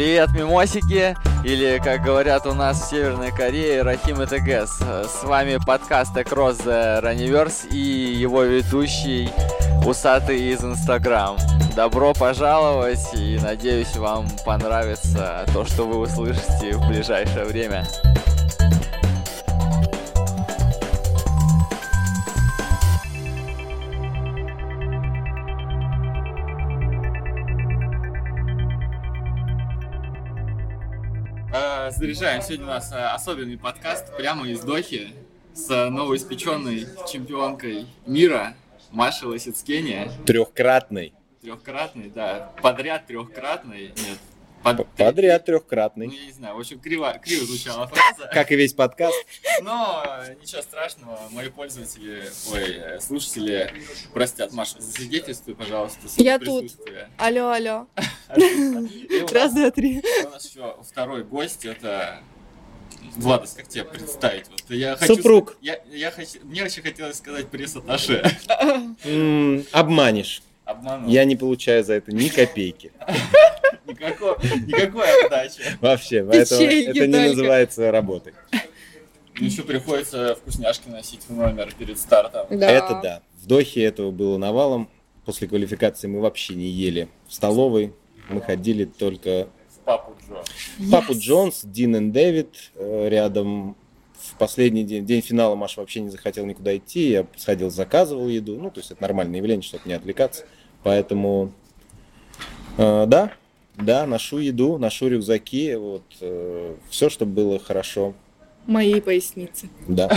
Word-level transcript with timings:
Привет, 0.00 0.32
мимосики, 0.32 1.14
или, 1.44 1.78
как 1.84 2.02
говорят 2.02 2.46
у 2.46 2.54
нас 2.54 2.80
в 2.80 2.88
Северной 2.88 3.32
Корее, 3.32 3.82
Рахим 3.82 4.22
и 4.22 4.24
ТГС. 4.24 4.78
С 4.78 5.24
вами 5.24 5.58
подкаст 5.58 6.16
Across 6.16 6.64
the 6.64 7.02
Runiverse 7.02 7.68
и 7.68 8.14
его 8.14 8.44
ведущий 8.44 9.28
Усатый 9.84 10.40
из 10.40 10.64
Инстаграм. 10.64 11.36
Добро 11.76 12.14
пожаловать 12.14 13.12
и 13.12 13.38
надеюсь 13.42 13.94
вам 13.94 14.26
понравится 14.46 15.44
то, 15.52 15.66
что 15.66 15.86
вы 15.86 15.98
услышите 15.98 16.78
в 16.78 16.88
ближайшее 16.88 17.44
время. 17.44 17.86
Заряжаем. 32.00 32.40
Сегодня 32.40 32.64
у 32.64 32.68
нас 32.70 32.90
э, 32.92 32.96
особенный 33.08 33.58
подкаст 33.58 34.16
прямо 34.16 34.48
из 34.48 34.60
Дохи 34.60 35.12
с 35.52 35.68
новоиспеченной 35.90 36.86
чемпионкой 37.06 37.86
мира 38.06 38.54
Машей 38.90 39.28
Лосицкени. 39.28 40.10
Трехкратный. 40.24 41.12
Трехкратный, 41.42 42.08
да. 42.08 42.52
Подряд 42.62 43.06
трехкратный. 43.06 43.88
Нет. 43.88 44.18
Под... 44.62 44.86
Подряд 44.94 45.46
трехкратный. 45.46 46.08
Ну, 46.08 46.12
я 46.12 46.26
не 46.26 46.32
знаю, 46.32 46.56
в 46.56 46.60
общем, 46.60 46.78
криво, 46.80 47.18
криво 47.22 47.46
звучала 47.46 47.86
фраза. 47.86 48.30
Как 48.32 48.52
и 48.52 48.56
весь 48.56 48.74
подкаст. 48.74 49.16
Но 49.62 50.04
ничего 50.40 50.60
страшного, 50.62 51.18
мои 51.30 51.48
пользователи, 51.48 52.24
ой, 52.52 53.00
слушатели 53.00 53.72
простят. 54.12 54.52
Маша, 54.52 54.80
засвидетельствуй, 54.80 55.54
пожалуйста, 55.54 56.00
Я 56.16 56.38
тут. 56.38 56.72
Алло, 57.16 57.50
алло. 57.50 57.86
Раз, 59.30 59.54
два, 59.54 59.70
три. 59.70 60.02
У 60.26 60.30
нас 60.30 60.48
еще 60.48 60.76
второй 60.82 61.24
гость, 61.24 61.64
это 61.64 62.22
Владос, 63.16 63.54
как 63.54 63.68
тебя 63.68 63.84
представить? 63.84 64.48
Вот 64.50 64.62
я 64.68 64.96
хочу, 64.96 65.16
Супруг. 65.16 65.56
Я, 65.60 65.80
я 65.90 66.10
хочу, 66.10 66.38
мне 66.42 66.64
очень 66.64 66.82
хотелось 66.82 67.16
сказать 67.16 67.46
пресс-атташе. 67.48 68.22
Обманешь. 69.72 70.42
Обманул. 70.70 71.10
Я 71.10 71.24
не 71.24 71.36
получаю 71.36 71.84
за 71.84 71.94
это 71.94 72.12
ни 72.14 72.28
копейки. 72.28 72.92
Никакой, 73.86 74.36
никакой 74.66 75.24
отдачи. 75.24 75.62
Вообще, 75.80 76.24
поэтому 76.24 76.62
это 76.62 77.06
не 77.08 77.28
называется 77.28 77.90
работой. 77.90 78.34
Еще 79.40 79.62
приходится 79.62 80.36
вкусняшки 80.36 80.88
носить 80.88 81.22
в 81.26 81.34
номер 81.34 81.74
перед 81.76 81.98
стартом. 81.98 82.46
Да. 82.50 82.70
Это 82.70 83.00
да. 83.02 83.22
В 83.42 83.46
Дохе 83.46 83.82
этого 83.82 84.10
было 84.12 84.38
навалом. 84.38 84.88
После 85.24 85.48
квалификации 85.48 86.06
мы 86.06 86.20
вообще 86.20 86.54
не 86.54 86.68
ели 86.68 87.08
в 87.26 87.34
столовой. 87.34 87.92
Мы 88.28 88.40
ходили 88.40 88.84
только 88.84 89.48
в 89.68 89.80
Папу 89.80 90.14
Джонс. 90.28 90.46
Yes. 90.78 90.90
Папу 90.90 91.14
Джонс, 91.14 91.60
Дин 91.64 91.96
и 91.96 92.10
Дэвид 92.12 92.70
э, 92.76 93.08
рядом. 93.08 93.76
В 94.18 94.36
последний 94.36 94.84
день, 94.84 95.06
день 95.06 95.22
финала 95.22 95.54
Маша 95.56 95.80
вообще 95.80 96.00
не 96.00 96.10
захотел 96.10 96.44
никуда 96.44 96.76
идти. 96.76 97.10
Я 97.10 97.26
сходил, 97.36 97.70
заказывал 97.70 98.28
еду. 98.28 98.60
Ну, 98.60 98.70
то 98.70 98.80
есть 98.80 98.90
это 98.90 99.00
нормальное 99.02 99.38
явление, 99.38 99.62
чтобы 99.62 99.84
не 99.86 99.94
отвлекаться. 99.94 100.44
Поэтому, 100.82 101.52
э, 102.78 103.04
да, 103.06 103.32
да, 103.76 104.06
ношу 104.06 104.38
еду, 104.38 104.78
ношу 104.78 105.08
рюкзаки, 105.08 105.74
вот, 105.74 106.04
э, 106.20 106.74
все, 106.90 107.10
чтобы 107.10 107.32
было 107.32 107.58
хорошо. 107.58 108.14
Моей 108.66 109.00
поясницы. 109.00 109.68
Да, 109.88 110.10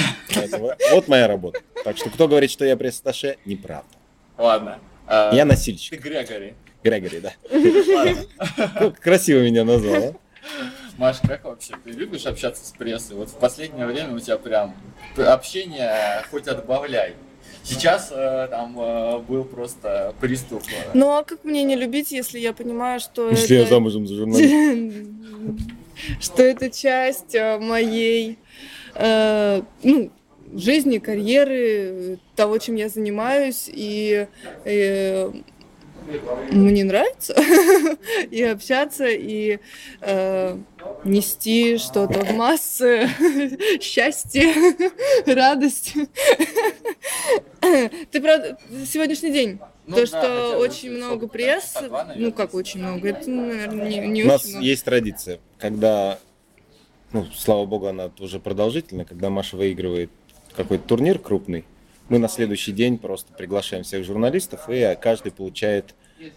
вот 0.91 1.07
моя 1.07 1.27
работа. 1.27 1.59
Так 1.83 1.97
что 1.97 2.09
кто 2.09 2.27
говорит, 2.27 2.51
что 2.51 2.65
я 2.65 2.75
пресс-атташе, 2.75 3.37
неправда. 3.45 3.89
Ладно. 4.37 4.79
А, 5.07 5.33
я 5.33 5.45
носильщик. 5.45 6.01
Ты 6.01 6.09
Грегори. 6.09 6.53
Грегори, 6.83 7.19
да. 7.19 7.33
Ладно. 7.51 8.95
Красиво 9.01 9.39
меня 9.39 9.63
назвал, 9.63 10.03
а? 10.03 10.13
Маш, 10.97 11.17
как 11.21 11.45
вообще? 11.45 11.73
Ты 11.83 11.91
любишь 11.91 12.25
общаться 12.25 12.65
с 12.65 12.71
прессой? 12.71 13.15
Вот 13.15 13.29
в 13.29 13.35
последнее 13.35 13.85
время 13.87 14.13
у 14.13 14.19
тебя 14.19 14.37
прям 14.37 14.75
общение 15.17 16.23
хоть 16.29 16.47
отбавляй. 16.47 17.15
Сейчас 17.63 18.11
э, 18.11 18.47
там 18.49 18.77
э, 18.77 19.19
был 19.19 19.45
просто 19.45 20.13
приступ. 20.19 20.63
Э. 20.67 20.91
Ну 20.93 21.11
а 21.11 21.23
как 21.23 21.43
мне 21.43 21.63
не 21.63 21.75
любить, 21.75 22.11
если 22.11 22.39
я 22.39 22.53
понимаю, 22.53 22.99
что 22.99 23.29
если 23.29 23.57
это... 23.57 23.63
я 23.63 23.65
замужем 23.69 24.05
за 24.05 24.15
журналистом? 24.15 25.59
Что 26.19 26.43
это 26.43 26.69
часть 26.69 27.35
э, 27.35 27.59
моей 27.59 28.37
э, 28.95 29.61
ну, 29.83 30.11
жизни, 30.53 30.97
карьеры, 30.97 32.19
того, 32.35 32.57
чем 32.57 32.75
я 32.75 32.89
занимаюсь, 32.89 33.69
и 33.71 34.27
э, 34.65 35.31
мне 36.51 36.83
нравится 36.83 37.35
и 38.31 38.41
общаться, 38.43 39.07
и 39.07 39.59
э, 40.01 40.57
нести 41.03 41.77
что-то 41.77 42.19
в 42.21 42.33
массы, 42.33 43.09
счастье, 43.81 44.53
радость. 45.25 45.93
Ты 47.61 48.21
правда, 48.21 48.57
сегодняшний 48.85 49.31
день, 49.31 49.59
ну, 49.85 49.95
то, 49.95 50.01
да, 50.01 50.07
что 50.07 50.57
очень 50.57 50.91
много 50.91 51.27
пресс, 51.27 51.77
ну 52.15 52.31
как 52.31 52.53
очень 52.53 52.81
много, 52.81 53.09
это, 53.09 53.29
наверное, 53.29 53.87
не, 53.87 53.97
не 53.99 54.23
У 54.23 54.27
нас 54.27 54.45
много. 54.45 54.63
есть 54.63 54.85
традиция, 54.85 55.39
когда, 55.57 56.19
ну, 57.11 57.25
слава 57.35 57.65
богу, 57.65 57.87
она 57.87 58.11
уже 58.19 58.39
продолжительная, 58.39 59.05
когда 59.05 59.29
Маша 59.29 59.57
выигрывает 59.57 60.09
какой-то 60.55 60.87
турнир 60.87 61.19
крупный, 61.19 61.65
мы 62.09 62.19
на 62.19 62.27
следующий 62.27 62.71
день 62.71 62.97
просто 62.97 63.33
приглашаем 63.33 63.83
всех 63.83 64.03
журналистов, 64.05 64.69
и 64.69 64.97
каждый 65.01 65.31
получает 65.31 65.95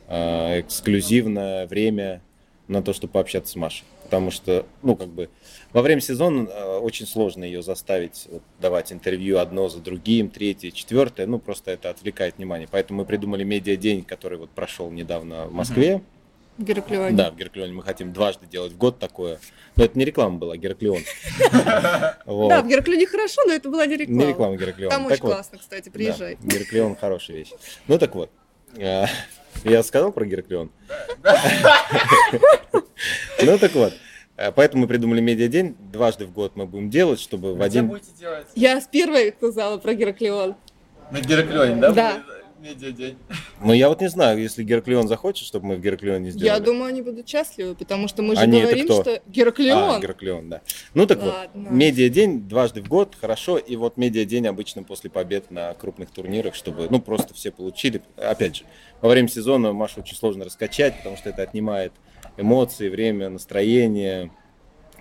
э, 0.09 0.61
эксклюзивное 0.61 1.67
время 1.67 2.23
на 2.69 2.83
то, 2.83 2.93
чтобы 2.93 3.13
пообщаться 3.13 3.53
с 3.53 3.57
Машей. 3.57 3.85
Потому 4.05 4.31
что, 4.31 4.67
ну, 4.83 4.95
как 4.95 5.09
бы, 5.09 5.29
во 5.73 5.83
время 5.83 6.01
сезона 6.01 6.49
э, 6.49 6.79
очень 6.79 7.07
сложно 7.07 7.43
ее 7.45 7.63
заставить 7.63 8.29
вот, 8.31 8.43
давать 8.61 8.93
интервью 8.93 9.39
одно 9.39 9.69
за 9.69 9.81
другим, 9.81 10.31
третье, 10.31 10.71
четвертое. 10.71 11.27
Ну, 11.27 11.39
просто 11.41 11.73
это 11.73 11.91
отвлекает 11.91 12.37
внимание. 12.39 12.69
Поэтому 12.71 13.01
мы 13.01 13.05
придумали 13.05 13.43
медиа-день, 13.43 14.05
который 14.05 14.39
вот 14.39 14.51
прошел 14.51 14.91
недавно 14.91 15.47
в 15.47 15.53
Москве. 15.53 16.03
В 16.59 16.65
Гераклеоне. 16.65 17.17
Да, 17.17 17.31
в 17.31 17.37
Гераклеоне. 17.37 17.73
Мы 17.73 17.83
хотим 17.83 18.13
дважды 18.13 18.47
делать 18.47 18.73
в 18.73 18.79
год 18.79 18.99
такое. 18.99 19.39
Но 19.77 19.85
это 19.85 19.99
не 19.99 20.05
реклама 20.05 20.39
была, 20.39 20.57
Гераклеон. 20.57 21.03
Да, 22.27 22.63
в 22.63 22.69
Гераклеоне 22.69 23.07
хорошо, 23.07 23.43
но 23.47 23.53
это 23.53 23.69
была 23.69 23.87
не 23.87 23.97
реклама. 23.97 24.23
Не 24.23 24.29
реклама 24.29 24.57
Гераклеона. 24.57 24.91
Там 24.91 25.07
очень 25.07 25.19
классно, 25.19 25.59
кстати, 25.59 25.91
приезжай. 25.91 26.39
Гераклеон 26.43 26.97
хорошая 26.97 27.37
вещь. 27.37 27.53
Ну 27.89 27.99
так 27.99 28.15
вот, 28.15 28.31
э, 28.77 29.05
я 29.65 29.83
сказал 29.83 30.13
про 30.13 30.25
Гераклеон? 30.25 30.71
Ну 33.43 33.59
так 33.59 33.75
вот. 33.75 33.93
Э, 34.37 34.51
поэтому 34.51 34.83
мы 34.83 34.89
придумали 34.89 35.21
медиа-день. 35.21 35.77
Дважды 35.93 36.25
в 36.25 36.33
год 36.33 36.57
мы 36.57 36.67
будем 36.67 36.89
делать, 36.91 37.21
чтобы 37.21 37.55
в 37.55 37.63
один... 37.63 37.89
будете 37.89 38.11
делать? 38.19 38.47
Я 38.55 38.81
с 38.81 38.87
первой 38.87 39.33
сказала 39.37 39.77
про 39.79 39.95
Гераклеон. 39.95 40.57
На 41.11 41.21
Гераклеоне, 41.21 41.77
да? 41.77 41.93
Да. 41.93 42.23
Медиа-день. 42.67 43.17
Ну, 43.63 43.73
я 43.73 43.89
вот 43.89 44.01
не 44.01 44.09
знаю, 44.09 44.41
если 44.41 44.65
Гераклеон 44.65 45.07
захочет, 45.07 45.47
чтобы 45.47 45.67
мы 45.67 45.77
в 45.77 45.81
Гераклеоне 45.81 46.31
сделали. 46.31 46.59
Я 46.59 46.61
думаю, 46.61 46.87
они 46.87 47.01
будут 47.01 47.29
счастливы, 47.29 47.77
потому 47.77 48.09
что 48.09 48.23
мы 48.23 48.35
же 48.35 48.41
они 48.41 48.61
говорим, 48.61 48.87
что 48.87 49.23
Гераклеон. 49.29 49.97
А, 49.97 50.01
Гераклеон, 50.01 50.49
да. 50.51 50.63
Ну 50.93 51.07
так 51.07 51.23
Ладно. 51.23 51.49
вот, 51.55 51.71
медиа-день 51.71 52.49
дважды 52.49 52.83
в 52.83 52.89
год, 52.89 53.17
хорошо, 53.21 53.57
и 53.57 53.77
вот 53.77 53.97
медиа-день 53.97 54.49
обычно 54.49 54.83
после 54.83 55.11
побед 55.11 55.51
на 55.53 55.75
крупных 55.75 56.11
турнирах, 56.11 56.57
чтобы, 56.57 56.89
ну, 56.91 57.01
просто 57.01 57.35
все 57.35 57.53
получили. 57.53 58.03
Опять 58.17 58.57
же, 58.57 58.65
во 59.01 59.11
время 59.11 59.29
сезона 59.29 59.73
Машу 59.73 60.01
очень 60.01 60.17
сложно 60.17 60.45
раскачать, 60.45 60.97
потому 60.99 61.17
что 61.17 61.31
это 61.31 61.43
отнимает 61.43 61.93
эмоции, 62.37 62.89
время, 62.89 63.29
настроение. 63.29 64.33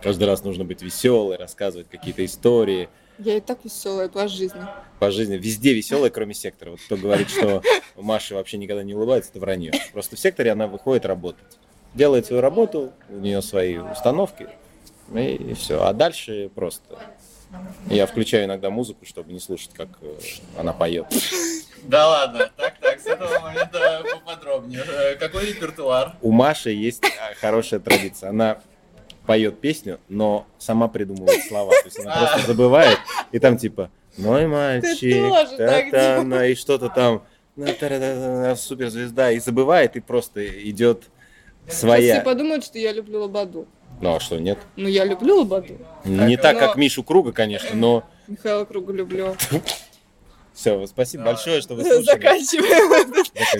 Каждый 0.01 0.25
раз 0.25 0.43
нужно 0.43 0.65
быть 0.65 0.83
веселой, 0.83 1.37
рассказывать 1.37 1.89
какие-то 1.89 2.23
истории. 2.23 2.89
Я 3.17 3.37
и 3.37 3.39
так 3.39 3.59
веселая 3.63 4.09
по 4.09 4.27
жизни. 4.27 4.61
По 4.99 5.11
жизни. 5.11 5.37
Везде 5.37 5.73
веселая, 5.73 6.09
кроме 6.09 6.33
сектора. 6.33 6.71
Вот 6.71 6.81
кто 6.81 6.97
говорит, 6.97 7.29
что 7.29 7.61
Маша 7.95 8.35
вообще 8.35 8.57
никогда 8.57 8.83
не 8.83 8.93
улыбается, 8.93 9.31
это 9.31 9.39
вранье. 9.39 9.71
Просто 9.93 10.15
в 10.15 10.19
секторе 10.19 10.51
она 10.51 10.67
выходит 10.67 11.05
работать. 11.05 11.57
Делает 11.93 12.25
свою 12.25 12.41
работу, 12.41 12.91
у 13.09 13.19
нее 13.19 13.41
свои 13.41 13.77
установки, 13.77 14.49
и, 15.13 15.35
и 15.35 15.53
все. 15.53 15.81
А 15.81 15.93
дальше 15.93 16.49
просто. 16.53 16.99
Я 17.89 18.05
включаю 18.05 18.45
иногда 18.45 18.69
музыку, 18.69 19.05
чтобы 19.05 19.31
не 19.31 19.39
слушать, 19.39 19.71
как 19.73 19.87
э, 20.01 20.17
она 20.57 20.73
поет. 20.73 21.05
Да 21.83 22.09
ладно, 22.09 22.49
так, 22.57 22.79
так, 22.79 22.99
с 22.99 23.05
этого 23.05 23.39
момента 23.39 24.03
поподробнее. 24.11 24.83
Э, 24.85 25.15
какой 25.15 25.45
репертуар? 25.45 26.15
У 26.21 26.31
Маши 26.31 26.71
есть 26.71 27.03
э, 27.05 27.35
хорошая 27.35 27.79
традиция. 27.79 28.31
Она 28.31 28.59
поет 29.25 29.59
песню, 29.59 29.99
но 30.09 30.45
сама 30.57 30.87
придумывает 30.87 31.43
слова. 31.45 31.71
То 31.71 31.85
есть 31.85 31.99
она 31.99 32.15
просто 32.31 32.47
забывает, 32.47 32.97
и 33.31 33.39
там 33.39 33.57
типа 33.57 33.89
«Мой 34.17 34.47
мальчик», 34.47 35.57
та 35.57 35.81
-та 35.89 36.51
и 36.51 36.55
что-то 36.55 36.89
там 36.89 37.23
суперзвезда, 37.55 39.31
и 39.31 39.39
забывает, 39.39 39.95
и 39.95 39.99
просто 39.99 40.45
идет 40.69 41.03
своя. 41.67 42.15
Все 42.15 42.23
подумают, 42.23 42.65
что 42.65 42.77
я 42.77 42.93
люблю 42.93 43.21
Лободу. 43.21 43.67
Ну 44.01 44.15
а 44.15 44.19
что, 44.19 44.39
нет? 44.39 44.59
Ну 44.75 44.87
я 44.87 45.05
люблю 45.05 45.37
Лободу. 45.37 45.77
Не 46.03 46.37
так, 46.37 46.59
как 46.59 46.75
Мишу 46.75 47.03
Круга, 47.03 47.31
конечно, 47.31 47.75
но... 47.75 48.03
Михаила 48.27 48.65
Круга 48.65 48.91
люблю. 48.93 49.35
Все, 50.55 50.87
спасибо 50.87 51.25
большое, 51.25 51.61
что 51.61 51.75
вы 51.75 51.83
слушали. 51.83 52.03
Заканчиваем. 52.03 53.11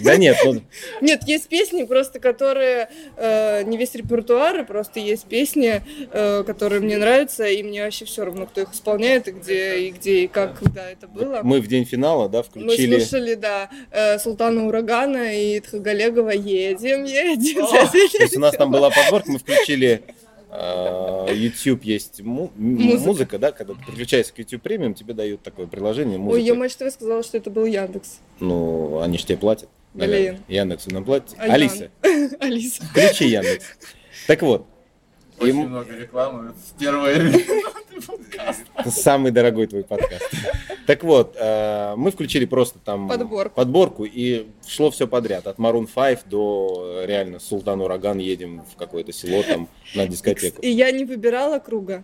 Да 0.02 0.16
нет, 0.16 0.38
ну... 0.46 0.62
Нет, 1.02 1.24
есть 1.28 1.50
песни 1.50 1.84
просто, 1.84 2.20
которые 2.20 2.90
э, 3.18 3.64
не 3.64 3.78
весь 3.78 3.94
репертуар, 3.96 4.62
и 4.62 4.64
просто 4.64 5.02
есть 5.02 5.26
песни, 5.26 5.84
э, 6.12 6.44
которые 6.44 6.80
мне 6.80 6.98
нравятся, 6.98 7.46
и 7.46 7.62
мне 7.64 7.84
вообще 7.84 8.06
все 8.06 8.24
равно, 8.24 8.46
кто 8.46 8.62
их 8.62 8.74
исполняет, 8.74 9.28
и 9.28 9.32
где, 9.32 9.88
и 9.88 9.92
где, 9.92 10.24
и 10.24 10.28
как, 10.28 10.58
когда 10.60 10.90
это 10.90 11.08
было. 11.08 11.42
Мы 11.44 11.60
в 11.60 11.68
день 11.68 11.86
финала, 11.86 12.30
да, 12.30 12.44
включили... 12.44 12.96
Мы 12.96 13.02
слушали, 13.02 13.34
да, 13.36 13.70
э, 13.92 14.18
Султана 14.18 14.66
Урагана 14.66 15.38
и 15.38 15.60
Тхагалегова 15.60 16.30
«Едем, 16.30 17.04
едем». 17.04 17.68
То 17.68 18.24
есть 18.24 18.38
у 18.38 18.40
нас 18.40 18.56
там 18.56 18.72
была 18.72 18.90
подборка, 18.90 19.32
мы 19.32 19.40
включили 19.40 20.02
а, 20.08 20.25
YouTube 21.34 21.84
есть 21.84 22.22
му- 22.22 22.52
музыка. 22.56 23.08
музыка, 23.08 23.40
да, 23.40 23.52
когда 23.52 23.74
ты 23.74 23.86
подключаешься 23.86 24.34
к 24.34 24.40
YouTube 24.40 24.62
премиум, 24.62 24.94
тебе 24.94 25.14
дают 25.14 25.42
такое 25.42 25.68
приложение 25.68 26.18
музыки. 26.18 26.42
Ой, 26.42 26.48
я 26.48 26.56
Матч 26.56 26.76
ТВ 26.76 26.92
сказала, 26.92 27.24
что 27.24 27.38
это 27.38 27.50
был 27.50 27.66
Яндекс. 27.66 28.20
Ну, 28.40 29.00
они 29.00 29.18
же 29.18 29.26
тебе 29.26 29.38
платят. 29.38 29.70
Блин. 29.94 30.40
Яндекс 30.48 30.88
нам 30.88 31.06
платит. 31.06 31.36
А 31.38 31.44
Алиса. 31.44 31.90
Алиса. 32.40 32.84
Включи 32.84 33.28
Яндекс. 33.28 33.66
Так 34.28 34.42
вот, 34.42 34.66
очень 35.40 35.62
и... 35.62 35.66
много 35.66 35.96
рекламы 35.96 36.54
в 36.54 36.80
первые 38.46 38.92
Самый 38.92 39.32
дорогой 39.32 39.68
твой 39.68 39.84
подкаст. 39.84 40.30
Так 40.86 41.04
вот, 41.04 41.36
э, 41.38 41.96
мы 41.98 42.12
включили 42.12 42.46
просто 42.46 42.80
там 42.80 43.08
подборку. 43.08 43.56
подборку 43.56 44.06
и 44.06 44.48
шло 44.68 44.92
все 44.92 45.08
подряд. 45.08 45.48
От 45.48 45.58
Maroon 45.58 45.88
5 45.94 46.30
до 46.30 47.00
э, 47.02 47.06
реально 47.06 47.40
Султан 47.40 47.82
Ураган 47.82 48.20
едем 48.20 48.64
в 48.72 48.76
какое-то 48.76 49.12
село 49.12 49.42
там 49.44 49.68
на 49.96 50.08
дискотеку. 50.08 50.62
И 50.62 50.70
я 50.70 50.92
не 50.92 51.06
выбирала 51.06 51.60
круга. 51.60 52.04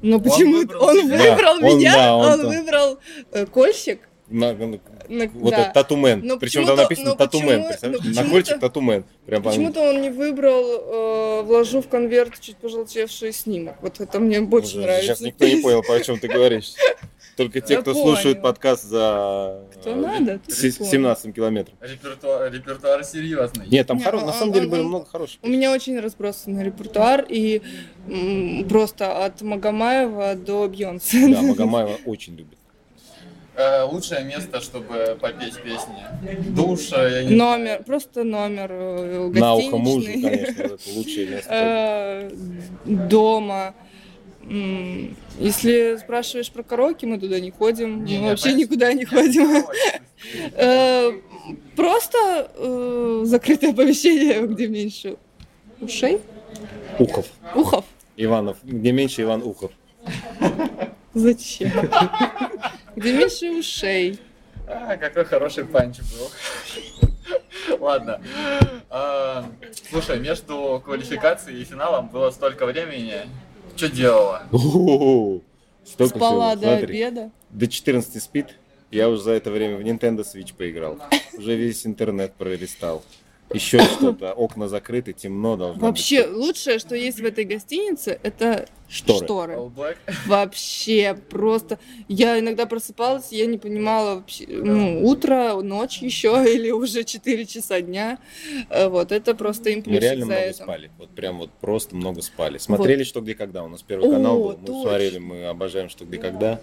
Но 0.00 0.20
почему-то 0.20 0.78
он 0.78 1.08
выбрал, 1.08 1.60
меня, 1.60 2.14
он, 2.14 2.46
выбрал 2.46 2.98
э, 3.32 3.46
Кольщик 3.46 4.00
на, 4.28 4.54
на, 4.54 4.66
на, 5.08 5.28
вот 5.34 5.50
да. 5.50 5.62
этот 5.62 5.74
татумен. 5.74 6.20
Но 6.24 6.38
Причем 6.38 6.66
там 6.66 6.76
написано 6.76 7.14
татумен, 7.14 7.66
представляешь? 7.66 8.16
На 8.16 8.24
кольчик 8.24 8.58
татумен. 8.58 9.04
Прям 9.26 9.42
почему-то 9.42 9.80
он 9.80 10.00
не 10.00 10.10
выбрал, 10.10 10.64
э, 10.64 11.42
вложу 11.42 11.82
в 11.82 11.88
конверт 11.88 12.40
чуть 12.40 12.56
пожелтевший 12.56 13.32
снимок. 13.32 13.76
Вот 13.82 14.00
это 14.00 14.20
мне 14.20 14.40
больше 14.40 14.78
Уже, 14.78 14.82
нравится. 14.82 15.06
Сейчас 15.06 15.20
никто 15.20 15.46
не 15.46 15.60
понял, 15.60 15.82
по 15.82 16.00
чем 16.00 16.18
ты 16.18 16.28
говоришь. 16.28 16.72
Только 17.36 17.60
те, 17.60 17.80
кто 17.80 17.94
слушают 17.94 18.40
подкаст 18.40 18.84
за 18.84 19.64
кто 19.80 19.94
надо, 19.94 20.40
17 20.48 21.34
километров. 21.34 21.76
Репертуар, 21.80 22.52
репертуар 22.52 23.04
серьезный. 23.04 23.66
Нет, 23.66 23.86
там 23.86 24.00
хоро... 24.00 24.20
на 24.20 24.32
самом 24.32 24.52
деле 24.52 24.68
было 24.68 24.82
много 24.82 25.06
хороших. 25.06 25.40
У 25.42 25.48
меня 25.48 25.72
очень 25.72 25.98
разбросанный 25.98 26.64
репертуар, 26.64 27.26
и 27.28 27.60
просто 28.68 29.24
от 29.24 29.42
Магомаева 29.42 30.34
до 30.36 30.68
Бьонса. 30.68 31.16
Да, 31.28 31.42
Магомаева 31.42 31.98
очень 32.06 32.36
любит. 32.36 32.58
Э, 33.56 33.84
лучшее 33.84 34.24
место, 34.24 34.60
чтобы 34.60 35.16
попеть 35.20 35.56
песни? 35.62 36.04
Душ? 36.50 36.90
Номер, 36.90 37.84
просто 37.84 38.24
номер 38.24 38.68
э, 38.72 39.28
гостиничный. 39.28 39.40
На 39.40 39.54
ухо 39.54 39.76
мужу, 39.76 40.06
конечно, 40.06 40.62
это 40.62 40.78
лучшее 40.94 41.26
место. 41.28 41.50
Э, 41.50 42.30
дома. 42.84 43.74
Если 45.38 45.96
спрашиваешь 45.98 46.50
про 46.50 46.62
караоке, 46.62 47.06
мы 47.06 47.18
туда 47.18 47.38
не 47.38 47.50
ходим. 47.50 48.04
Не, 48.04 48.18
мы 48.18 48.30
вообще 48.30 48.54
никуда 48.54 48.92
не 48.92 49.04
ходим. 49.04 49.64
Просто 51.76 52.50
закрытое 53.24 53.72
помещение, 53.72 54.46
где 54.46 54.66
меньше 54.66 55.16
ушей. 55.80 56.18
Ухов. 56.98 57.26
Ухов. 57.54 57.84
Иванов. 58.16 58.58
Где 58.64 58.92
меньше 58.92 59.22
Иван 59.22 59.42
Ухов. 59.42 59.70
Зачем? 61.14 61.70
Где 62.96 63.12
меньше 63.12 63.50
ушей. 63.50 64.18
А, 64.66 64.96
какой 64.96 65.24
хороший 65.24 65.64
панч 65.64 65.98
был. 65.98 67.78
Ладно. 67.80 68.20
А, 68.88 69.44
слушай, 69.90 70.18
между 70.18 70.82
квалификацией 70.84 71.62
и 71.62 71.64
финалом 71.64 72.08
было 72.08 72.30
столько 72.30 72.66
времени. 72.66 73.28
Что 73.76 73.88
делала? 73.88 74.42
Столько 75.84 76.16
Спала 76.16 76.56
до 76.56 76.76
обеда. 76.76 77.30
До 77.50 77.66
14 77.66 78.22
спит. 78.22 78.56
Я 78.90 79.08
уже 79.08 79.22
за 79.22 79.32
это 79.32 79.50
время 79.50 79.76
в 79.76 79.80
Nintendo 79.80 80.20
Switch 80.20 80.54
поиграл. 80.56 80.98
Уже 81.36 81.56
весь 81.56 81.84
интернет 81.86 82.34
пролистал 82.34 83.02
еще 83.52 83.80
что-то, 83.82 84.32
окна 84.32 84.68
закрыты, 84.68 85.12
темно 85.12 85.56
должно 85.56 85.86
Вообще, 85.86 86.26
быть. 86.26 86.36
лучшее, 86.36 86.78
что 86.78 86.96
есть 86.96 87.20
в 87.20 87.24
этой 87.24 87.44
гостинице, 87.44 88.18
это 88.22 88.66
шторы. 88.88 89.24
шторы. 89.24 89.58
Вообще, 90.26 91.16
просто. 91.30 91.78
Я 92.08 92.38
иногда 92.38 92.66
просыпалась, 92.66 93.28
я 93.30 93.46
не 93.46 93.58
понимала, 93.58 94.16
вообще, 94.16 94.46
ну, 94.48 95.06
утро, 95.06 95.54
ночь 95.62 95.98
еще, 95.98 96.44
или 96.52 96.70
уже 96.70 97.04
4 97.04 97.46
часа 97.46 97.80
дня. 97.80 98.18
Э, 98.70 98.88
вот, 98.88 99.12
это 99.12 99.34
просто 99.34 99.70
им 99.70 99.82
Мы 99.86 99.98
реально 99.98 100.26
много 100.26 100.40
это. 100.40 100.62
спали, 100.62 100.90
вот 100.98 101.10
прям 101.10 101.38
вот 101.38 101.50
просто 101.50 101.94
много 101.96 102.22
спали. 102.22 102.58
Смотрели 102.58 102.98
вот. 102.98 103.06
«Что, 103.06 103.20
где, 103.20 103.34
когда», 103.34 103.64
у 103.64 103.68
нас 103.68 103.82
первый 103.82 104.08
О, 104.08 104.12
канал 104.12 104.38
был, 104.38 104.48
мы 104.58 104.66
точно. 104.66 104.82
смотрели, 104.82 105.18
мы 105.18 105.44
обожаем 105.46 105.88
«Что, 105.88 106.04
где, 106.04 106.18
когда». 106.18 106.60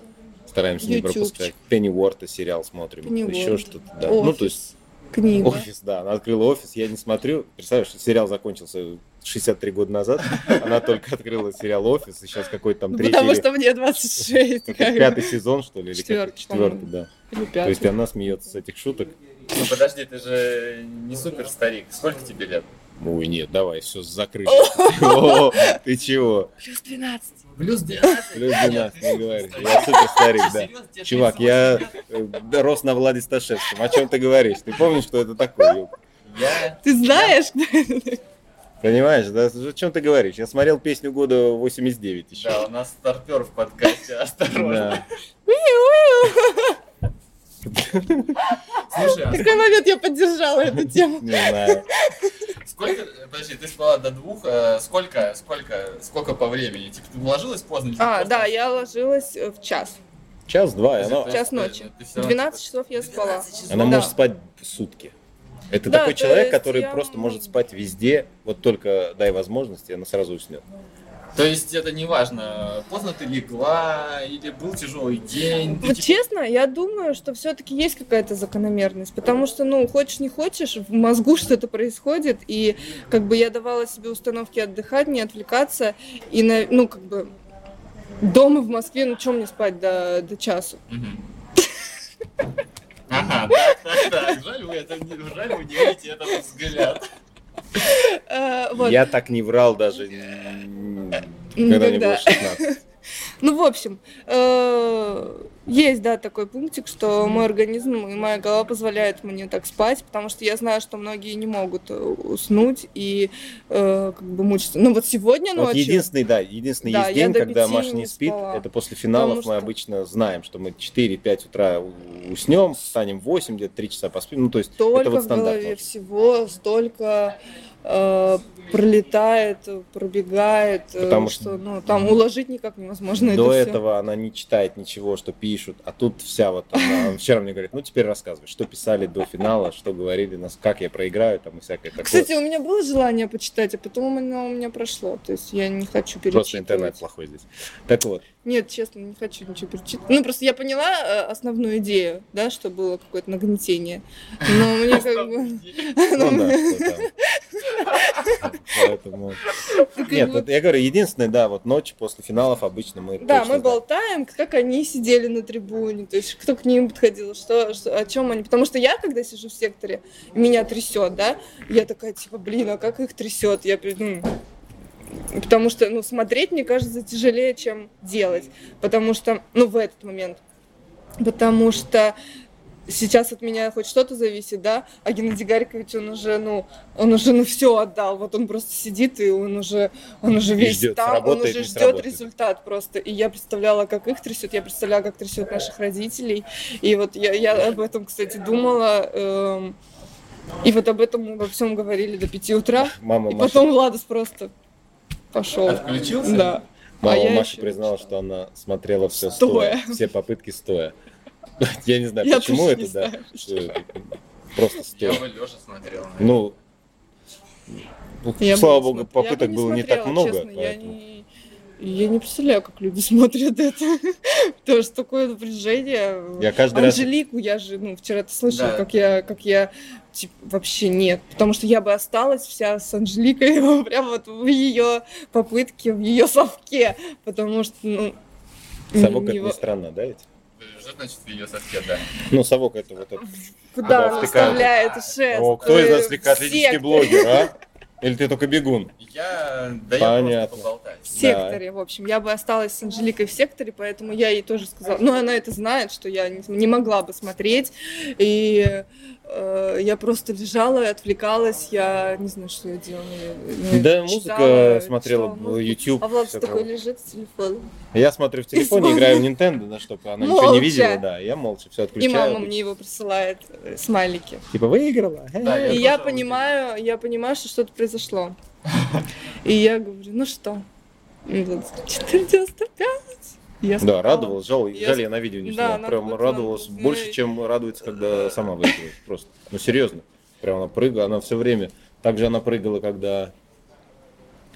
Стараемся 0.48 0.88
YouTube. 0.88 1.06
не 1.06 1.14
пропускать. 1.14 1.54
Пенни 1.70 1.88
Уорта 1.88 2.28
сериал 2.28 2.66
смотрим, 2.66 3.06
Penny 3.06 3.34
еще 3.34 3.58
что-то. 3.58 3.80
Да. 4.02 4.10
Ну, 4.10 4.34
то 4.34 4.44
есть 4.44 4.76
Книга. 5.12 5.48
Офис, 5.48 5.82
да. 5.82 6.02
Она 6.02 6.14
открыла 6.14 6.46
офис, 6.46 6.76
я 6.76 6.88
не 6.88 6.98
смотрю. 6.98 7.46
Представляешь, 7.56 7.94
сериал 7.98 8.28
закончился 8.28 8.98
63 9.24 9.72
года 9.72 9.92
назад. 9.92 10.22
Она 10.48 10.80
только 10.80 11.16
открыла 11.16 11.52
сериал 11.54 11.86
«Офис», 11.86 12.24
и 12.24 12.28
сейчас 12.28 12.48
какой-то 12.48 12.82
там 12.82 12.96
третий... 12.96 13.14
Потому 13.14 13.36
что 13.36 13.52
мне 13.52 13.74
26. 13.74 14.66
Пятый 14.78 15.24
сезон, 15.24 15.64
что 15.64 15.82
ли? 15.82 15.94
Четвертый. 15.94 16.38
Четвертый, 16.40 16.86
да. 16.90 17.08
Или 17.32 17.46
пятый. 17.46 17.64
То 17.64 17.70
есть 17.70 17.86
она 17.86 18.08
смеется 18.08 18.50
с 18.50 18.56
этих 18.56 18.78
шуток. 18.78 19.10
Ну 19.50 19.66
подожди, 19.70 20.06
ты 20.06 20.18
же 20.18 20.86
не 21.08 21.16
супер 21.16 21.48
старик. 21.48 21.86
Сколько 21.90 22.24
тебе 22.24 22.46
лет? 22.46 22.64
Ой, 23.06 23.28
нет, 23.28 23.52
давай, 23.52 23.82
все 23.82 24.02
закрыли. 24.04 24.48
О, 25.02 25.52
ты 25.84 25.98
чего? 25.98 26.52
Плюс 26.64 26.82
12. 26.82 27.34
Плюс 27.62 27.82
12. 27.82 28.34
Плюс 28.34 28.54
12, 28.66 29.02
не 29.04 29.18
говори. 29.18 29.52
Я 29.60 29.82
супер 29.82 30.10
старик, 30.10 30.42
да. 30.52 31.04
Чувак, 31.04 31.40
я 31.40 31.80
э, 32.10 32.62
рос 32.62 32.82
на 32.82 32.96
Владе 32.96 33.22
Сташевском. 33.22 33.84
О 33.84 33.88
чем 33.88 34.10
ты 34.10 34.18
говоришь? 34.18 34.58
Ты 34.66 34.74
помнишь, 34.74 35.04
что 35.04 35.22
это 35.22 35.36
такое? 35.36 35.88
Ты 36.84 36.96
знаешь? 36.96 37.52
Понимаешь, 38.82 39.28
да? 39.28 39.46
О 39.46 39.74
чем 39.74 39.92
ты 39.92 40.02
говоришь? 40.02 40.36
Я 40.36 40.48
смотрел 40.48 40.80
песню 40.80 41.12
года 41.12 41.52
89 41.52 42.32
еще. 42.32 42.50
Да, 42.50 42.66
у 42.66 42.70
нас 42.72 42.90
стартер 42.90 43.44
в 43.44 43.52
подкасте. 43.52 44.16
Осторожно. 44.16 45.06
Слушай, 47.62 49.24
а... 49.24 49.32
В 49.32 49.38
какой 49.38 49.56
момент 49.56 49.88
я 49.88 49.98
поддержала 49.98 50.62
эту 50.62 50.88
тему? 50.88 51.20
Не 51.22 51.32
знаю. 51.32 51.84
Сколько, 52.66 53.06
подожди, 53.30 53.56
ты 53.56 53.68
спала 53.68 53.98
до 53.98 54.12
двух, 54.12 54.44
э, 54.44 54.80
сколько, 54.80 55.34
сколько, 55.36 55.90
сколько 56.02 56.34
по 56.34 56.48
времени? 56.48 56.90
Типа 56.90 57.08
ты 57.14 57.20
ложилась 57.20 57.62
поздно? 57.62 57.94
А, 58.00 58.24
да, 58.24 58.46
я 58.46 58.72
ложилась 58.72 59.36
э, 59.36 59.52
в 59.52 59.62
час. 59.62 59.98
Час-два, 60.48 61.02
она... 61.02 61.32
Час 61.32 61.52
ночи. 61.52 61.92
12 62.16 62.64
часов 62.64 62.88
я 62.90 63.02
спала. 63.02 63.44
Она 63.70 63.86
может 63.86 64.10
спать 64.10 64.34
сутки. 64.62 65.12
Это 65.70 65.90
да, 65.90 66.00
такой 66.00 66.16
человек, 66.16 66.52
который 66.52 66.82
я... 66.82 66.90
просто 66.90 67.18
может 67.18 67.44
спать 67.44 67.72
везде, 67.72 68.26
вот 68.44 68.62
только 68.62 69.14
дай 69.18 69.32
возможности, 69.32 69.94
она 69.94 70.06
сразу 70.06 70.34
уснет. 70.34 70.64
То 71.36 71.46
есть 71.46 71.74
это 71.74 71.92
не 71.92 72.06
важно, 72.06 72.84
поздно 72.90 73.14
ты 73.18 73.26
легла 73.26 74.22
или 74.24 74.50
был 74.50 74.74
тяжелый 74.74 75.18
день. 75.18 75.76
Вот 75.76 75.96
типа... 75.96 76.02
честно, 76.02 76.40
я 76.40 76.68
думаю, 76.68 77.16
что 77.16 77.34
все-таки 77.34 77.74
есть 77.76 77.98
какая-то 77.98 78.36
закономерность, 78.36 79.14
потому 79.14 79.48
что, 79.48 79.64
ну, 79.64 79.88
хочешь 79.88 80.20
не 80.20 80.30
хочешь, 80.30 80.76
в 80.76 80.92
мозгу 80.92 81.38
что-то 81.42 81.68
происходит, 81.68 82.40
и 82.48 82.76
как 83.10 83.24
бы 83.24 83.38
я 83.38 83.50
давала 83.50 83.88
себе 83.88 84.10
установки 84.10 84.60
отдыхать, 84.60 85.08
не 85.08 85.22
отвлекаться, 85.22 85.96
и, 86.32 86.44
на, 86.44 86.66
ну, 86.70 86.88
как 86.88 87.02
бы 87.02 87.30
дома 88.22 88.62
в 88.62 88.68
Москве, 88.68 89.06
ну, 89.06 89.16
чем 89.16 89.38
мне 89.38 89.48
спать 89.48 89.80
до, 89.80 90.22
до 90.22 90.36
часу? 90.38 90.78
Ага, 93.14 93.50
так, 93.50 93.78
так, 93.84 94.10
так, 94.10 94.44
жаль 94.44 94.64
вы, 94.64 94.76
это, 94.76 94.96
жаль 95.36 95.54
вы 95.54 95.66
не 95.66 95.76
видите 95.76 96.12
этот 96.12 96.46
взгляд. 96.46 97.10
Э, 98.28 98.68
я 98.90 99.06
так 99.06 99.30
не 99.30 99.42
врал 99.42 99.76
даже, 99.76 100.08
когда 100.08 101.88
мне 101.88 102.00
было 102.00 102.18
16. 102.18 102.80
Ну, 103.42 103.58
в 103.58 103.62
общем, 103.64 104.00
э, 104.28 105.38
есть, 105.68 106.02
да, 106.02 106.18
такой 106.18 106.48
пунктик, 106.48 106.88
что 106.88 107.28
мой 107.28 107.46
организм 107.46 107.94
и 108.08 108.16
моя 108.16 108.40
голова 108.40 108.64
позволяют 108.64 109.24
мне 109.24 109.48
так 109.48 109.66
спать, 109.66 110.04
потому 110.04 110.30
что 110.30 110.44
я 110.44 110.58
знаю, 110.58 110.82
что 110.82 110.98
многие 110.98 111.34
не 111.34 111.46
могут 111.46 111.90
э, 111.90 111.96
уснуть 111.96 112.88
и 112.96 113.30
э, 113.70 114.14
как 114.16 114.28
бы 114.28 114.44
мучиться. 114.44 114.80
Ну, 114.80 114.94
вот 114.94 115.06
сегодня 115.06 115.54
ночью... 115.54 115.68
Вот 115.68 115.76
единственный, 115.76 116.24
да, 116.24 116.40
единственный 116.40 116.94
да, 116.94 117.10
есть 117.10 117.16
день, 117.16 117.34
когда 117.34 117.68
Маша 117.68 117.96
не 117.96 118.06
спит, 118.08 118.30
спала, 118.30 118.58
это 118.58 118.70
после 118.70 118.98
финалов 118.98 119.46
мы 119.46 119.56
обычно 119.56 120.06
знаем, 120.06 120.44
что 120.44 120.58
мы 120.58 120.70
4-5 120.72 121.46
утра 121.46 121.82
уснем, 122.30 122.74
встанем 122.74 123.20
в 123.20 123.24
8, 123.24 123.56
где-то 123.56 123.76
3 123.76 123.90
часа 123.90 124.10
поспим, 124.10 124.44
ну, 124.44 124.50
то 124.50 124.58
есть 124.58 124.76
Только 124.78 125.02
это 125.02 125.10
вот 125.12 125.24
стандарт. 125.24 125.58
в 125.58 125.60
голове 125.60 125.76
всего, 125.76 126.48
столько 126.48 127.38
Э, 127.84 128.38
пролетает, 128.72 129.58
пробегает, 129.94 130.84
э, 130.94 131.04
Потому 131.04 131.30
что 131.30 131.58
ну, 131.58 131.82
там 131.82 132.08
уложить 132.08 132.50
никак 132.50 132.78
невозможно. 132.78 133.36
До 133.36 133.52
это 133.52 133.70
этого 133.70 134.00
она 134.00 134.16
не 134.16 134.34
читает 134.34 134.78
ничего, 134.78 135.18
что 135.18 135.32
пишут, 135.34 135.78
а 135.84 135.92
тут 135.92 136.22
вся 136.22 136.52
вот 136.52 136.66
она, 136.72 137.18
вчера 137.18 137.42
мне 137.42 137.52
говорит, 137.52 137.74
ну 137.74 137.82
теперь 137.82 138.06
рассказывай, 138.06 138.48
что 138.48 138.66
писали 138.66 139.06
до 139.06 139.26
финала, 139.26 139.72
что 139.72 139.94
говорили, 139.94 140.36
нас, 140.38 140.58
как 140.62 140.82
я 140.82 140.90
проиграю, 140.90 141.40
там 141.40 141.58
и 141.58 141.62
всякое 141.62 141.90
такое. 141.90 142.06
Кстати, 142.06 142.34
у 142.34 142.42
меня 142.42 142.60
было 142.60 142.82
желание 142.82 143.28
почитать, 143.28 143.76
а 143.76 143.78
потом 143.78 144.18
оно 144.18 144.48
у 144.48 144.50
меня 144.50 144.70
прошло. 144.70 145.20
То 145.26 145.34
есть 145.34 145.54
я 145.54 145.68
не 145.68 145.86
хочу 145.86 146.20
перечитывать. 146.20 146.34
Просто 146.34 146.58
интернет 146.60 146.96
плохой 146.98 147.28
здесь. 147.28 147.42
Так 147.88 148.06
вот, 148.06 148.24
Нет, 148.46 148.70
честно, 148.70 149.00
не 149.00 149.16
хочу 149.16 149.46
ничего 149.46 149.70
перечитывать. 149.70 150.10
Ну, 150.10 150.24
просто 150.24 150.46
я 150.46 150.54
поняла 150.54 150.92
э, 150.92 151.20
основную 151.24 151.78
идею, 151.80 152.24
да, 152.34 152.50
что 152.50 152.70
было 152.70 152.98
какое-то 152.98 153.30
нагнетение. 153.30 154.02
Но 154.40 154.76
мне 154.78 155.00
как 155.00 155.28
бы... 155.28 155.60
ну 156.18 156.38
да, 156.38 156.52
что 156.52 156.92
там. 156.92 158.62
Поэтому... 158.98 159.34
Нет, 160.12 160.30
вот 160.30 160.50
я 160.50 160.62
говорю, 160.62 160.80
единственное, 160.80 161.30
да, 161.30 161.48
вот 161.48 161.66
ночь 161.66 161.96
после 161.98 162.24
финалов 162.24 162.64
обычно 162.64 163.02
мы 163.02 163.20
Да, 163.20 163.46
мы 163.46 163.60
болтаем, 163.60 164.26
как 164.26 164.54
они 164.54 164.84
сидели 164.84 165.28
на 165.28 165.42
трибуне, 165.42 166.06
то 166.06 166.18
есть 166.18 166.36
кто 166.36 166.56
к 166.56 166.66
ним 166.66 166.90
подходил, 166.90 167.34
что, 167.36 167.72
о 167.86 168.06
чем 168.06 168.32
они. 168.32 168.44
Потому 168.44 168.66
что 168.66 168.78
я, 168.78 168.98
когда 168.98 169.24
сижу 169.24 169.50
в 169.50 169.54
секторе, 169.54 170.02
меня 170.34 170.64
трясет, 170.64 171.16
да, 171.16 171.38
я 171.70 171.86
такая, 171.86 172.14
типа, 172.14 172.38
блин, 172.38 172.70
а 172.70 172.78
как 172.78 173.00
их 173.00 173.14
трясет? 173.14 173.66
Я, 173.66 173.80
ну, 173.98 174.22
потому 175.34 175.70
что, 175.70 175.90
ну, 175.90 176.04
смотреть, 176.04 176.52
мне 176.52 176.64
кажется, 176.64 177.02
тяжелее, 177.02 177.54
чем 177.54 177.90
делать. 178.02 178.46
Потому 178.82 179.14
что, 179.14 179.42
ну, 179.54 179.68
в 179.68 179.78
этот 179.78 180.04
момент. 180.04 180.38
Потому 181.24 181.72
что 181.72 182.16
сейчас 182.92 183.32
от 183.32 183.42
меня 183.42 183.72
хоть 183.72 183.86
что-то 183.88 184.16
зависит, 184.16 184.62
да, 184.62 184.86
а 185.04 185.12
Геннадий 185.12 185.46
Гарикович, 185.46 185.96
он 185.96 186.10
уже, 186.10 186.38
ну, 186.38 186.66
он 186.98 187.14
уже, 187.14 187.34
ну, 187.34 187.44
все 187.46 187.78
отдал, 187.78 188.18
вот 188.18 188.36
он 188.36 188.48
просто 188.48 188.74
сидит, 188.74 189.20
и 189.20 189.30
он 189.32 189.58
уже, 189.58 189.92
он 190.22 190.36
уже 190.36 190.56
весь 190.56 190.78
ждёт, 190.78 190.96
там, 190.96 191.26
он 191.28 191.42
уже 191.42 191.64
ждет 191.64 192.02
результат 192.04 192.64
просто, 192.64 193.00
и 193.00 193.12
я 193.12 193.30
представляла, 193.30 193.86
как 193.86 194.08
их 194.08 194.22
трясет, 194.22 194.54
я 194.54 194.62
представляла, 194.62 195.02
как 195.02 195.18
трясет 195.18 195.52
наших 195.52 195.80
родителей, 195.80 196.44
и 196.82 196.96
вот 196.96 197.16
я, 197.16 197.34
я 197.34 197.68
об 197.68 197.80
этом, 197.80 198.06
кстати, 198.06 198.38
думала, 198.38 199.10
эм, 199.14 199.76
и 200.64 200.72
вот 200.72 200.88
об 200.88 201.02
этом 201.02 201.24
мы 201.24 201.38
во 201.38 201.48
всем 201.48 201.76
говорили 201.76 202.18
до 202.18 202.28
пяти 202.28 202.54
утра, 202.54 202.90
Мама 203.02 203.32
и 203.32 203.36
потом 203.36 203.72
Владос 203.72 204.02
просто 204.02 204.50
пошел. 205.32 205.70
Отключился? 205.70 206.36
Да. 206.36 206.64
мама 207.02 207.16
а 207.16 207.18
я 207.18 207.32
Маши 207.32 207.54
ещё 207.54 207.62
признала, 207.62 207.98
что 207.98 208.20
она 208.20 208.50
смотрела 208.54 209.10
все 209.10 209.32
Стоя. 209.32 209.78
стоя, 209.82 209.94
все 209.96 210.08
попытки 210.08 210.50
стоя. 210.50 210.94
Я 211.86 212.00
не 212.00 212.08
знаю, 212.08 212.28
Я 212.28 212.38
почему 212.38 212.68
это, 212.70 212.82
да. 212.82 213.10
знаю, 213.10 213.24
что 213.36 213.56
это 213.56 213.84
Просто 214.56 214.78
Я 215.00 215.14
стоя. 215.14 215.20
бы 215.20 215.28
лежа 215.28 215.48
смотрел. 215.64 216.04
наверное. 216.04 216.20
Ну, 216.20 216.54
ну, 218.24 218.36
Я 218.40 218.58
слава 218.58 218.82
богу, 218.82 219.00
смотр- 219.00 219.04
я 219.04 219.06
попыток 219.24 219.50
не 219.50 219.56
было 219.56 219.74
не 219.74 219.84
так 219.84 220.06
много. 220.06 220.32
честно, 220.34 220.50
я, 220.52 220.76
не, 220.76 221.26
я 221.80 222.08
не 222.08 222.20
представляю, 222.20 222.62
как 222.62 222.80
люди 222.82 223.00
смотрят 223.02 223.60
это. 223.60 223.86
Потому 224.60 224.84
что 224.84 224.94
такое 224.96 225.28
напряжение. 225.30 226.22
Я 226.42 226.52
каждый 226.52 226.84
раз... 226.84 226.98
Анжелику 227.00 227.38
я 227.38 227.58
же, 227.60 227.78
ну, 227.80 227.96
вчера 227.96 228.24
ты 228.24 228.34
слышала, 228.34 228.72
Да. 228.72 228.78
как 228.78 228.94
я, 228.94 229.22
как 229.22 229.46
я, 229.46 229.72
типа, 230.12 230.34
вообще 230.44 230.90
нет. 230.90 231.22
Потому 231.32 231.54
что 231.54 231.66
я 231.66 231.80
бы 231.82 231.94
осталась 231.94 232.44
вся 232.44 232.78
с 232.80 232.94
Анжеликой 232.94 233.84
прям 233.86 234.10
вот 234.10 234.28
в 234.28 234.46
ее 234.46 235.02
попытке, 235.32 235.94
в 235.94 236.00
ее 236.02 236.28
совке. 236.28 236.96
Потому 237.24 237.64
что, 237.64 237.76
ну... 237.84 238.14
Совок 238.94 239.24
это 239.24 239.34
не 239.34 239.40
во- 239.40 239.52
странно, 239.54 239.92
да, 239.92 240.06
ведь? 240.06 240.18
Что 240.82 240.92
значит 240.94 241.18
в 241.24 241.28
ее 241.28 241.48
совке, 241.48 241.82
да? 241.88 241.98
Ну, 242.32 242.44
совок 242.44 242.76
это 242.76 242.96
вот 242.96 243.12
это. 243.12 243.22
Куда 243.76 244.10
втыкают? 244.10 244.26
вставляет 244.26 244.94
шест? 244.94 245.40
О, 245.40 245.58
кто 245.58 245.80
из 245.80 245.86
э, 245.86 245.98
нас 245.98 246.10
легкоатлетический 246.10 246.78
блогер, 246.80 247.28
а? 247.28 247.58
Или 248.02 248.16
ты 248.16 248.28
только 248.28 248.48
бегун? 248.48 248.92
Я... 248.98 249.78
Да 249.88 249.96
я 249.96 250.00
Понятно. 250.00 250.58
просто. 250.58 250.98
В 251.04 251.08
секторе, 251.08 251.72
в 251.72 251.80
общем. 251.80 252.08
Я 252.08 252.20
бы 252.20 252.32
осталась 252.32 252.74
с 252.74 252.82
Анжеликой 252.82 253.28
в 253.28 253.32
секторе, 253.32 253.72
поэтому 253.72 254.12
я 254.12 254.30
ей 254.30 254.42
тоже 254.42 254.66
сказала. 254.66 254.98
Ну, 255.00 255.14
она 255.14 255.34
это 255.36 255.52
знает, 255.52 255.92
что 255.92 256.10
я 256.10 256.28
не, 256.30 256.68
могла 256.68 257.04
бы 257.04 257.14
смотреть. 257.14 257.72
И 258.18 258.84
я 259.34 259.96
просто 259.98 260.34
лежала 260.34 260.84
и 260.84 260.88
отвлекалась. 260.88 261.70
Я 261.72 262.18
не 262.18 262.28
знаю, 262.28 262.50
что 262.50 262.70
я 262.70 262.78
делала. 262.78 263.04
Я, 263.72 263.78
я 263.78 263.82
Да, 263.82 264.08
читала, 264.08 264.08
музыка 264.08 264.84
смотрела, 264.86 265.24
читала 265.30 265.36
музыку. 265.36 265.58
YouTube. 265.60 266.04
А 266.04 266.08
Влад 266.08 266.32
такой 266.32 266.48
такое. 266.48 266.64
лежит 266.64 267.00
с 267.00 267.04
телефоном. 267.04 267.70
Я 267.94 268.12
смотрю 268.12 268.44
в 268.44 268.46
телефоне, 268.46 268.92
играю 268.94 269.18
в 269.20 269.22
Nintendo, 269.24 269.68
да, 269.70 269.80
чтобы 269.80 270.10
она 270.10 270.26
ничего 270.26 270.42
не 270.42 270.48
Молча. 270.48 270.60
видела, 270.62 270.98
да. 270.98 271.18
Я 271.20 271.36
молча 271.36 271.70
все 271.70 271.84
И 271.84 271.86
отключаю. 271.86 272.14
мама 272.34 272.40
мне 272.46 272.60
его 272.60 272.76
присылает, 272.76 273.38
э, 273.64 273.76
смайлики. 273.78 274.40
Типа, 274.52 274.68
выиграла? 274.68 275.26
Да, 275.34 275.58
я 275.58 275.68
И 275.72 275.78
я 275.78 275.98
вот 275.98 276.04
понимаю, 276.06 276.84
я 276.84 276.98
понимаю, 276.98 277.36
что 277.36 277.48
что-то 277.48 277.72
произошло. 277.74 278.36
И 279.46 279.54
я 279.54 279.80
говорю, 279.80 280.12
ну 280.12 280.26
что? 280.26 280.62
И 281.28 281.44
Влад 281.44 281.66
говорит, 281.72 281.88
495. 281.88 282.90
Я 283.62 283.80
Да, 283.80 284.02
радовалась. 284.02 284.48
Жаль, 284.48 284.72
Я 284.76 284.88
жаль, 284.88 285.02
я 285.02 285.10
на 285.10 285.20
видео 285.20 285.40
не 285.42 285.52
Да, 285.52 285.68
снял. 285.68 285.72
надо 285.80 285.88
Прям 285.88 286.08
было 286.08 286.18
радовалась 286.18 286.68
больше, 286.68 287.06
Ну, 287.08 287.12
чем 287.14 287.46
радуется, 287.46 287.84
когда 287.84 288.30
сама 288.30 288.54
выигрывает. 288.56 288.94
Просто. 289.06 289.28
Ну, 289.52 289.58
серьезно. 289.60 290.02
Прям 290.42 290.58
она 290.58 290.68
прыгала, 290.68 291.06
она 291.06 291.20
все 291.20 291.36
время. 291.38 291.70
Также 292.02 292.26
она 292.26 292.40
прыгала, 292.40 292.80
когда 292.80 293.32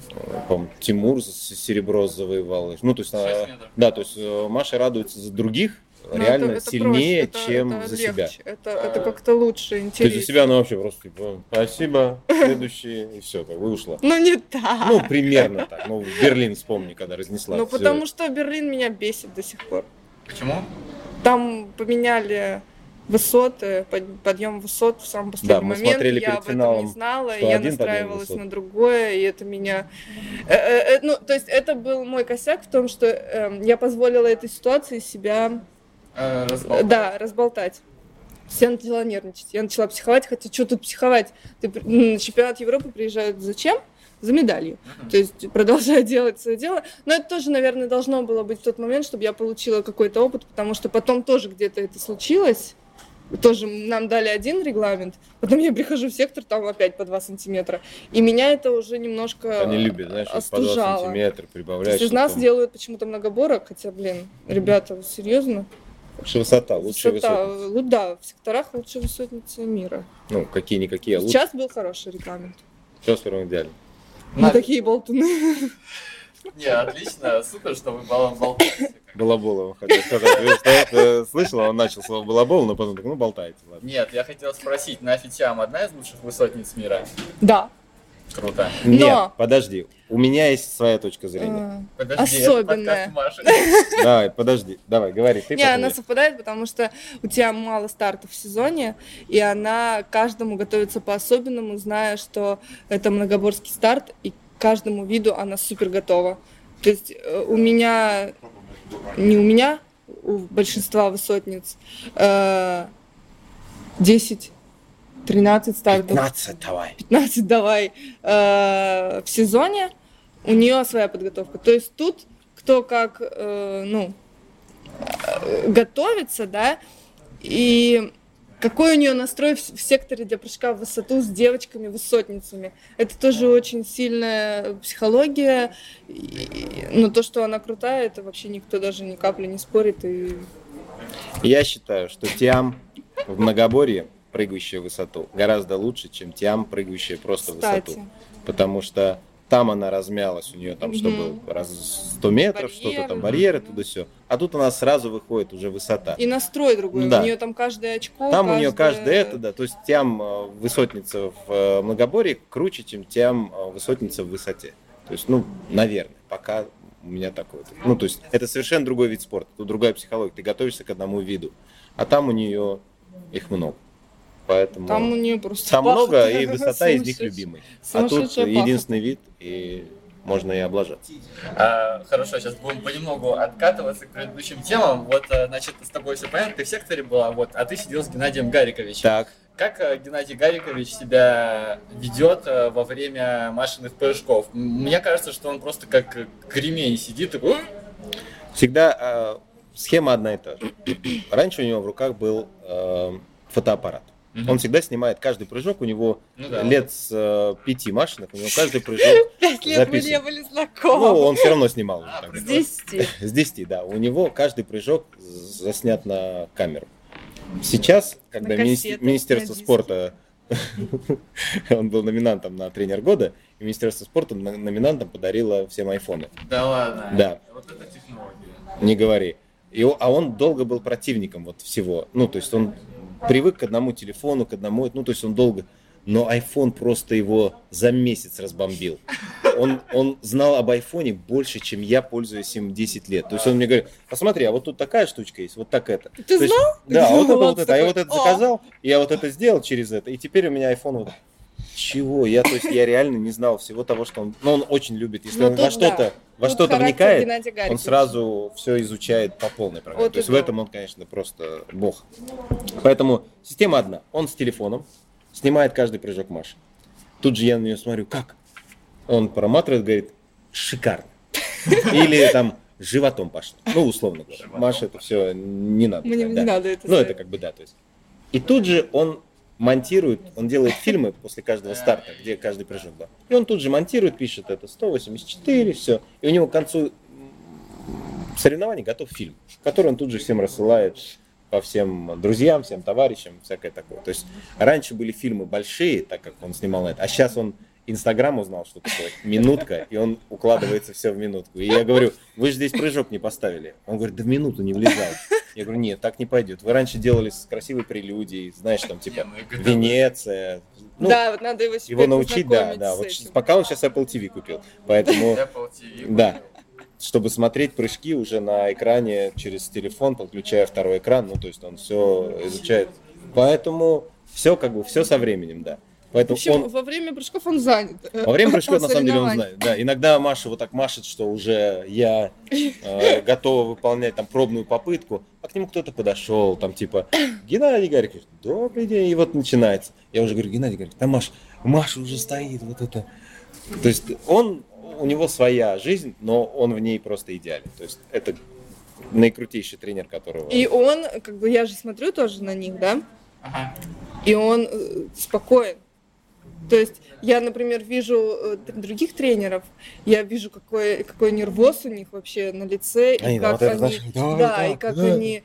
э, 0.10 0.42
по-моему, 0.48 0.72
Тимур 0.80 1.22
серебро 1.22 2.08
завоевал. 2.08 2.76
Ну, 2.82 2.94
то 2.96 3.02
есть, 3.02 3.14
она- 3.14 3.28
метров. 3.46 3.70
да, 3.76 3.92
то 3.92 4.02
есть 4.02 4.14
э, 4.18 4.48
Маша 4.50 4.78
радуется 4.80 5.20
за 5.20 5.32
других 5.32 5.74
Ну, 6.12 6.18
реально 6.24 6.46
это- 6.46 6.54
это 6.54 6.70
сильнее, 6.72 7.28
проще, 7.28 7.40
это- 7.46 7.52
чем 7.52 7.74
это 7.74 7.88
за 7.88 7.96
легче, 7.96 8.28
себя. 8.28 8.30
Это, 8.46 8.70
это 8.70 9.00
как-то 9.02 9.34
лучше, 9.34 9.70
То 9.70 9.76
есть 9.76 9.88
интереснее. 9.88 10.22
за 10.22 10.28
себя 10.28 10.44
она 10.44 10.56
вообще 10.58 10.78
просто 10.80 11.02
типа, 11.04 11.42
спасибо, 11.52 12.20
следующий, 12.28 13.04
и 13.18 13.20
все, 13.22 13.44
как 13.44 13.60
бы 13.60 13.72
ушла. 13.72 13.98
Ну 14.02 14.18
не 14.18 14.38
так. 14.38 14.88
Ну, 14.90 15.02
примерно 15.08 15.66
так. 15.66 15.88
Ну, 15.88 16.04
Берлин 16.22 16.56
вспомни, 16.56 16.94
когда 16.94 17.16
разнесла. 17.16 17.58
Ну 17.58 17.66
потому 17.68 18.06
что 18.06 18.28
Берлин 18.30 18.70
меня 18.70 18.90
бесит 18.90 19.34
до 19.34 19.44
сих 19.44 19.66
пор. 19.68 19.86
Почему? 20.26 20.56
Там 21.24 21.72
поменяли 21.78 22.62
высоты, 23.08 23.86
под- 23.92 24.20
подъем 24.22 24.60
высот 24.60 25.00
в 25.00 25.06
самый 25.06 25.32
последний 25.32 25.50
Да, 25.56 25.62
мы 25.62 25.76
момент. 25.76 25.90
смотрели 25.90 26.20
я 26.20 26.26
перед 26.26 26.38
об 26.38 26.44
этом 26.44 26.54
финалом, 26.54 26.86
не 26.86 26.92
знала, 26.92 27.38
я 27.38 27.60
настраивалась 27.60 28.30
на 28.30 28.50
другое, 28.50 29.12
и 29.14 29.22
это 29.22 29.46
меня... 29.46 29.88
Э, 30.48 30.54
э, 30.56 30.96
э, 30.96 31.00
ну, 31.04 31.16
то 31.18 31.34
есть 31.34 31.48
это 31.48 31.76
был 31.76 32.04
мой 32.04 32.24
косяк 32.24 32.64
в 32.64 32.68
том, 32.68 32.88
что 32.88 33.06
эм, 33.06 33.62
я 33.62 33.78
позволила 33.78 34.26
этой 34.26 34.50
ситуации 34.50 34.98
себя 34.98 35.64
Э, 36.16 36.46
разболтать. 36.48 36.88
Да, 36.88 37.18
разболтать. 37.18 37.82
Я 38.60 38.70
начала 38.70 39.04
нервничать, 39.04 39.48
я 39.54 39.64
начала 39.64 39.88
психовать, 39.88 40.28
хотя 40.28 40.52
что 40.52 40.66
тут 40.66 40.82
психовать? 40.82 41.34
Ты, 41.62 41.68
на 41.84 42.20
чемпионат 42.20 42.60
Европы 42.60 42.90
приезжают 42.92 43.40
зачем? 43.40 43.78
За 44.22 44.32
медалью. 44.32 44.78
Мгм. 45.00 45.10
То 45.10 45.18
есть 45.18 45.52
продолжаю 45.52 46.04
делать 46.16 46.40
свое 46.40 46.56
дело. 46.58 46.84
Но 47.06 47.16
это 47.16 47.28
тоже, 47.28 47.50
наверное, 47.52 47.88
должно 47.88 48.24
было 48.24 48.44
быть 48.44 48.60
в 48.60 48.64
тот 48.64 48.78
момент, 48.78 49.06
чтобы 49.06 49.24
я 49.24 49.34
получила 49.34 49.82
какой-то 49.82 50.22
опыт, 50.22 50.46
потому 50.46 50.74
что 50.74 50.90
потом 50.90 51.24
тоже 51.24 51.50
где-то 51.50 51.82
это 51.82 52.00
случилось. 52.00 52.76
Тоже 53.42 53.66
нам 53.66 54.08
дали 54.08 54.28
один 54.28 54.62
регламент, 54.62 55.16
потом 55.42 55.58
я 55.58 55.74
прихожу 55.74 56.10
в 56.10 56.14
сектор, 56.14 56.44
там 56.44 56.64
опять 56.68 56.96
по 56.96 57.06
2 57.06 57.22
сантиметра. 57.22 57.82
И 58.12 58.22
меня 58.22 58.52
это 58.52 58.70
уже 58.72 59.00
немножко 59.00 59.62
Они 59.62 59.78
любят, 59.78 60.10
знаешь, 60.10 60.28
вот 60.32 60.44
по 60.46 60.58
2 60.58 60.66
остужало. 60.66 61.06
сантиметра 61.06 61.42
То 61.42 61.48
прибавляешь. 61.52 62.00
есть 62.00 62.12
из 62.12 62.14
нас 62.14 62.32
потом. 62.34 62.44
делают 62.44 62.72
почему-то 62.72 63.08
многоборок, 63.08 63.68
хотя, 63.70 63.92
блин, 63.92 64.28
ребята, 64.48 65.02
серьезно? 65.02 65.66
Лучшая 66.18 66.44
высота, 66.44 66.78
лучшая 66.78 67.14
Высота, 67.14 67.46
ну 67.48 67.82
да, 67.82 68.16
в 68.16 68.26
секторах 68.26 68.74
лучшая 68.74 69.04
высотница 69.04 69.62
мира. 69.62 70.04
Ну, 70.30 70.46
какие-никакие, 70.46 71.18
а 71.18 71.20
лучше. 71.20 71.34
Сейчас 71.34 71.52
был 71.54 71.68
хороший 71.70 72.12
регламент. 72.14 72.56
Все 73.02 73.16
в 73.16 73.22
первом 73.22 73.46
идеале. 73.46 73.70
Мы 74.36 74.44
Надо- 74.44 74.54
такие 74.54 74.82
болтуны. 74.82 75.70
Не, 76.56 76.66
отлично, 76.68 77.44
супер, 77.44 77.76
что 77.76 77.92
вы 77.92 78.02
бал- 78.04 78.36
болтаете. 78.36 78.94
Балаболова 79.16 79.76
хотел 79.80 80.02
сказать. 80.04 80.40
Вы 80.42 80.56
что, 80.56 80.70
это 80.70 81.26
слышала, 81.26 81.70
он 81.70 81.76
начал 81.78 82.02
слово 82.04 82.24
балабол, 82.26 82.66
но 82.66 82.76
потом 82.76 82.96
так, 82.96 83.06
ну, 83.06 83.16
болтайте, 83.16 83.58
ладно. 83.70 83.86
Нет, 83.88 84.10
я 84.14 84.24
хотел 84.24 84.54
спросить, 84.54 85.02
Нафи 85.02 85.30
Тиам 85.30 85.62
одна 85.62 85.86
из 85.86 85.94
лучших 85.94 86.22
высотниц 86.24 86.76
мира? 86.76 87.06
Да. 87.42 87.70
Круто. 88.34 88.70
Но- 88.84 88.92
Нет, 88.92 89.32
подожди. 89.38 89.88
У 90.10 90.18
меня 90.18 90.50
есть 90.50 90.76
своя 90.76 90.98
точка 91.00 91.28
зрения. 91.28 91.62
А, 91.62 91.84
Подожди, 91.98 92.42
Особенная. 92.44 93.06
это 93.06 93.14
подкаст 93.14 93.38
Маши. 93.44 93.96
Давай, 94.04 94.30
подожди. 94.30 94.80
Давай, 94.88 95.14
говори. 95.14 95.42
Ты 95.42 95.56
Не, 95.56 95.64
потом 95.64 95.76
она 95.76 95.90
совпадает, 95.90 96.38
потому 96.38 96.66
что 96.66 96.92
у 97.24 97.28
тебя 97.28 97.54
мало 97.54 97.88
стартов 97.88 98.30
в 98.32 98.36
сезоне, 98.36 98.96
и 99.30 99.40
она 99.40 100.04
каждому 100.12 100.58
готовится 100.58 101.02
по-особенному, 101.02 101.78
зная, 101.78 102.18
что 102.18 102.60
это 102.90 103.10
многоборский 103.10 103.72
старт, 103.72 104.14
и 104.22 104.32
к 104.32 104.34
каждому 104.60 105.06
виду 105.06 105.34
она 105.34 105.58
супер 105.58 105.90
готова. 105.90 106.38
То 106.84 106.90
есть 106.90 107.12
э, 107.12 107.44
у 107.48 107.58
меня, 107.58 108.34
не 109.18 109.38
у 109.38 109.42
меня, 109.42 109.80
у 110.22 110.38
большинства 110.38 111.10
высотниц 111.10 111.78
э, 112.16 112.86
10 114.00 114.52
13 115.26 115.78
стартов. 115.78 116.08
15 116.10 116.60
давай. 116.60 116.96
15 116.98 117.48
давай 117.48 117.92
э, 118.24 119.22
в 119.24 119.30
сезоне, 119.30 119.90
у 120.44 120.54
нее 120.54 120.84
своя 120.86 121.08
подготовка. 121.08 121.58
То 121.58 121.72
есть 121.72 121.96
тут 121.96 122.26
кто 122.56 122.84
как, 122.84 123.18
э, 123.22 123.84
ну, 123.86 124.14
э, 125.00 125.68
готовится, 125.70 126.48
да, 126.48 126.80
и 127.42 128.12
какой 128.60 128.96
у 128.96 129.00
нее 129.00 129.14
настрой 129.14 129.56
в, 129.56 129.60
в 129.60 129.82
секторе 129.82 130.26
для 130.26 130.38
прыжка 130.38 130.74
в 130.74 130.80
высоту 130.80 131.22
с 131.22 131.28
девочками-высотницами. 131.28 132.72
Это 132.98 133.18
тоже 133.18 133.48
очень 133.48 133.86
сильная 133.86 134.74
психология. 134.76 135.74
И- 136.08 136.88
но 136.92 137.10
то, 137.10 137.22
что 137.22 137.44
она 137.44 137.60
крутая, 137.60 138.06
это 138.08 138.24
вообще 138.24 138.48
никто 138.48 138.80
даже 138.80 139.04
ни 139.04 139.16
капли 139.16 139.46
не 139.46 139.58
спорит. 139.60 140.04
И 140.06 140.38
Я 141.44 141.64
считаю, 141.64 142.10
что 142.10 142.26
Тиам 142.26 142.80
в 143.28 143.40
многоборье, 143.40 144.08
прыгающая 144.40 144.82
в 144.82 144.84
высоту, 144.84 145.30
гораздо 145.34 145.78
лучше, 145.78 146.10
чем 146.10 146.34
Тиам, 146.34 146.66
прыгающая 146.66 147.16
просто 147.18 147.54
в 147.54 147.56
Кстати. 147.56 147.92
высоту. 147.92 148.06
Потому 148.46 148.82
что 148.82 149.18
там 149.48 149.72
она 149.72 149.90
размялась, 149.90 150.54
у 150.54 150.58
нее 150.58 150.76
там 150.76 150.94
что 150.94 151.08
Мгм. 151.08 151.18
было, 151.40 151.54
раз 151.54 152.12
100 152.18 152.32
метров, 152.32 152.70
что-то 152.74 153.08
там, 153.08 153.22
барьеры, 153.22 153.62
туда 153.62 153.84
все. 153.84 154.08
А 154.28 154.38
тут 154.38 154.54
она 154.56 154.70
сразу 154.72 155.10
выходит 155.10 155.54
уже 155.54 155.70
высота. 155.70 156.16
И 156.16 156.26
настрой 156.26 156.76
другой. 156.76 157.08
Да. 157.08 157.22
У 157.22 157.24
нее 157.24 157.38
там 157.38 157.54
каждое 157.54 157.96
очко. 157.96 158.30
Там 158.30 158.50
у 158.50 158.58
нее 158.58 158.74
каждое- 158.74 158.98
каждое 159.06 159.22
это, 159.22 159.38
да. 159.38 159.54
То 159.54 159.64
есть 159.64 159.76
тям 159.88 160.22
э, 160.22 160.46
высотница 160.60 161.32
в 161.32 161.36
э, 161.48 161.82
многоборье 161.82 162.38
круче, 162.50 162.84
чем 162.84 163.06
тям 163.06 163.54
э, 163.56 163.72
высотница 163.72 164.26
в 164.26 164.28
высоте. 164.28 164.74
То 165.08 165.14
есть, 165.14 165.30
ну, 165.30 165.46
наверное, 165.70 166.16
пока 166.28 166.66
у 167.04 167.08
меня 167.08 167.32
такое. 167.32 167.64
Ну, 167.86 167.96
то 167.96 168.04
есть, 168.06 168.20
это 168.34 168.48
совершенно 168.48 168.84
другой 168.84 169.08
вид 169.08 169.22
спорта, 169.22 169.48
тут 169.56 169.68
другая 169.68 169.94
психология. 169.94 170.34
Ты 170.36 170.42
готовишься 170.42 170.84
к 170.84 170.90
одному 170.90 171.22
виду. 171.22 171.52
А 171.96 172.06
там 172.06 172.28
у 172.28 172.32
нее 172.32 172.80
их 173.32 173.50
много. 173.50 173.76
Поэтому 174.48 174.88
Там 174.88 175.12
у 175.12 175.16
нее 175.16 175.40
просто 175.40 175.70
там 175.70 175.86
паха 175.86 175.98
много, 175.98 176.30
и 176.30 176.46
высота 176.46 176.90
из 176.90 177.02
них 177.02 177.20
любимый. 177.20 177.64
А 177.94 178.08
тут 178.08 178.38
единственный 178.38 179.00
вид, 179.00 179.20
и 179.40 179.88
можно 180.26 180.52
и 180.52 180.60
облажаться. 180.60 181.14
А, 181.56 182.04
хорошо, 182.10 182.40
сейчас 182.40 182.56
будем 182.56 182.82
понемногу 182.82 183.34
откатываться 183.34 184.08
к 184.08 184.10
предыдущим 184.10 184.62
темам. 184.62 185.06
Вот, 185.06 185.26
э, 185.30 185.48
значит, 185.48 185.76
с 185.82 185.90
тобой 185.90 186.16
все 186.16 186.28
понятно, 186.28 186.56
ты 186.56 186.64
в 186.64 186.68
секторе 186.68 187.04
была, 187.04 187.32
вот, 187.32 187.50
а 187.54 187.64
ты 187.66 187.78
сидел 187.78 188.04
с 188.04 188.10
Геннадием 188.10 188.50
Гариковичем. 188.50 189.04
Так, 189.04 189.28
Как 189.56 189.80
э, 189.80 189.98
Геннадий 190.04 190.36
Гарикович 190.36 190.96
себя 190.96 191.80
ведет 191.94 192.48
э, 192.48 192.72
во 192.72 192.84
время 192.84 193.52
машинных 193.52 193.94
прыжков? 193.94 194.48
Мне 194.52 195.00
кажется, 195.00 195.32
что 195.32 195.50
он 195.50 195.60
просто 195.60 195.86
как 195.88 196.28
кремень 196.50 196.98
сидит 196.98 197.32
такой... 197.32 197.58
Всегда 198.54 198.98
э, 199.00 199.38
схема 199.76 200.14
одна 200.14 200.34
и 200.34 200.38
та 200.38 200.58
же. 200.58 200.72
Раньше 201.30 201.62
у 201.62 201.66
него 201.66 201.82
в 201.82 201.86
руках 201.86 202.16
был 202.16 202.48
э, 202.64 203.12
фотоаппарат. 203.50 204.04
Мгм. 204.36 204.50
Он 204.50 204.58
всегда 204.60 204.82
снимает 204.82 205.20
каждый 205.20 205.48
прыжок, 205.48 205.80
у 205.82 205.86
него 205.86 206.20
Ну 206.36 206.50
да. 206.50 206.62
лет 206.62 206.92
с 206.92 207.08
э, 207.10 207.56
пяти 207.66 207.92
машинок, 207.94 208.30
у 208.34 208.38
него 208.38 208.50
каждый 208.54 208.82
прыжок, 208.82 209.32
Пять 209.40 209.66
лет 209.66 209.80
мы 209.80 209.86
записан. 210.02 210.10
не 210.10 210.20
были 210.20 210.42
ну, 210.42 210.50
знакомы. 210.50 211.08
он 211.22 211.36
все 211.38 211.50
равно 211.50 211.68
снимал. 211.70 212.04
А, 212.06 212.22
так. 212.22 212.36
С 212.36 212.44
10. 212.44 213.08
С 213.22 213.32
10, 213.32 213.68
да. 213.68 213.84
У 213.84 213.96
него 213.98 214.30
каждый 214.30 214.66
прыжок 214.66 215.06
заснят 215.18 216.06
на 216.06 216.48
камеру. 216.54 216.86
Сейчас, 217.64 218.18
когда 218.30 218.50
На 218.58 218.62
мини- 218.64 218.98
Министерство 219.02 219.54
спорта, 219.54 220.14
он 221.70 221.90
был 221.90 222.04
номинантом 222.04 222.56
на 222.56 222.70
тренер 222.70 223.02
года, 223.02 223.34
и 223.60 223.64
Министерство 223.64 224.04
спорта 224.06 224.36
на- 224.36 224.58
номинантом 224.58 225.10
подарило 225.10 225.68
всем 225.68 225.90
айфоны. 225.90 226.28
Да 226.50 226.66
ладно. 226.68 227.14
Да. 227.18 227.40
Вот 227.54 227.66
это 227.72 227.86
технология. 227.86 228.36
Не 228.82 228.96
говори. 228.96 229.38
И, 229.72 229.84
а 229.84 230.12
он 230.12 230.34
долго 230.38 230.64
был 230.66 230.80
противником 230.80 231.46
вот 231.46 231.62
всего. 231.62 232.08
Ну, 232.14 232.28
то 232.28 232.38
есть 232.38 232.54
он 232.54 232.76
привык 233.28 233.58
к 233.58 233.64
одному 233.64 233.92
телефону, 233.92 234.46
к 234.46 234.54
одному, 234.54 234.90
ну, 234.94 235.04
то 235.04 235.12
есть 235.12 235.24
он 235.24 235.36
долго... 235.36 235.66
Но 236.08 236.32
iPhone 236.32 236.70
просто 236.70 237.16
его 237.16 237.56
за 237.72 237.92
месяц 237.92 238.40
разбомбил. 238.40 239.00
Он, 239.58 239.82
он 239.92 240.20
знал 240.22 240.54
об 240.54 240.70
айфоне 240.70 241.14
больше, 241.14 241.60
чем 241.60 241.82
я 241.82 242.04
пользуюсь 242.04 242.56
им 242.56 242.76
10 242.76 243.10
лет. 243.10 243.28
То 243.28 243.38
есть 243.38 243.48
он 243.48 243.56
мне 243.56 243.66
говорит, 243.66 243.88
посмотри, 244.08 244.46
а 244.46 244.52
вот 244.52 244.66
тут 244.66 244.78
такая 244.78 245.08
штучка 245.08 245.42
есть, 245.42 245.56
вот 245.56 245.72
так 245.72 245.90
это. 245.90 246.12
Ты 246.16 246.22
То 246.22 246.34
есть- 246.36 246.54
знал? 246.54 246.74
Да, 246.86 247.10
вот 247.10 247.26
это, 247.26 247.38
вот 247.38 247.58
это. 247.58 247.74
А 247.74 247.78
я 247.78 247.86
вот 247.88 247.98
это 247.98 248.14
заказал, 248.14 248.62
я 248.84 249.00
вот 249.00 249.12
это 249.12 249.30
сделал 249.32 249.62
через 249.62 249.92
это, 249.92 250.12
и 250.12 250.18
теперь 250.18 250.48
у 250.48 250.52
меня 250.52 250.72
iPhone 250.72 251.06
вот 251.06 251.10
чего? 251.76 252.26
Я, 252.26 252.44
то 252.44 252.52
есть, 252.52 252.66
я 252.66 252.86
реально 252.86 253.18
не 253.18 253.32
знал 253.32 253.58
всего 253.58 253.84
того, 253.84 254.06
что 254.06 254.22
он... 254.22 254.36
Но 254.42 254.56
он 254.56 254.66
очень 254.70 254.96
любит. 254.96 255.26
Если 255.26 255.40
Ну, 255.40 255.48
он 255.48 255.56
тут 255.56 255.66
во 255.66 255.72
что-то, 255.72 255.98
да. 255.98 256.12
во 256.38 256.48
Тут 256.48 256.56
что-то 256.56 256.78
вникает, 256.78 257.70
он 257.70 257.78
сразу 257.78 258.54
все 258.56 258.80
изучает 258.82 259.38
по 259.38 259.50
полной 259.50 259.82
программе. 259.82 260.06
Вот 260.06 260.14
То 260.14 260.20
есть 260.20 260.30
и 260.30 260.32
в 260.32 260.36
да. 260.36 260.40
этом 260.40 260.60
он, 260.60 260.68
конечно, 260.68 261.06
просто 261.06 261.66
бог. 261.72 262.04
Поэтому 262.84 263.26
система 263.44 263.78
одна. 263.78 264.02
Он 264.12 264.28
с 264.28 264.36
телефоном 264.36 264.86
снимает 265.34 265.74
каждый 265.74 266.00
прыжок 266.00 266.30
Маши. 266.30 266.56
Тут 267.22 267.36
же 267.36 267.46
я 267.46 267.58
на 267.58 267.64
нее 267.64 267.78
смотрю, 267.78 268.06
как? 268.06 268.36
Он 269.08 269.30
проматывает, 269.30 269.84
говорит, 269.84 270.12
шикарно. 270.52 271.06
Или 271.92 272.30
там 272.32 272.58
животом 272.80 273.30
пошли. 273.30 273.58
Ну, 273.74 273.86
условно 273.86 274.24
говоря. 274.24 274.46
Маша 274.58 274.86
это 274.86 275.00
все 275.00 275.34
не 275.34 275.88
надо. 275.88 276.08
Мне 276.08 276.28
да. 276.28 276.34
не 276.34 276.42
надо 276.42 276.70
это 276.70 276.90
Ну, 276.90 276.96
это 276.96 277.14
как 277.14 277.28
бы 277.28 277.38
да, 277.38 277.52
то 277.52 277.62
есть. 277.62 277.76
И 278.32 278.40
тут 278.40 278.66
же 278.66 278.90
он 278.92 279.22
монтирует, 279.58 280.20
он 280.36 280.48
делает 280.48 280.74
фильмы 280.84 281.14
после 281.14 281.44
каждого 281.44 281.74
старта, 281.74 282.12
где 282.22 282.38
каждый 282.38 282.66
прыжок, 282.66 282.94
да. 282.98 283.08
И 283.30 283.34
он 283.34 283.46
тут 283.46 283.62
же 283.62 283.70
монтирует, 283.70 284.18
пишет 284.18 284.50
это 284.50 284.68
184, 284.68 285.74
все. 285.74 286.02
И 286.22 286.28
у 286.28 286.32
него 286.32 286.48
к 286.48 286.52
концу 286.52 286.92
соревнований 288.38 288.84
готов 288.84 289.10
фильм, 289.10 289.36
который 289.64 289.88
он 289.88 289.98
тут 289.98 290.12
же 290.12 290.18
всем 290.18 290.42
рассылает 290.42 290.98
по 291.50 291.62
всем 291.62 292.20
друзьям, 292.22 292.64
всем 292.64 292.82
товарищам, 292.82 293.40
всякое 293.44 293.72
такое. 293.72 294.00
То 294.02 294.10
есть 294.10 294.26
раньше 294.58 294.94
были 294.94 295.12
фильмы 295.12 295.46
большие, 295.46 296.04
так 296.04 296.22
как 296.22 296.34
он 296.42 296.54
снимал 296.54 296.88
это, 296.88 297.02
а 297.02 297.08
сейчас 297.08 297.38
он 297.38 297.54
Инстаграм 297.88 298.40
узнал, 298.40 298.66
что 298.66 298.80
такое 298.80 299.10
минутка, 299.24 299.88
и 299.90 299.98
он 299.98 300.20
укладывается 300.30 300.94
все 300.94 301.12
в 301.12 301.18
минутку. 301.18 301.60
И 301.60 301.66
я 301.66 301.84
говорю, 301.84 302.14
вы 302.36 302.48
же 302.48 302.54
здесь 302.54 302.72
прыжок 302.72 303.12
не 303.12 303.20
поставили. 303.20 303.76
Он 303.86 303.98
говорит, 303.98 304.16
да 304.16 304.24
в 304.24 304.28
минуту 304.28 304.64
не 304.64 304.74
влезает. 304.74 305.16
Я 305.56 305.64
говорю, 305.64 305.80
нет, 305.80 306.02
так 306.02 306.20
не 306.20 306.26
пойдет. 306.26 306.64
Вы 306.64 306.74
раньше 306.74 306.98
делали 306.98 307.30
с 307.30 307.48
красивой 307.50 307.84
прелюдией, 307.84 308.52
знаешь, 308.52 308.82
там 308.82 309.00
типа 309.00 309.26
ну. 309.26 309.58
Венеция. 309.64 310.62
Ну, 311.00 311.08
да, 311.08 311.32
вот 311.32 311.42
надо 311.42 311.64
его 311.64 311.78
себе 311.78 311.94
его 311.94 312.08
научить, 312.08 312.48
да, 312.48 312.76
да. 312.76 312.96
Вот 312.96 313.08
пока 313.32 313.56
он 313.56 313.64
сейчас 313.64 313.84
Apple 313.84 314.06
TV 314.06 314.28
купил. 314.28 314.62
Поэтому, 314.86 315.34
Apple 315.36 315.70
TV. 315.72 316.06
да, 316.10 316.42
чтобы 317.00 317.30
смотреть 317.30 317.74
прыжки 317.74 318.16
уже 318.16 318.40
на 318.40 318.72
экране 318.74 319.32
через 319.36 319.70
телефон, 319.70 320.16
подключая 320.16 320.66
второй 320.66 320.98
экран, 320.98 321.28
ну, 321.28 321.36
то 321.40 321.48
есть 321.48 321.64
он 321.64 321.78
все 321.78 322.42
изучает. 322.46 322.90
Поэтому 323.34 324.06
все 324.34 324.58
как 324.58 324.74
бы, 324.74 324.84
все 324.84 325.04
со 325.04 325.18
временем, 325.18 325.64
да. 325.64 325.80
В 326.16 326.18
Поэтому 326.18 326.36
общем, 326.36 326.52
он, 326.54 326.70
во 326.70 326.82
время 326.82 327.14
прыжков 327.14 327.46
он 327.46 327.60
занят. 327.60 327.98
во 328.14 328.32
время 328.32 328.54
прыжков, 328.54 328.82
на 328.82 328.88
самом 328.88 329.06
деле, 329.06 329.20
он 329.20 329.32
знает. 329.32 329.58
Да, 329.58 329.82
иногда 329.82 330.18
Маша 330.18 330.48
вот 330.48 330.60
так 330.60 330.72
машет, 330.72 331.04
что 331.04 331.30
уже 331.30 331.84
я 331.90 332.32
э, 332.50 333.22
готова 333.26 333.68
выполнять 333.68 334.16
там 334.16 334.26
пробную 334.26 334.64
попытку, 334.64 335.24
а 335.42 335.50
к 335.50 335.56
нему 335.56 335.68
кто-то 335.68 335.92
подошел, 335.92 336.56
там 336.56 336.72
типа, 336.72 337.10
Геннадий 337.46 337.90
Гарикович, 337.90 338.24
добрый 338.42 338.86
день, 338.88 339.10
и 339.10 339.16
вот 339.16 339.34
начинается. 339.34 339.92
Я 340.14 340.22
уже 340.22 340.36
говорю, 340.36 340.52
Геннадий 340.52 340.78
Гарикович, 340.78 340.98
там 340.98 341.10
Маша, 341.10 341.34
Маша 341.66 342.00
уже 342.00 342.18
стоит, 342.18 342.62
вот 342.64 342.82
это. 342.82 343.06
То 343.84 343.90
есть 343.90 344.06
он, 344.26 344.64
у 344.98 345.06
него 345.06 345.28
своя 345.28 345.78
жизнь, 345.80 346.16
но 346.22 346.46
он 346.46 346.74
в 346.74 346.80
ней 346.80 346.98
просто 346.98 347.36
идеален. 347.36 347.66
То 347.78 347.84
есть 347.84 348.00
это 348.14 348.34
наикрутейший 349.12 349.78
тренер, 349.78 350.06
которого... 350.06 350.48
И 350.48 350.66
он, 350.66 351.04
как 351.22 351.36
бы 351.36 351.50
я 351.50 351.66
же 351.66 351.74
смотрю 351.74 352.14
тоже 352.14 352.42
на 352.42 352.54
них, 352.56 352.80
да, 352.80 353.02
Ага. 353.42 353.76
и 354.26 354.34
он 354.34 354.66
э, 354.72 355.08
спокоен. 355.14 355.76
То 356.70 356.76
есть 356.76 357.02
я, 357.22 357.42
например, 357.42 357.84
вижу 357.84 358.18
э, 358.18 358.58
других 358.74 359.14
тренеров, 359.14 359.64
я 360.06 360.24
вижу, 360.24 360.50
какой, 360.50 361.04
какой 361.04 361.32
нервоз 361.32 361.82
у 361.86 361.90
них 361.90 362.08
вообще 362.12 362.52
на 362.52 362.64
лице, 362.64 363.16
и 363.16 363.40
да, 363.40 363.52
как 363.52 363.62
вот 363.62 363.70
они, 363.70 363.78
знаешь, 363.78 364.02
да, 364.14 364.32
да, 364.32 364.38
да, 364.38 364.68
и 364.68 364.78
как 364.78 364.96
да. 364.96 365.14
они, 365.14 365.44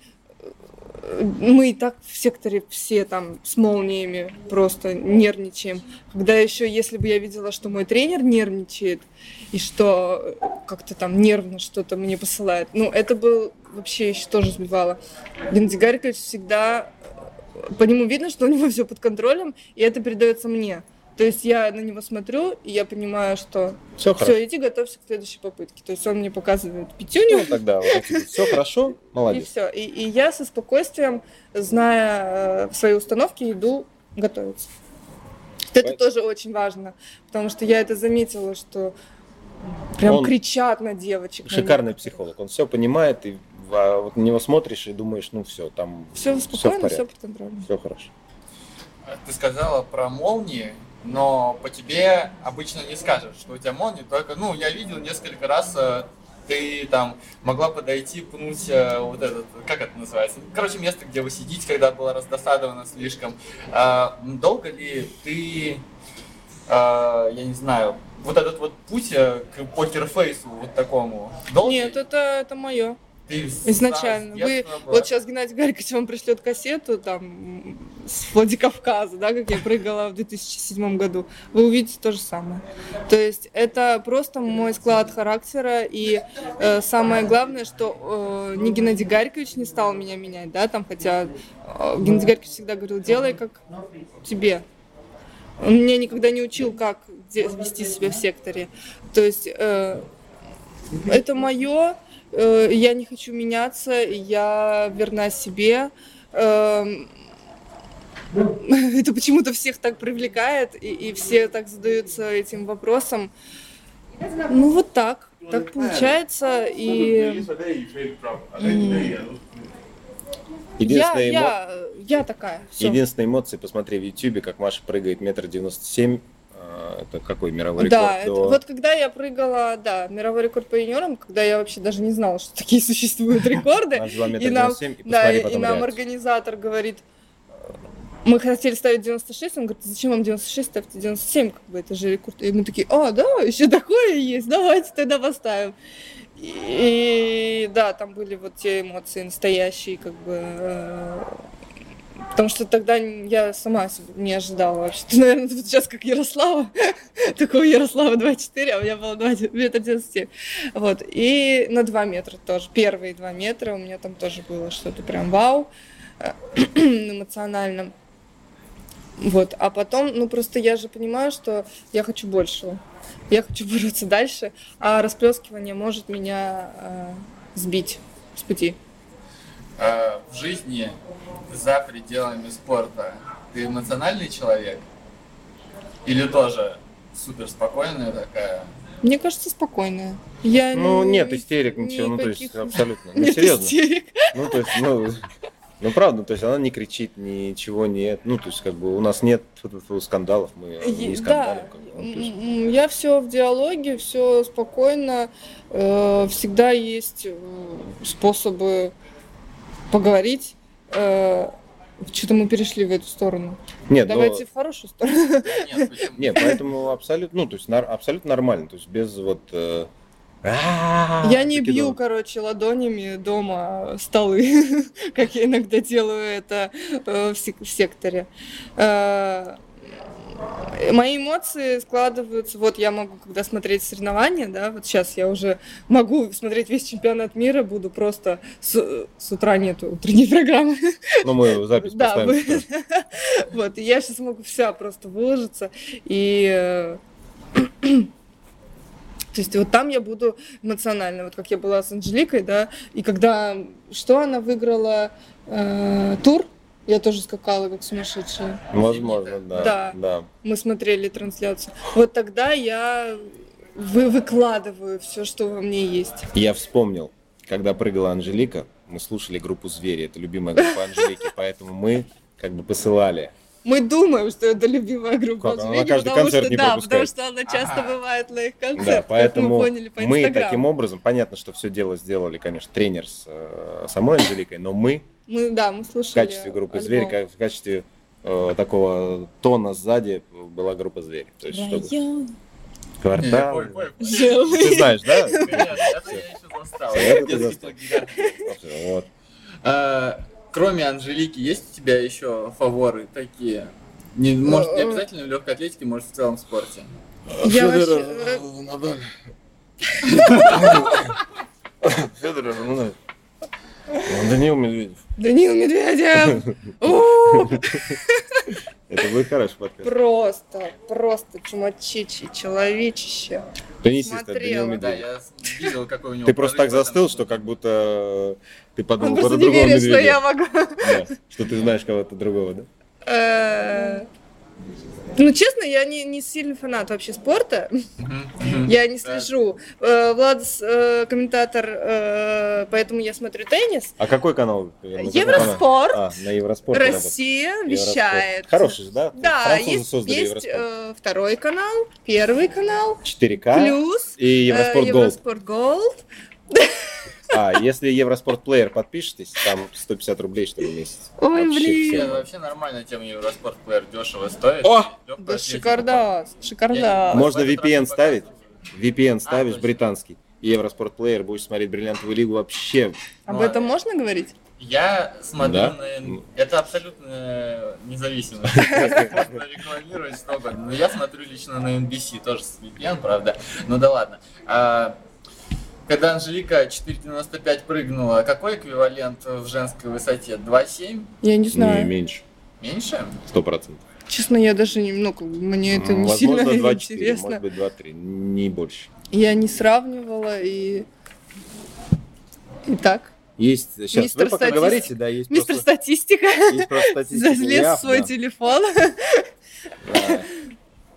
э, 1.02 1.24
мы 1.40 1.70
и 1.70 1.74
так 1.74 1.96
в 2.06 2.16
секторе 2.16 2.62
все 2.68 3.04
там 3.04 3.38
с 3.42 3.56
молниями 3.56 4.34
просто 4.48 4.94
нервничаем. 4.94 5.82
Когда 6.12 6.34
еще, 6.34 6.68
если 6.68 6.96
бы 6.96 7.08
я 7.08 7.18
видела, 7.18 7.52
что 7.52 7.68
мой 7.68 7.84
тренер 7.84 8.22
нервничает, 8.22 9.02
и 9.52 9.58
что 9.58 10.36
э, 10.40 10.46
как-то 10.66 10.94
там 10.94 11.20
нервно 11.20 11.58
что-то 11.58 11.96
мне 11.96 12.16
посылает, 12.16 12.68
ну, 12.72 12.90
это 12.90 13.14
был 13.14 13.52
вообще 13.72 14.10
еще 14.10 14.26
тоже 14.28 14.52
сбивало. 14.52 14.98
Геннадий 15.52 15.78
Гарикович 15.78 16.16
всегда 16.16 16.90
по 17.78 17.84
нему 17.84 18.04
видно, 18.06 18.30
что 18.30 18.46
у 18.46 18.48
него 18.48 18.68
все 18.68 18.84
под 18.84 19.00
контролем, 19.00 19.54
и 19.74 19.82
это 19.82 20.00
передается 20.00 20.48
мне. 20.48 20.82
То 21.20 21.26
есть 21.26 21.44
я 21.44 21.70
на 21.70 21.80
него 21.80 22.00
смотрю, 22.00 22.56
и 22.64 22.70
я 22.70 22.86
понимаю, 22.86 23.36
что 23.36 23.74
Все 23.98 24.14
все, 24.14 24.42
иди 24.42 24.56
готовься 24.56 24.98
к 24.98 25.02
следующей 25.06 25.38
попытке. 25.38 25.82
То 25.84 25.92
есть 25.92 26.06
он 26.06 26.16
мне 26.20 26.30
показывает 26.30 26.94
пятюню, 26.94 27.40
Ну, 27.40 27.44
тогда 27.44 27.82
все 27.82 28.46
хорошо, 28.46 28.92
и 28.92 28.94
молодец. 29.12 29.48
все. 29.48 29.68
И, 29.68 29.82
и 29.84 30.08
я 30.08 30.32
со 30.32 30.46
спокойствием, 30.46 31.20
зная 31.52 32.68
э, 32.68 32.72
свои 32.72 32.94
установки, 32.94 33.52
иду 33.52 33.84
готовиться. 34.16 34.70
Вот 35.74 35.76
Это 35.76 35.94
тоже 35.98 36.22
очень 36.22 36.54
важно, 36.54 36.94
потому 37.26 37.50
что 37.50 37.66
я 37.66 37.82
это 37.82 37.96
заметила, 37.96 38.54
что 38.54 38.94
прям 39.98 40.14
Он 40.14 40.24
кричат 40.24 40.80
на 40.80 40.94
девочек. 40.94 41.50
Шикарный 41.50 41.94
психолог, 41.94 42.40
он 42.40 42.48
все 42.48 42.66
понимает, 42.66 43.26
и 43.26 43.36
а, 43.70 44.00
вот 44.00 44.16
на 44.16 44.22
него 44.22 44.38
смотришь 44.38 44.86
и 44.86 44.94
думаешь, 44.94 45.28
ну 45.32 45.44
все, 45.44 45.68
там 45.68 46.06
Все 46.14 46.40
спокойно, 46.40 46.78
все 46.78 46.96
порядке. 46.96 47.04
под 47.04 47.18
контролем. 47.20 47.62
все 47.66 47.76
хорошо. 47.76 48.08
Ты 49.26 49.34
сказала 49.34 49.82
про 49.82 50.08
молнии, 50.08 50.72
но 51.04 51.58
по 51.62 51.70
тебе 51.70 52.30
обычно 52.44 52.80
не 52.88 52.96
скажешь, 52.96 53.36
что 53.36 53.54
у 53.54 53.58
тебя 53.58 53.72
молнии, 53.72 54.02
только, 54.02 54.34
ну, 54.34 54.54
я 54.54 54.70
видел 54.70 54.98
несколько 54.98 55.46
раз, 55.46 55.74
э, 55.76 56.04
ты 56.46 56.86
там 56.90 57.16
могла 57.42 57.70
подойти, 57.70 58.22
пнуть 58.22 58.68
э, 58.68 58.98
вот 58.98 59.22
этот, 59.22 59.46
как 59.66 59.80
это 59.80 59.96
называется, 59.96 60.40
короче, 60.54 60.78
место, 60.78 61.06
где 61.06 61.22
вы 61.22 61.30
сидите, 61.30 61.66
когда 61.66 61.92
было 61.92 62.12
раздосадовано 62.12 62.86
слишком. 62.86 63.34
А, 63.72 64.18
долго 64.24 64.70
ли 64.70 65.08
ты, 65.22 65.78
а, 66.68 67.28
я 67.28 67.44
не 67.44 67.54
знаю, 67.54 67.96
вот 68.24 68.36
этот 68.36 68.58
вот 68.58 68.74
путь 68.88 69.12
э, 69.12 69.44
к 69.56 69.64
покерфейсу 69.74 70.48
вот 70.48 70.74
такому, 70.74 71.32
долго? 71.52 71.70
Нет, 71.70 71.96
это, 71.96 72.16
это 72.16 72.54
мое. 72.54 72.96
Ты 73.30 73.46
Изначально. 73.70 74.34
Вы, 74.34 74.62
была- 74.62 74.92
вот 74.92 75.06
сейчас 75.06 75.24
Геннадий 75.24 75.54
Гарькович 75.54 75.92
вам 75.92 76.06
пришлет 76.06 76.40
кассету 76.40 76.98
там 76.98 77.78
с 78.06 78.34
Владикавказа, 78.34 79.16
да, 79.16 79.32
как 79.32 79.48
я 79.50 79.58
прыгала 79.58 80.08
в 80.08 80.14
2007 80.14 80.96
году. 80.96 81.26
Вы 81.52 81.66
увидите 81.66 81.98
то 82.00 82.10
же 82.10 82.18
самое. 82.18 82.60
То 83.08 83.16
есть 83.16 83.48
это 83.52 84.02
просто 84.04 84.40
мой 84.40 84.74
склад 84.74 85.12
характера. 85.12 85.82
И 85.82 86.20
э, 86.58 86.80
самое 86.80 87.22
главное, 87.22 87.64
что 87.64 88.52
э, 88.52 88.56
не 88.58 88.72
Геннадий 88.72 89.06
Гарькович 89.06 89.54
не 89.56 89.64
стал 89.64 89.92
меня 89.92 90.16
менять, 90.16 90.50
да, 90.50 90.66
там, 90.66 90.84
хотя 90.84 91.22
э, 91.24 91.96
Геннадий 91.98 92.26
Гарькович 92.26 92.50
всегда 92.50 92.74
говорил, 92.74 92.98
делай 92.98 93.32
как 93.32 93.60
тебе. 94.24 94.62
Он 95.64 95.74
меня 95.74 95.98
никогда 95.98 96.30
не 96.30 96.42
учил, 96.42 96.72
как 96.72 96.98
вести 97.32 97.84
себя 97.84 98.10
в 98.10 98.14
секторе. 98.14 98.68
То 99.14 99.20
есть 99.20 99.46
э, 99.46 100.00
это 101.06 101.34
мое, 101.34 101.96
я 102.32 102.94
не 102.94 103.04
хочу 103.04 103.32
меняться, 103.32 103.92
я 103.92 104.92
верна 104.94 105.30
себе. 105.30 105.90
Эм, 106.32 107.08
Это 108.94 109.12
почему-то 109.12 109.52
всех 109.52 109.78
так 109.78 109.98
привлекает, 109.98 110.80
и, 110.80 110.92
и 110.92 111.12
все 111.12 111.48
так 111.48 111.68
задаются 111.68 112.30
этим 112.30 112.66
вопросом. 112.66 113.30
Ну 114.50 114.70
вот 114.72 114.92
так, 114.92 115.30
так 115.50 115.72
получается, 115.72 116.66
и 116.66 116.84
я, 117.18 117.32
Единственная, 120.78 121.30
эмо- 121.30 121.32
я, 121.32 122.18
я 122.18 122.24
такая. 122.24 122.62
всё. 122.70 122.88
единственная 122.88 123.26
эмоция, 123.26 123.58
посмотри 123.58 123.98
в 123.98 124.02
Ютубе, 124.02 124.40
как 124.40 124.58
Маша 124.58 124.82
прыгает 124.86 125.20
метр 125.20 125.46
девяносто 125.46 125.84
семь. 125.84 126.20
А, 126.62 127.02
Это 127.02 127.20
какой 127.20 127.50
мировой 127.50 127.84
рекорд? 127.84 128.02
Да, 128.02 128.16
это- 128.18 128.26
то- 128.26 128.48
вот 128.48 128.64
когда 128.64 128.92
я 128.92 129.08
прыгала, 129.08 129.76
да, 129.76 130.06
мировой 130.08 130.42
рекорд 130.42 130.66
по 130.68 130.76
юниорам, 130.76 131.16
когда 131.16 131.42
я 131.42 131.58
вообще 131.58 131.80
даже 131.80 132.02
не 132.02 132.10
знала, 132.12 132.38
что 132.38 132.54
такие 132.54 132.80
существуют 132.90 133.46
рекорды, 133.46 133.98
и 134.46 134.50
нам- 134.50 134.70
и 134.98 135.02
Да, 135.10 135.32
и, 135.32 135.40
и 135.54 135.56
нам 135.58 135.78
организатор 135.84 136.56
говорит, 136.56 136.98
мы 138.26 138.38
хотели 138.38 138.74
ставить 138.74 139.00
96, 139.00 139.56
он 139.56 139.64
говорит, 139.66 139.82
зачем 139.82 140.10
вам 140.10 140.22
96, 140.22 140.68
ставьте 140.68 140.98
97, 140.98 141.50
как 141.52 141.62
бы 141.68 141.78
это 141.78 141.94
же 141.94 142.10
рекорд. 142.12 142.42
И 142.42 142.52
мы 142.52 142.64
такие, 142.64 142.86
а, 142.90 143.12
да, 143.12 143.22
еще 143.42 143.66
такое 143.66 144.14
есть, 144.16 144.46
давайте 144.48 144.90
тогда 144.94 145.18
поставим. 145.18 145.72
И, 146.36 147.70
да, 147.74 147.92
там 147.92 148.12
были 148.14 148.34
вот 148.34 148.56
те 148.56 148.80
эмоции 148.80 149.22
настоящие, 149.22 149.96
как 149.98 150.12
бы, 150.12 150.38
э, 150.42 151.18
потому 152.30 152.48
что 152.48 152.64
тогда 152.64 152.96
я 152.96 153.52
сама 153.52 153.88
не 154.16 154.32
ожидала 154.32 154.78
вообще. 154.78 155.04
Наверное, 155.12 155.48
вот 155.48 155.66
сейчас 155.66 155.88
как 155.88 156.04
Ярослава, 156.04 156.70
такого 157.36 157.62
Ярослава 157.62 158.14
2,4, 158.14 158.70
а 158.70 158.78
у 158.78 158.82
меня 158.82 158.96
было 158.96 159.16
2, 159.16 159.28
метр 159.52 159.80
97. 159.80 160.26
Вот, 160.74 161.02
и 161.06 161.66
на 161.70 161.82
2 161.82 162.04
метра 162.06 162.38
тоже, 162.38 162.68
первые 162.72 163.14
2 163.14 163.32
метра 163.32 163.74
у 163.74 163.78
меня 163.78 163.98
там 163.98 164.14
тоже 164.14 164.42
было 164.48 164.70
что-то 164.70 165.02
прям 165.02 165.30
вау, 165.30 165.68
э, 166.18 166.32
эмоционально. 166.74 167.92
Вот, 169.18 169.54
а 169.58 169.68
потом, 169.68 170.06
ну 170.14 170.28
просто 170.28 170.58
я 170.58 170.76
же 170.76 170.88
понимаю, 170.88 171.30
что 171.30 171.66
я 171.92 172.02
хочу 172.02 172.26
большего. 172.26 172.78
Я 173.28 173.42
хочу 173.42 173.66
бороться 173.70 174.06
дальше, 174.06 174.52
а 174.78 175.02
расплескивание 175.02 175.74
может 175.74 176.08
меня 176.08 176.70
э, 176.80 177.12
сбить 177.54 177.98
с 178.34 178.42
пути. 178.42 178.74
А, 179.80 180.20
в 180.30 180.34
жизни 180.36 180.90
за 181.52 181.80
пределами 181.88 182.50
спорта 182.50 183.14
ты 183.54 183.64
эмоциональный 183.64 184.28
человек? 184.28 184.78
Или 186.06 186.26
тоже 186.28 186.76
супер 187.14 187.48
спокойная 187.48 188.12
такая? 188.12 188.64
Мне 189.02 189.18
кажется, 189.18 189.48
спокойная. 189.48 190.14
Я 190.42 190.74
Ну, 190.76 191.02
не- 191.04 191.12
нет 191.12 191.32
истерик, 191.32 191.78
ничего, 191.78 192.08
ну, 192.08 192.18
то 192.18 192.28
есть, 192.28 192.40
никаких- 192.42 192.60
абсолютно. 192.60 193.12
Ну, 193.14 193.20
Нет 193.22 193.34
серьезно. 193.34 193.64
истерик. 193.64 194.04
Ну, 194.34 194.48
то 194.50 194.58
есть, 194.58 194.70
ну, 194.80 195.08
ну, 195.80 195.90
правда, 195.92 196.22
то 196.22 196.32
есть 196.34 196.44
она 196.44 196.58
не 196.58 196.70
кричит, 196.70 197.16
ничего 197.16 197.86
нет. 197.86 198.20
Ну, 198.24 198.36
то 198.36 198.46
есть, 198.48 198.60
как 198.60 198.74
бы 198.74 198.94
у 198.94 199.00
нас 199.00 199.22
нет 199.22 199.42
скандалов, 200.00 200.50
мы 200.56 200.68
не 200.86 201.16
скандалим. 201.16 201.24
Да, 201.24 201.68
как 201.72 201.80
бы, 201.80 201.90
ну, 201.94 202.02
есть. 202.02 202.74
Я 202.74 202.88
все 202.88 203.20
в 203.20 203.28
диалоге, 203.30 203.96
все 203.96 204.44
спокойно. 204.44 205.30
э, 205.70 206.26
Всегда 206.28 206.70
есть 206.70 207.22
э, 207.24 207.34
способы 208.04 208.92
поговорить. 209.92 210.54
Э, 210.92 211.50
Что-то 212.12 212.34
мы 212.34 212.48
перешли 212.48 212.84
в 212.84 212.90
эту 212.90 213.06
сторону. 213.06 213.56
Нет, 213.88 214.08
ну, 214.08 214.14
Давайте 214.14 214.46
в 214.46 214.52
хорошую 214.54 214.90
сторону. 214.90 215.16
Нет, 215.76 215.90
нет, 216.18 216.34
поэтому 216.40 216.90
абсолютно, 216.90 217.42
ну, 217.42 217.46
то 217.46 217.56
есть, 217.56 217.68
нар- 217.68 217.84
абсолютно 217.84 218.30
нормально, 218.30 218.68
то 218.68 218.76
есть, 218.76 218.88
без 218.88 219.16
вот... 219.18 219.40
э, 219.52 219.86
Я 220.42 221.44
не 221.44 221.60
бью, 221.60 221.92
короче, 221.94 222.40
ладонями 222.40 223.16
дома 223.16 223.96
столы, 223.98 224.86
как 225.14 225.34
я 225.34 225.44
иногда 225.44 225.80
делаю 225.80 226.24
это 226.24 226.70
э, 227.04 227.34
в 227.34 227.66
секторе. 227.68 228.26
Мои 230.92 231.18
эмоции 231.18 231.78
складываются, 231.78 232.58
вот 232.58 232.78
я 232.78 232.90
могу, 232.90 233.16
когда 233.16 233.44
смотреть 233.44 233.82
соревнования, 233.82 234.48
да, 234.48 234.70
вот 234.70 234.86
сейчас 234.86 235.16
я 235.16 235.28
уже 235.28 235.58
могу 235.88 236.32
смотреть 236.32 236.70
весь 236.70 236.84
чемпионат 236.84 237.34
мира, 237.34 237.62
буду 237.62 237.90
просто 237.90 238.40
с, 238.60 239.06
с 239.18 239.32
утра 239.32 239.58
нету 239.58 239.92
утренней 239.92 240.26
программы. 240.26 240.76
Ну, 241.24 241.34
мы 241.34 241.66
запись 241.66 241.92
Да, 241.92 242.14
поставим. 242.14 242.28
вы-. 242.28 242.62
Вот, 243.52 243.78
и 243.78 243.82
я 243.82 244.00
сейчас 244.00 244.18
могу 244.20 244.42
вся 244.42 244.72
просто 244.72 245.08
выложиться. 245.08 245.70
И 246.04 246.50
э, 246.50 246.96
то 247.82 248.06
есть 249.36 249.54
вот 249.54 249.70
там 249.70 249.88
я 249.88 250.00
буду 250.00 250.36
эмоционально, 250.62 251.24
вот 251.24 251.36
как 251.36 251.50
я 251.50 251.58
была 251.58 251.82
с 251.82 251.92
Анжеликой, 251.92 252.42
да, 252.42 252.68
и 252.94 253.02
когда, 253.02 253.56
что 253.90 254.18
она 254.18 254.40
выиграла 254.40 255.12
э, 255.46 256.16
тур, 256.22 256.46
я 256.86 256.98
тоже 257.00 257.20
скакала 257.20 257.68
как 257.68 257.82
сумасшедшая. 257.82 258.60
Возможно, 258.72 259.40
да. 259.40 259.62
Да. 259.62 259.92
Да. 259.94 260.24
Мы 260.42 260.56
смотрели 260.56 261.08
трансляцию. 261.08 261.74
Вот 261.94 262.12
тогда 262.12 262.52
я 262.52 263.16
вы, 263.74 264.10
выкладываю 264.10 264.98
все, 265.00 265.24
что 265.24 265.46
во 265.46 265.60
мне 265.60 265.84
есть. 265.84 266.24
Я 266.34 266.54
вспомнил, 266.54 267.10
когда 267.48 267.74
прыгала 267.74 268.10
Анжелика, 268.10 268.66
мы 268.88 268.98
слушали 268.98 269.38
группу 269.38 269.68
«Звери», 269.68 270.04
это 270.06 270.18
любимая 270.18 270.54
группа 270.54 270.84
Анжелики, 270.84 271.26
поэтому 271.36 271.72
мы 271.72 272.04
как 272.36 272.52
бы 272.52 272.62
посылали. 272.62 273.30
Мы 273.62 273.82
думаем, 273.82 274.30
что 274.30 274.46
это 274.46 274.66
любимая 274.66 275.18
группа 275.18 275.54
Как, 275.54 275.86
каждый 275.86 276.08
потому 276.08 276.14
концерт 276.14 276.44
что, 276.46 276.50
не 276.50 276.56
да, 276.56 276.70
пропускает. 276.72 277.10
потому 277.10 277.28
что 277.28 277.28
она 277.28 277.44
часто 277.44 277.80
Ага. 277.80 277.94
бывает 277.94 278.30
на 278.30 278.38
их 278.40 278.54
Да, 278.58 278.68
концертах, 278.68 279.04
поэтому 279.06 279.48
как 279.48 279.68
мы 279.68 279.70
поняли 279.70 279.88
по 279.90 280.00
мы 280.00 280.30
таким 280.30 280.64
образом, 280.64 280.98
понятно, 280.98 281.36
что 281.36 281.52
все 281.52 281.68
дело 281.68 281.96
сделали, 281.96 282.38
конечно, 282.38 282.70
тренер 282.72 283.06
с 283.06 283.24
э, 283.26 283.86
самой 283.88 284.18
Анжеликой, 284.18 284.56
но 284.58 284.72
мы 284.72 285.02
Мы, 285.30 285.50
да, 285.50 285.70
мы 285.70 285.84
в 285.84 285.86
слушали 285.86 286.14
качестве 286.14 286.50
группы 286.50 286.78
альбом. 286.78 286.86
«Звери», 286.86 287.04
как- 287.04 287.30
в 287.30 287.36
качестве 287.36 287.84
э, 288.24 288.54
такого 288.56 289.28
тона 289.42 289.74
сзади 289.74 290.22
была 290.32 290.74
группа 290.74 291.00
«Звери». 291.02 291.28
То 291.38 291.46
есть, 291.46 291.60
чтобы... 291.60 291.86
Район 291.88 292.28
Квартал. 293.00 293.54
понял, 293.54 293.72
понял. 293.72 293.90
желый. 294.00 294.58
Ты 294.58 294.74
знаешь, 294.74 295.00
да? 295.02 295.20
Нет, 295.28 295.32
это 295.32 296.10
я 296.10 296.18
еще 296.18 296.38
застал. 296.58 296.94
Это 296.94 297.26
ты 297.26 297.36
Детский 297.38 297.44
застал. 297.44 297.70
плагиат. 297.70 298.08
Вот. 298.88 299.06
А, 299.62 300.20
Кроме 300.52 300.88
Анжелики, 300.88 301.38
есть 301.38 301.64
у 301.72 301.76
тебя 301.76 302.02
еще 302.02 302.52
фаворы 302.58 303.06
такие? 303.14 303.68
Не, 304.16 304.34
может, 304.34 304.74
не 304.74 304.82
обязательно 304.82 305.22
в 305.22 305.26
легкой 305.28 305.54
атлетике, 305.54 305.84
может, 305.86 306.08
в 306.08 306.12
целом 306.12 306.38
спорте. 306.38 306.82
Я 307.44 307.68
вообще, 307.68 308.04
э, 308.04 308.38
Даниил 314.30 314.56
Медведев. 314.56 314.98
Данил 315.16 315.54
Медведев! 315.54 316.44
Это 318.88 319.08
будет 319.10 319.28
хороший 319.28 319.56
подкаст. 319.56 319.88
Просто, 319.88 320.70
просто 320.88 321.40
чумачичи, 321.40 322.28
человечище. 322.32 323.42
Смотрела. 323.82 324.66
Даниил 324.66 324.66
Да, 324.80 324.90
Медведев. 324.90 325.22
я 325.60 325.66
видел, 325.66 325.86
какой 325.86 326.10
у 326.10 326.14
него 326.14 326.26
Ты 326.26 326.34
просто 326.34 326.56
так 326.56 326.70
застыл, 326.72 327.08
что 327.08 327.24
как 327.24 327.42
будто 327.44 328.36
ты 328.74 328.82
Он 328.82 328.88
подумал 328.88 329.14
просто 329.16 329.28
про 329.28 329.36
не 329.36 329.42
другого 329.44 329.66
верит, 329.66 329.82
что 329.82 330.00
я 330.00 330.20
могу. 330.20 330.44
Да, 330.52 331.06
Что 331.28 331.44
ты 331.44 331.60
знаешь 331.60 331.84
кого-то 331.84 332.14
другого, 332.16 332.54
да? 332.54 334.06
Ну, 335.18 335.32
честно, 335.32 335.64
я 335.64 335.84
не, 335.84 336.04
не 336.04 336.22
сильный 336.22 336.54
фанат 336.56 336.90
вообще 336.90 337.12
спорта. 337.12 337.68
Я 338.68 338.86
не 338.86 338.96
слежу. 338.98 339.58
Э, 339.80 340.12
Влад 340.14 340.42
э, 340.62 341.06
комментатор, 341.08 341.66
э, 341.68 342.66
поэтому 342.70 343.00
я 343.00 343.12
смотрю 343.12 343.44
теннис. 343.44 343.94
А 343.98 344.06
какой 344.06 344.34
канал? 344.34 344.70
Евроспорт. 344.82 345.92
А, 345.94 346.10
на 346.22 346.30
Евроспорт. 346.30 346.78
Россия 346.78 347.50
Евроспорт. 347.64 347.70
вещает. 347.70 348.46
Хороший 348.48 348.84
же, 348.86 348.90
да? 348.92 349.10
Да, 349.14 349.44
Французы 349.44 349.70
есть, 349.70 349.90
создали 349.90 350.14
есть 350.16 350.28
Евроспорт. 350.44 350.56
э, 350.58 350.94
второй 350.96 351.36
канал, 351.36 351.74
первый 352.04 352.48
канал, 352.48 352.98
4К 353.04 353.62
плюс 353.64 354.14
и 354.16 354.26
Евроспорт 354.26 354.86
э, 354.88 354.92
Голд. 354.92 355.04
Евроспорт 355.04 355.44
Голд. 355.44 356.04
А, 357.36 357.52
если 357.60 357.88
Eurosport 357.88 358.42
Player 358.42 358.70
подпишетесь, 358.70 359.32
там 359.44 359.60
150 359.72 360.20
рублей, 360.20 360.46
что 360.46 360.60
ли, 360.60 360.68
в 360.72 360.76
месяц. 360.76 361.10
Ой, 361.20 361.44
Вообще 361.46 361.58
блин. 361.60 361.94
Всем. 361.94 362.10
вообще 362.10 362.38
нормальная 362.38 362.84
тема 362.84 363.04
Eurosport 363.04 363.56
Player 363.58 363.84
дешево 363.92 364.28
стоит. 364.28 364.64
О! 364.66 364.84
Лёгкая 365.06 365.26
Да 365.26 365.38
шикардас, 365.38 366.36
шикардас. 366.42 367.14
Можно 367.14 367.40
VPN 367.42 367.86
ставить. 367.86 368.24
VPN 368.78 369.20
ставишь 369.20 369.54
точно. 369.54 369.62
британский. 369.62 370.16
Eurosport 370.40 370.94
Player, 370.96 371.22
будешь 371.22 371.42
смотреть 371.42 371.70
бриллиантовую 371.70 372.16
лигу 372.16 372.32
вообще. 372.34 372.92
Об 373.26 373.36
Ну, 373.36 373.42
этом 373.42 373.62
можно 373.62 373.94
говорить? 373.94 374.34
Я 374.58 375.14
смотрю 375.22 375.52
Да? 375.54 375.72
на... 376.00 376.20
Это 376.36 376.58
абсолютно 376.58 377.76
независимо. 377.86 378.40
Можно 378.44 379.44
рекламировать 379.46 380.22
угодно. 380.28 380.66
Но 380.66 380.72
я 380.72 380.90
смотрю 380.90 381.22
лично 381.24 381.60
на 381.60 381.68
NBC, 381.78 382.22
тоже 382.22 382.44
с 382.44 382.58
VPN, 382.60 383.00
правда. 383.00 383.38
Ну 383.68 383.78
да 383.78 383.90
ладно. 383.90 384.18
Когда 385.90 386.14
Анжелика 386.14 386.62
4.95 386.66 387.62
прыгнула, 387.66 388.22
какой 388.22 388.54
эквивалент 388.54 389.24
в 389.24 389.44
женской 389.48 389.90
высоте? 389.90 390.34
2.7? 390.34 391.04
Я 391.22 391.36
не 391.36 391.42
Не, 391.42 391.48
знаю. 391.48 391.84
меньше. 391.84 392.20
Меньше? 392.62 393.04
Сто 393.26 393.42
процентов. 393.42 393.84
Честно, 394.06 394.36
я 394.36 394.54
даже 394.54 394.80
не, 394.80 394.92
ну, 394.92 395.12
как 395.12 395.26
бы 395.26 395.40
мне 395.40 395.78
это 395.78 395.92
не 395.92 396.06
Возможно, 396.06 396.44
сильно 396.52 396.68
2-4, 396.68 396.74
интересно. 396.94 397.28
может 397.30 397.42
быть, 397.42 397.54
2-3, 397.54 397.92
не 397.92 398.48
больше. 398.50 398.88
Я 399.10 399.34
не 399.34 399.48
сравнивала 399.48 400.40
и... 400.40 400.84
Итак, 402.68 403.10
Есть, 403.36 403.70
сейчас 403.74 404.04
Мистер 404.04 404.26
вы 404.26 404.30
пока 404.30 404.44
статист- 404.46 404.54
говорите, 404.54 404.94
да, 404.94 405.08
есть 405.08 405.28
мистер 405.28 405.56
просто, 405.56 405.62
статистика 405.62 406.26
есть 406.26 406.68
просто 406.68 406.90
статистика. 406.92 407.34
залез 407.34 407.78
в 407.78 407.80
свой 407.80 407.98
да. 407.98 408.04
телефон. 408.06 408.62
Да. 409.92 410.22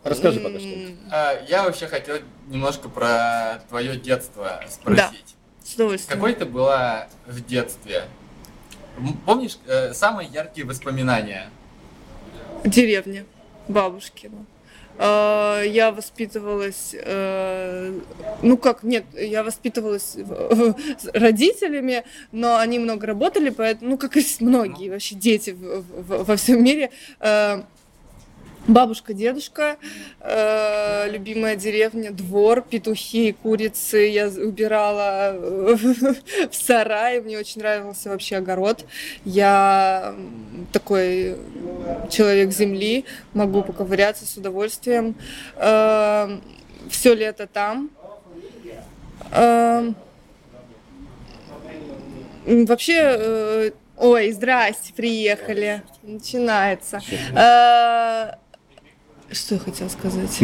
Расскажи 0.04 0.40
пока 0.40 0.60
что. 0.60 0.70
А, 1.12 1.44
Я 1.48 1.64
вообще 1.64 1.88
хотел 1.88 2.18
немножко 2.48 2.90
про 2.90 3.62
твое 3.70 3.96
детство 3.96 4.62
спросить. 4.70 5.36
С 5.64 5.76
удовольствием. 5.76 6.20
Какой 6.20 6.34
ты 6.34 6.46
была 6.46 7.08
в 7.26 7.46
детстве? 7.46 8.04
Помнишь 9.26 9.58
э, 9.66 9.94
самые 9.94 10.28
яркие 10.30 10.68
воспоминания? 10.68 11.50
Деревня 12.66 13.26
бабушкина. 13.68 14.46
Я 15.00 15.92
воспитывалась, 15.96 16.94
э, 16.94 18.00
ну 18.44 18.58
как, 18.58 18.84
нет, 18.84 19.06
я 19.14 19.44
воспитывалась 19.44 20.16
с 20.16 21.10
родителями, 21.14 22.04
но 22.32 22.58
они 22.58 22.78
много 22.78 23.08
работали, 23.08 23.50
поэтому, 23.50 23.92
ну 23.92 23.98
как 23.98 24.16
и 24.18 24.24
многие 24.40 24.90
вообще 24.90 25.16
дети 25.16 25.58
во 25.58 26.36
всем 26.36 26.64
мире. 26.64 26.92
Э, 28.68 28.72
Бабушка, 28.72 29.14
дедушка, 29.14 29.78
э, 30.22 31.10
любимая 31.10 31.56
деревня, 31.56 32.12
двор, 32.12 32.62
петухи, 32.62 33.34
курицы. 33.34 34.08
Я 34.08 34.28
убирала 34.28 35.34
э, 35.34 35.76
в 36.50 36.56
сарае, 36.56 37.22
мне 37.22 37.38
очень 37.38 37.62
нравился 37.62 38.10
вообще 38.10 38.38
огород. 38.38 38.86
Я 39.26 40.16
такой 40.72 41.38
человек 42.10 42.52
земли, 42.52 43.06
могу 43.34 43.64
поковыряться 43.64 44.26
с 44.26 44.38
удовольствием. 44.38 45.16
Все 45.58 47.14
лето 47.14 47.48
там. 47.48 47.90
М, 49.32 49.96
Вообще, 52.46 53.00
э, 53.00 53.72
ой, 53.98 54.32
здрасте, 54.32 54.94
приехали. 54.94 55.82
Начинается. 56.02 57.00
Э, 57.34 58.34
Что 59.32 59.56
я 59.56 59.60
хотела 59.60 59.90
сказать? 59.90 60.40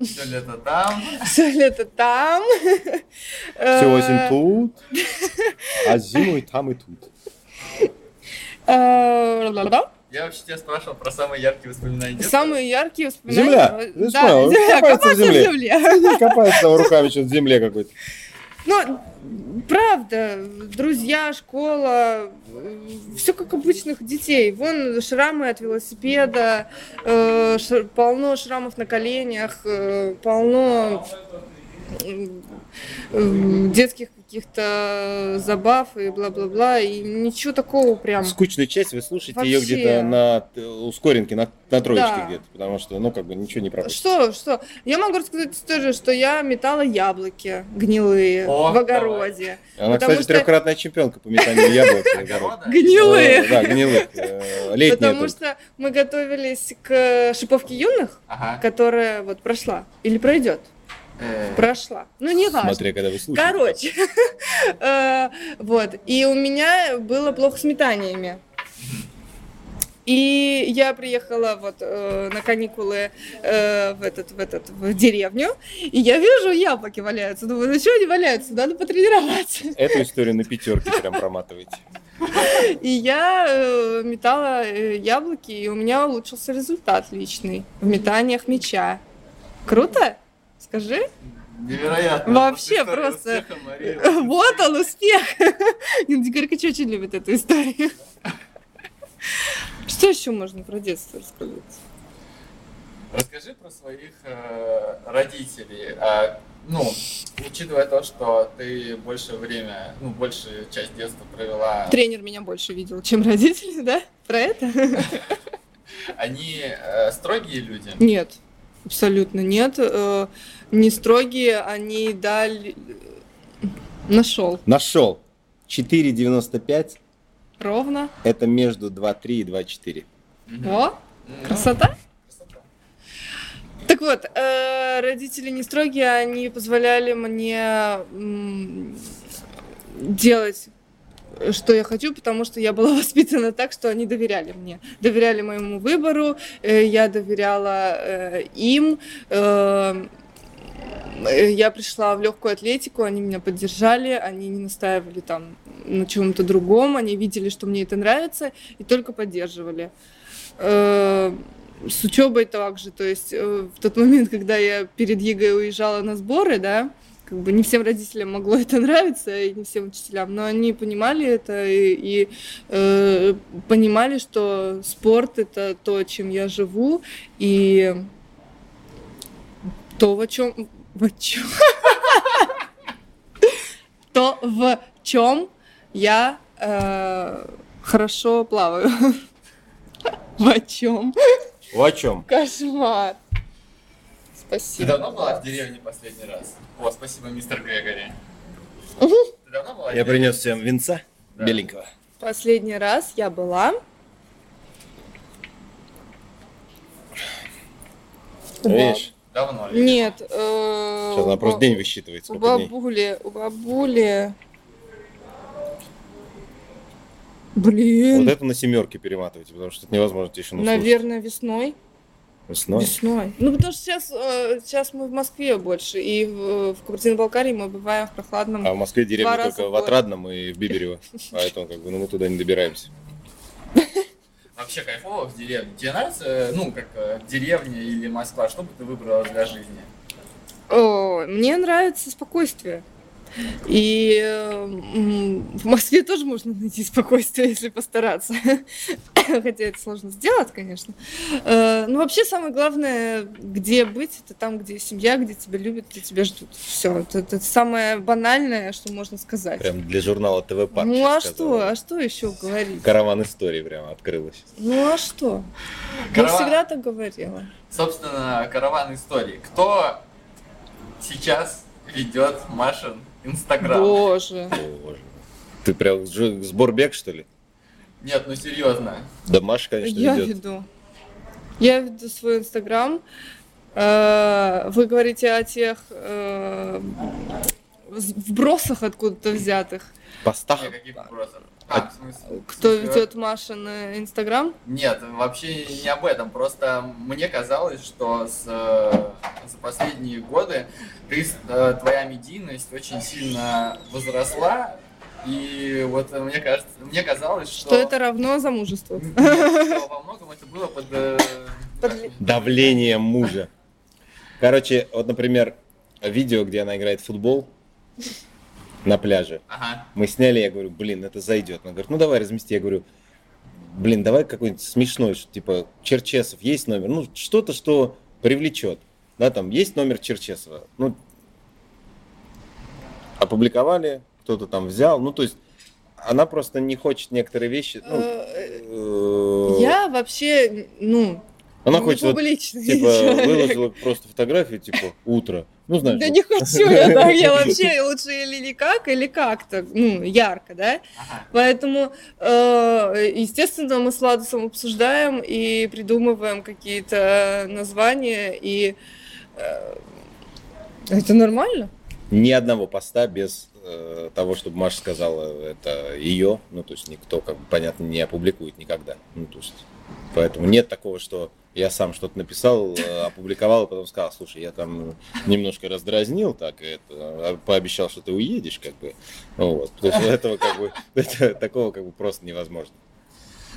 Все 0.00 0.24
лето 0.24 0.58
там. 0.58 1.02
Все 1.24 1.50
лето 1.50 1.84
там. 1.84 2.42
Все 2.60 3.02
Э, 3.56 3.96
осень 3.98 4.28
тут, 4.28 4.76
а 5.88 5.98
зиму 5.98 6.36
и 6.36 6.40
там, 6.42 6.70
и 6.70 6.74
тут. 6.74 7.10
э. 8.66 9.50
Я 10.10 10.24
вообще 10.24 10.40
тебя 10.46 10.56
спрашивал 10.56 10.94
про 10.94 11.10
самые 11.10 11.42
яркие 11.42 11.70
воспоминания 11.70 12.14
детства. 12.14 12.30
Самые 12.38 12.68
яркие 12.68 13.08
воспоминания. 13.08 13.50
Земля. 13.50 14.10
Да, 14.10 14.48
земля, 14.48 14.80
копается 14.80 15.14
в 15.14 15.18
земле. 15.18 16.18
Копается 16.18 16.76
руками 16.78 17.08
что-то 17.08 17.26
в 17.26 17.30
земле 17.30 17.60
какой-то. 17.60 17.90
Ну, 18.68 19.00
правда, 19.66 20.44
друзья, 20.76 21.32
школа, 21.32 22.30
все 23.16 23.32
как 23.32 23.54
обычных 23.54 24.04
детей. 24.04 24.52
Вон 24.52 25.00
шрамы 25.00 25.48
от 25.48 25.62
велосипеда, 25.62 26.68
э, 27.02 27.56
полно 27.94 28.36
шрамов 28.36 28.76
на 28.76 28.84
коленях, 28.84 29.60
э, 29.64 30.16
полно 30.22 31.06
м, 33.14 33.72
детских 33.72 34.08
каких-то 34.28 35.36
забав 35.38 35.96
и 35.96 36.10
бла-бла-бла, 36.10 36.80
и 36.80 37.00
ничего 37.00 37.54
такого 37.54 37.94
прям. 37.94 38.24
Скучную 38.26 38.66
часть 38.66 38.92
вы 38.92 39.00
слушаете 39.00 39.40
ее 39.42 39.58
Вообще. 39.58 39.74
где-то 39.74 40.02
на 40.02 40.40
т- 40.40 40.60
ускоренке, 40.66 41.34
на, 41.34 41.48
на 41.70 41.80
троечке 41.80 42.06
Да. 42.18 42.26
где-то, 42.26 42.44
потому 42.52 42.78
что, 42.78 42.98
ну, 42.98 43.10
как 43.10 43.24
бы 43.24 43.34
ничего 43.34 43.62
не 43.62 43.70
пропустите. 43.70 44.00
Что, 44.00 44.32
что? 44.32 44.60
Я 44.84 44.98
могу 44.98 45.16
рассказать 45.18 45.54
историю, 45.54 45.94
что 45.94 46.12
я 46.12 46.42
метала 46.42 46.82
яблоки 46.82 47.64
гнилые 47.74 48.46
О, 48.46 48.70
в 48.72 48.76
огороде. 48.76 49.58
Она, 49.78 49.94
потому 49.94 50.10
кстати, 50.12 50.22
что- 50.24 50.32
трехкратная 50.34 50.74
чемпионка 50.74 51.20
по 51.20 51.28
метанию 51.28 51.72
яблок. 51.72 52.04
в 52.04 52.18
огород. 52.18 52.52
Огорода? 52.52 52.70
Гнилые. 52.70 53.28
Э, 53.44 53.48
Да, 53.48 53.64
гнилых. 53.64 54.08
э, 54.14 54.74
Летняя 54.74 54.96
Потому 55.12 55.28
что 55.28 55.56
мы 55.78 55.90
готовились 55.90 56.74
к 56.82 57.32
шиповке 57.34 57.74
юных, 57.76 58.20
которая 58.60 59.22
вот 59.22 59.40
прошла. 59.40 59.84
Или 60.02 60.18
пройдет? 60.18 60.60
Э, 61.20 61.52
Прошла. 61.56 62.06
Ну, 62.20 62.30
не 62.30 62.48
важно. 62.48 62.70
Смотря, 62.74 62.92
когда 62.92 63.10
вы 63.10 63.18
слушаете. 63.18 63.52
Короче, 63.52 63.92
Э, 64.80 65.30
вот. 65.58 65.94
И 66.06 66.24
у 66.24 66.34
меня 66.34 66.98
было 66.98 67.32
плохо 67.32 67.58
с 67.58 67.64
метаниями. 67.64 68.38
И 70.06 70.64
я 70.68 70.94
приехала 70.94 71.58
вот 71.60 71.76
э, 71.80 72.30
на 72.32 72.40
каникулы 72.40 73.10
э, 73.42 73.92
в 73.92 74.02
этот 74.02 74.32
в 74.32 74.38
этот 74.38 74.70
в 74.70 74.94
деревню, 74.94 75.50
и 75.82 76.00
я 76.00 76.16
вижу 76.16 76.50
яблоки 76.50 77.00
валяются. 77.00 77.46
Думаю, 77.46 77.68
ну 77.74 77.78
что 77.78 77.94
они 77.94 78.06
валяются? 78.06 78.54
Надо 78.54 78.74
потренироваться. 78.74 79.64
Эту 79.76 80.00
историю 80.00 80.34
на 80.34 80.44
пятерке 80.44 80.90
прям 81.02 81.12
проматывайте. 81.12 81.76
И 82.80 82.88
я 82.88 83.44
э, 83.50 84.02
метала 84.02 84.64
э, 84.64 84.96
яблоки, 84.96 85.52
и 85.52 85.68
у 85.68 85.74
меня 85.74 86.06
улучшился 86.06 86.52
результат 86.52 87.08
личный 87.10 87.64
в 87.82 87.86
метаниях 87.86 88.48
мяча. 88.48 89.00
Круто? 89.66 90.16
Скажи. 90.68 91.00
Невероятно. 91.60 92.32
Вообще 92.34 92.84
просто- 92.84 93.38
успеха, 93.40 93.60
Мария. 93.64 94.00
Вот 94.22 94.60
он, 94.60 94.76
успех! 94.80 95.22
Игорька 96.08 96.54
очень 96.54 96.88
любит 96.88 97.14
эту 97.14 97.34
историю. 97.34 97.90
Что 99.86 100.08
еще 100.08 100.30
можно 100.30 100.62
про 100.62 100.78
детство 100.78 101.18
рассказать? 101.18 101.80
Расскажи 103.12 103.54
про 103.54 103.70
своих 103.70 104.12
э, 104.24 104.98
родителей. 105.06 105.94
А, 105.98 106.38
ну, 106.68 106.82
учитывая 107.44 107.86
то, 107.86 108.02
что 108.02 108.52
ты 108.58 108.96
больше 108.96 109.36
время, 109.36 109.94
ну, 110.02 110.10
большую 110.10 110.68
часть 110.70 110.94
детства 110.94 111.24
провела, 111.34 111.88
Тренер 111.88 112.20
меня 112.20 112.42
больше 112.42 112.74
видел, 112.74 113.00
чем 113.00 113.22
родители, 113.22 113.80
да? 113.80 114.02
Про 114.26 114.38
это? 114.40 114.70
они 116.18 116.60
э, 116.62 117.10
строгие 117.12 117.62
люди? 117.62 117.90
Нет, 117.98 118.34
абсолютно 118.84 119.40
нет. 119.40 119.78
Не 120.70 120.90
строгие, 120.90 121.60
они 121.60 122.12
дали... 122.12 122.74
Нашел. 124.08 124.60
Нашел. 124.66 125.20
4,95 125.68 126.96
Ровно. 127.58 128.08
это 128.24 128.46
между 128.46 128.90
2,3 128.90 129.18
и 129.26 129.44
2,4. 129.44 130.04
Мгм. 130.46 130.68
О, 130.68 130.98
красота. 131.46 131.96
Так 133.86 134.00
вот, 134.00 134.24
э, 134.34 135.00
родители 135.00 135.50
не 135.50 135.62
строгие, 135.62 136.10
они 136.10 136.48
позволяли 136.48 137.12
мне 137.14 137.98
делать 140.00 140.68
что 141.52 141.72
я 141.72 141.84
хочу, 141.84 142.14
потому 142.14 142.44
что 142.44 142.60
я 142.60 142.72
была 142.72 142.94
воспитана 142.98 143.52
так, 143.52 143.72
что 143.72 143.88
они 143.88 144.06
доверяли 144.06 144.52
мне, 144.52 144.80
доверяли 145.00 145.40
моему 145.42 145.78
выбору, 145.78 146.36
э, 146.62 146.84
я 146.84 147.08
доверяла 147.08 147.94
э, 147.96 148.42
им. 148.54 148.98
э, 149.30 150.06
я 151.26 151.70
пришла 151.70 152.14
в 152.16 152.22
легкую 152.22 152.52
атлетику, 152.52 153.02
они 153.02 153.20
меня 153.20 153.40
поддержали, 153.40 154.10
они 154.10 154.48
не 154.48 154.60
настаивали 154.64 155.20
там 155.20 155.56
на 155.84 156.06
чем-то 156.06 156.42
другом, 156.42 156.96
они 156.96 157.16
видели, 157.16 157.48
что 157.48 157.66
мне 157.66 157.82
это 157.82 157.96
нравится, 157.96 158.52
и 158.78 158.84
только 158.84 159.12
поддерживали. 159.12 159.90
Э, 160.58 161.32
с 161.88 162.04
учебой 162.04 162.44
также, 162.44 162.90
то 162.90 163.04
есть 163.04 163.32
э, 163.32 163.68
в 163.74 163.80
тот 163.80 163.96
момент, 163.96 164.28
когда 164.28 164.56
я 164.56 164.84
перед 164.84 165.20
ЕГЭ 165.20 165.54
уезжала 165.54 166.02
на 166.02 166.16
сборы, 166.16 166.58
да, 166.58 166.90
как 167.24 167.38
бы 167.38 167.52
не 167.52 167.62
всем 167.62 167.82
родителям 167.82 168.32
могло 168.32 168.56
это 168.56 168.80
нравиться, 168.80 169.38
и 169.38 169.52
не 169.52 169.64
всем 169.64 169.88
учителям, 169.88 170.34
но 170.34 170.44
они 170.44 170.72
понимали 170.72 171.26
это 171.26 171.66
и, 171.66 171.94
и, 171.94 172.28
э, 172.68 173.34
понимали, 173.68 174.18
что 174.18 174.80
спорт 174.82 175.38
это 175.38 175.76
то, 175.82 176.02
чем 176.04 176.30
я 176.30 176.48
живу, 176.48 177.02
и 177.38 177.94
то, 179.98 180.16
в 180.16 180.26
чем... 180.26 180.68
В 180.98 181.10
чем? 181.16 181.46
То, 184.12 184.36
в 184.42 184.78
чем 185.04 185.48
я 185.92 186.38
э, 186.56 187.46
хорошо 187.82 188.42
плаваю. 188.44 188.90
В 190.38 190.60
чем? 190.66 191.14
О 191.76 191.90
чем? 191.92 192.24
Кошмар. 192.24 193.14
Ты 193.30 193.40
Спасибо. 194.34 194.88
давно 194.88 195.12
была 195.12 195.38
в 195.40 195.44
деревне 195.44 195.78
последний 195.78 196.24
раз? 196.24 196.56
О, 196.80 196.90
спасибо, 196.90 197.28
мистер 197.28 197.62
Грегори. 197.62 198.12
Ты 198.98 199.50
давно 199.52 199.74
была? 199.74 199.92
Я 199.92 200.04
принес 200.04 200.36
всем 200.36 200.58
винца 200.58 201.02
Да. 201.36 201.44
беленького. 201.44 201.86
Последний 202.18 202.76
раз 202.76 203.12
я 203.14 203.30
была... 203.30 203.72
Видишь? 208.64 209.14
Давно 209.38 209.68
ли? 209.68 209.84
Нет. 209.84 210.20
э, 210.20 211.12
Сейчас 211.14 211.24
она 211.24 211.34
у 211.34 211.38
просто 211.38 211.60
день 211.60 211.76
высчитывает, 211.76 212.22
У 212.24 212.26
сколько 212.34 212.56
дней. 212.56 212.66
бабули, 212.66 213.18
у 213.22 213.30
бабули... 213.30 214.34
Блин, 217.54 218.24
Вот 218.24 218.32
это 218.32 218.44
на 218.44 218.54
семерке 218.54 218.98
перематывайте, 218.98 219.52
потому 219.52 219.70
что 219.70 219.86
это 219.86 219.94
невозможно 219.94 220.32
тишину 220.32 220.62
слушать. 220.62 220.78
наверное, 220.78 221.20
весной. 221.20 221.74
Весной. 222.48 222.80
Весной. 222.84 223.32
Ну, 223.38 223.52
потому 223.52 223.72
что 223.72 223.82
сейчас, 223.82 224.10
э, 224.12 224.60
сейчас 224.64 224.92
мы 224.94 225.06
в 225.06 225.10
Москве 225.12 225.56
больше, 225.58 226.00
и 226.00 226.24
в, 226.24 226.74
в 226.74 226.82
Кабардино-Балкарии 226.86 227.52
мы 227.52 227.68
бываем 227.68 228.06
в 228.06 228.12
прохладном... 228.12 228.66
А 228.66 228.72
в 228.72 228.76
Москве 228.76 229.04
деревня 229.04 229.36
раза 229.36 229.56
только 229.56 229.62
в 229.64 229.68
в 229.68 229.70
год. 229.72 229.82
Отрадном 229.84 230.30
и 230.30 230.52
в 230.52 230.58
Биберево. 230.58 230.98
Поэтому 231.32 231.66
как 231.66 231.78
бы 231.80 231.90
ну, 231.90 231.98
мы 231.98 232.06
туда 232.06 232.28
не 232.28 232.38
добираемся. 232.38 232.88
Вообще 234.58 234.82
кайфово 234.82 235.26
в 235.26 235.36
деревне. 235.36 235.70
Тебе 235.76 235.92
нравится, 235.92 236.24
э, 236.26 236.52
ну, 236.52 236.72
как 236.72 236.86
э, 236.96 237.20
деревня 237.28 237.80
или 237.80 238.08
Москва? 238.08 238.48
Что 238.48 238.64
бы 238.64 238.70
ты 238.76 238.84
выбрала 238.84 239.22
для 239.22 239.46
жизни? 239.46 239.80
О, 240.68 241.24
мне 241.26 241.56
нравится 241.56 242.10
спокойствие. 242.10 242.82
И 243.66 244.20
в 245.54 245.64
Москве 245.64 246.02
тоже 246.02 246.24
можно 246.24 246.52
найти 246.54 246.82
спокойствие, 246.84 247.50
если 247.50 247.68
постараться. 247.68 248.34
Хотя 249.14 249.64
это 249.64 249.78
сложно 249.78 250.10
сделать, 250.10 250.52
конечно. 250.52 250.94
Э, 251.44 251.86
Ну, 251.86 251.98
вообще, 251.98 252.24
самое 252.24 252.52
главное, 252.52 253.22
где 253.22 253.84
быть, 253.84 254.20
это 254.24 254.34
там, 254.34 254.58
где 254.58 254.78
семья, 254.78 255.16
где 255.16 255.34
тебя 255.34 255.58
любят, 255.58 255.86
где 255.90 256.00
тебя 256.00 256.24
ждут. 256.24 256.48
Все, 256.54 256.98
это, 257.00 257.18
это 257.18 257.40
самое 257.40 257.98
банальное, 257.98 258.72
что 258.72 258.92
можно 258.92 259.18
сказать. 259.18 259.60
Прям 259.60 259.82
для 259.86 260.00
журнала 260.00 260.42
ТВ 260.42 260.68
Парк. 260.72 260.86
ну, 260.86 261.04
а 261.06 261.20
сейчас 261.20 261.24
что? 261.24 261.34
сказала. 261.34 261.68
А 261.70 261.76
что 261.76 261.98
еще 261.98 262.32
говорить? 262.40 262.82
Караван 262.82 263.22
истории 263.22 263.62
прямо 263.62 263.90
открылась. 263.90 264.42
Ну, 264.56 264.92
а 264.94 264.96
что? 264.98 265.42
Я 266.10 266.14
Караван. 266.14 266.36
всегда 266.36 266.64
так 266.64 266.80
говорила. 266.80 267.44
Собственно, 267.70 268.48
караван 268.50 268.94
истории. 268.94 269.40
Кто 269.44 270.00
сейчас 271.00 271.64
ведет 271.94 272.36
Машин 272.48 273.00
Инстаграм? 273.32 273.80
Боже. 273.82 274.48
Боже. 274.82 274.98
Ты 275.64 275.74
прям 275.74 276.06
ж- 276.06 276.42
сборбег, 276.42 276.94
что 276.94 277.10
ли? 277.12 277.26
Нет, 278.02 278.24
ну 278.26 278.34
серьезно. 278.36 278.96
Да 279.26 279.40
Маша, 279.40 279.70
конечно, 279.70 279.98
Я 279.98 280.14
ведет. 280.14 280.28
веду. 280.36 280.64
Я 281.58 281.80
веду 281.80 282.08
свой 282.08 282.38
инстаграм. 282.38 283.00
Э, 283.74 284.70
Вы 284.70 284.86
говорите 284.86 285.32
о 285.32 285.42
тех 285.44 285.78
э, 285.90 286.80
вбросах 287.88 288.82
откуда-то 288.82 289.30
взятых. 289.30 289.86
Постах. 290.24 290.62
Не, 290.62 290.70
каких 290.70 290.94
А, 291.68 291.90
смысле? 291.90 292.42
Кто 292.46 292.68
в 292.70 292.72
смысле, 292.72 292.80
ведет 292.80 293.14
Машин 293.14 293.68
инстаграм? 293.68 294.54
Нет, 294.66 295.00
вообще 295.02 295.66
не 295.66 295.88
об 295.88 296.06
этом. 296.06 296.30
Просто 296.30 296.82
мне 296.98 297.28
казалось, 297.28 297.84
что 297.84 298.26
с, 298.26 298.44
э, 298.46 299.10
за 299.46 299.58
последние 299.60 300.20
годы 300.20 300.66
ты, 301.10 301.26
э, 301.48 301.74
твоя 301.78 302.04
медийность 302.04 302.72
очень 302.72 303.02
сильно 303.02 303.78
возросла. 303.92 304.76
И 305.26 305.86
вот 305.88 306.10
э, 306.12 306.20
мне 306.20 306.40
кажется, 306.40 306.70
мне 306.80 307.02
казалось, 307.02 307.50
что, 307.50 307.66
Что 307.66 307.76
это 307.76 307.98
равно 307.98 308.38
замужеству? 308.38 308.98
Нет, 309.00 309.12
что 309.14 309.88
во 309.88 310.02
многом 310.04 310.30
это 310.30 310.46
было 310.46 310.66
под, 310.68 310.86
Под 311.82 311.92
Давлением 312.18 313.02
мужа. 313.02 313.50
Короче, 314.40 314.88
вот, 314.92 315.06
например, 315.06 315.54
видео, 316.00 316.44
где 316.44 316.62
она 316.62 316.76
играет 316.78 317.02
в 317.02 317.04
футбол 317.04 317.46
на 318.88 318.98
пляже. 318.98 319.40
Ага. 319.48 319.84
Мы 319.94 320.06
сняли, 320.06 320.40
я 320.40 320.50
говорю, 320.50 320.70
блин, 320.70 321.04
это 321.04 321.20
зайдет. 321.20 321.60
Она 321.64 321.72
говорит, 321.72 321.90
ну 321.90 321.98
давай 321.98 322.18
размести. 322.20 322.54
Я 322.54 322.60
говорю, 322.60 322.84
блин, 323.76 324.02
давай 324.02 324.24
какой-нибудь 324.24 324.62
смешной, 324.62 325.14
что, 325.14 325.30
типа 325.32 325.66
Черчесов, 325.82 326.40
есть 326.42 326.66
номер? 326.66 326.88
Ну, 326.88 327.06
что-то, 327.14 327.52
что 327.52 327.96
привлечет. 328.22 328.78
Да, 329.18 329.30
там 329.30 329.50
есть 329.50 329.76
номер 329.76 329.98
Черчесова. 329.98 330.66
Ну, 330.78 330.96
опубликовали, 333.18 334.00
кто-то 334.22 334.46
там 334.46 334.68
взял. 334.68 334.98
Ну, 335.00 335.12
то 335.12 335.22
есть, 335.22 335.36
она 335.96 336.26
просто 336.26 336.60
не 336.60 336.76
хочет 336.76 337.10
некоторые 337.10 337.50
вещи. 337.50 337.82
ну, 337.84 337.96
Э, 337.96 338.60
э, 338.62 339.56
Я 339.60 339.88
вообще, 339.88 340.68
ну, 340.80 341.20
Она 341.64 341.78
не 341.78 341.84
хочет 341.84 342.02
вот, 342.02 342.16
типа, 342.18 342.62
человек. 342.62 343.26
выложила 343.26 343.68
просто 343.68 344.08
фотографию, 344.08 344.60
типа, 344.60 344.94
утро. 345.04 345.46
Ну, 345.66 345.78
знаешь, 345.80 346.00
Да 346.00 346.06
вот. 346.06 346.14
не 346.14 346.22
хочу 346.22 346.70
я 346.70 346.94
так, 346.94 347.12
я 347.14 347.32
вообще 347.34 347.82
лучше 347.82 348.10
или 348.10 348.46
никак, 348.48 348.88
или 348.88 349.06
как-то, 349.06 349.66
ну, 349.74 350.02
ярко, 350.02 350.54
да? 350.54 350.80
Ага. 350.96 351.26
Поэтому, 351.32 351.92
э, 352.20 353.12
естественно, 353.14 353.78
мы 353.80 353.92
с 353.92 354.00
Ладосом 354.00 354.46
обсуждаем 354.46 355.20
и 355.20 355.66
придумываем 355.66 356.42
какие-то 356.42 357.46
названия, 357.50 358.38
и 358.40 358.76
э, 359.36 359.74
это 360.88 361.12
нормально. 361.12 361.68
ни 362.10 362.30
одного 362.30 362.66
поста 362.66 363.06
без 363.06 363.50
э, 363.62 364.08
того, 364.14 364.34
чтобы 364.36 364.56
Маша 364.56 364.78
сказала, 364.78 365.42
это 365.42 365.94
ее. 365.96 366.40
Ну, 366.50 366.62
то 366.62 366.72
есть 366.72 366.88
никто, 366.88 367.20
как 367.20 367.36
бы, 367.36 367.44
понятно, 367.50 367.84
не 367.84 368.00
опубликует 368.00 368.56
никогда. 368.56 368.96
Ну, 369.14 369.26
то 369.26 369.38
есть, 369.38 369.54
поэтому 370.14 370.46
нет 370.46 370.68
такого, 370.68 370.98
что 370.98 371.30
я 371.58 371.70
сам 371.70 371.92
что-то 371.92 372.16
написал, 372.16 372.74
э, 372.74 373.02
опубликовал, 373.02 373.64
и 373.64 373.68
потом 373.68 373.86
сказал, 373.86 374.12
слушай, 374.12 374.40
я 374.40 374.52
там 374.52 374.94
немножко 375.26 375.68
раздразнил, 375.68 376.32
так, 376.32 376.62
это, 376.62 376.80
а 376.90 377.38
пообещал, 377.44 377.90
что 377.90 378.00
ты 378.00 378.12
уедешь, 378.12 378.60
как 378.60 378.76
бы. 378.78 378.94
Ну, 379.36 379.56
вот. 379.56 379.72
То 379.80 379.88
есть 379.88 380.00
этого, 380.00 380.36
как 380.36 380.58
бы, 380.58 380.72
это, 380.94 381.34
такого, 381.34 381.72
как 381.72 381.84
бы, 381.84 381.90
просто 381.90 382.24
невозможно. 382.24 382.74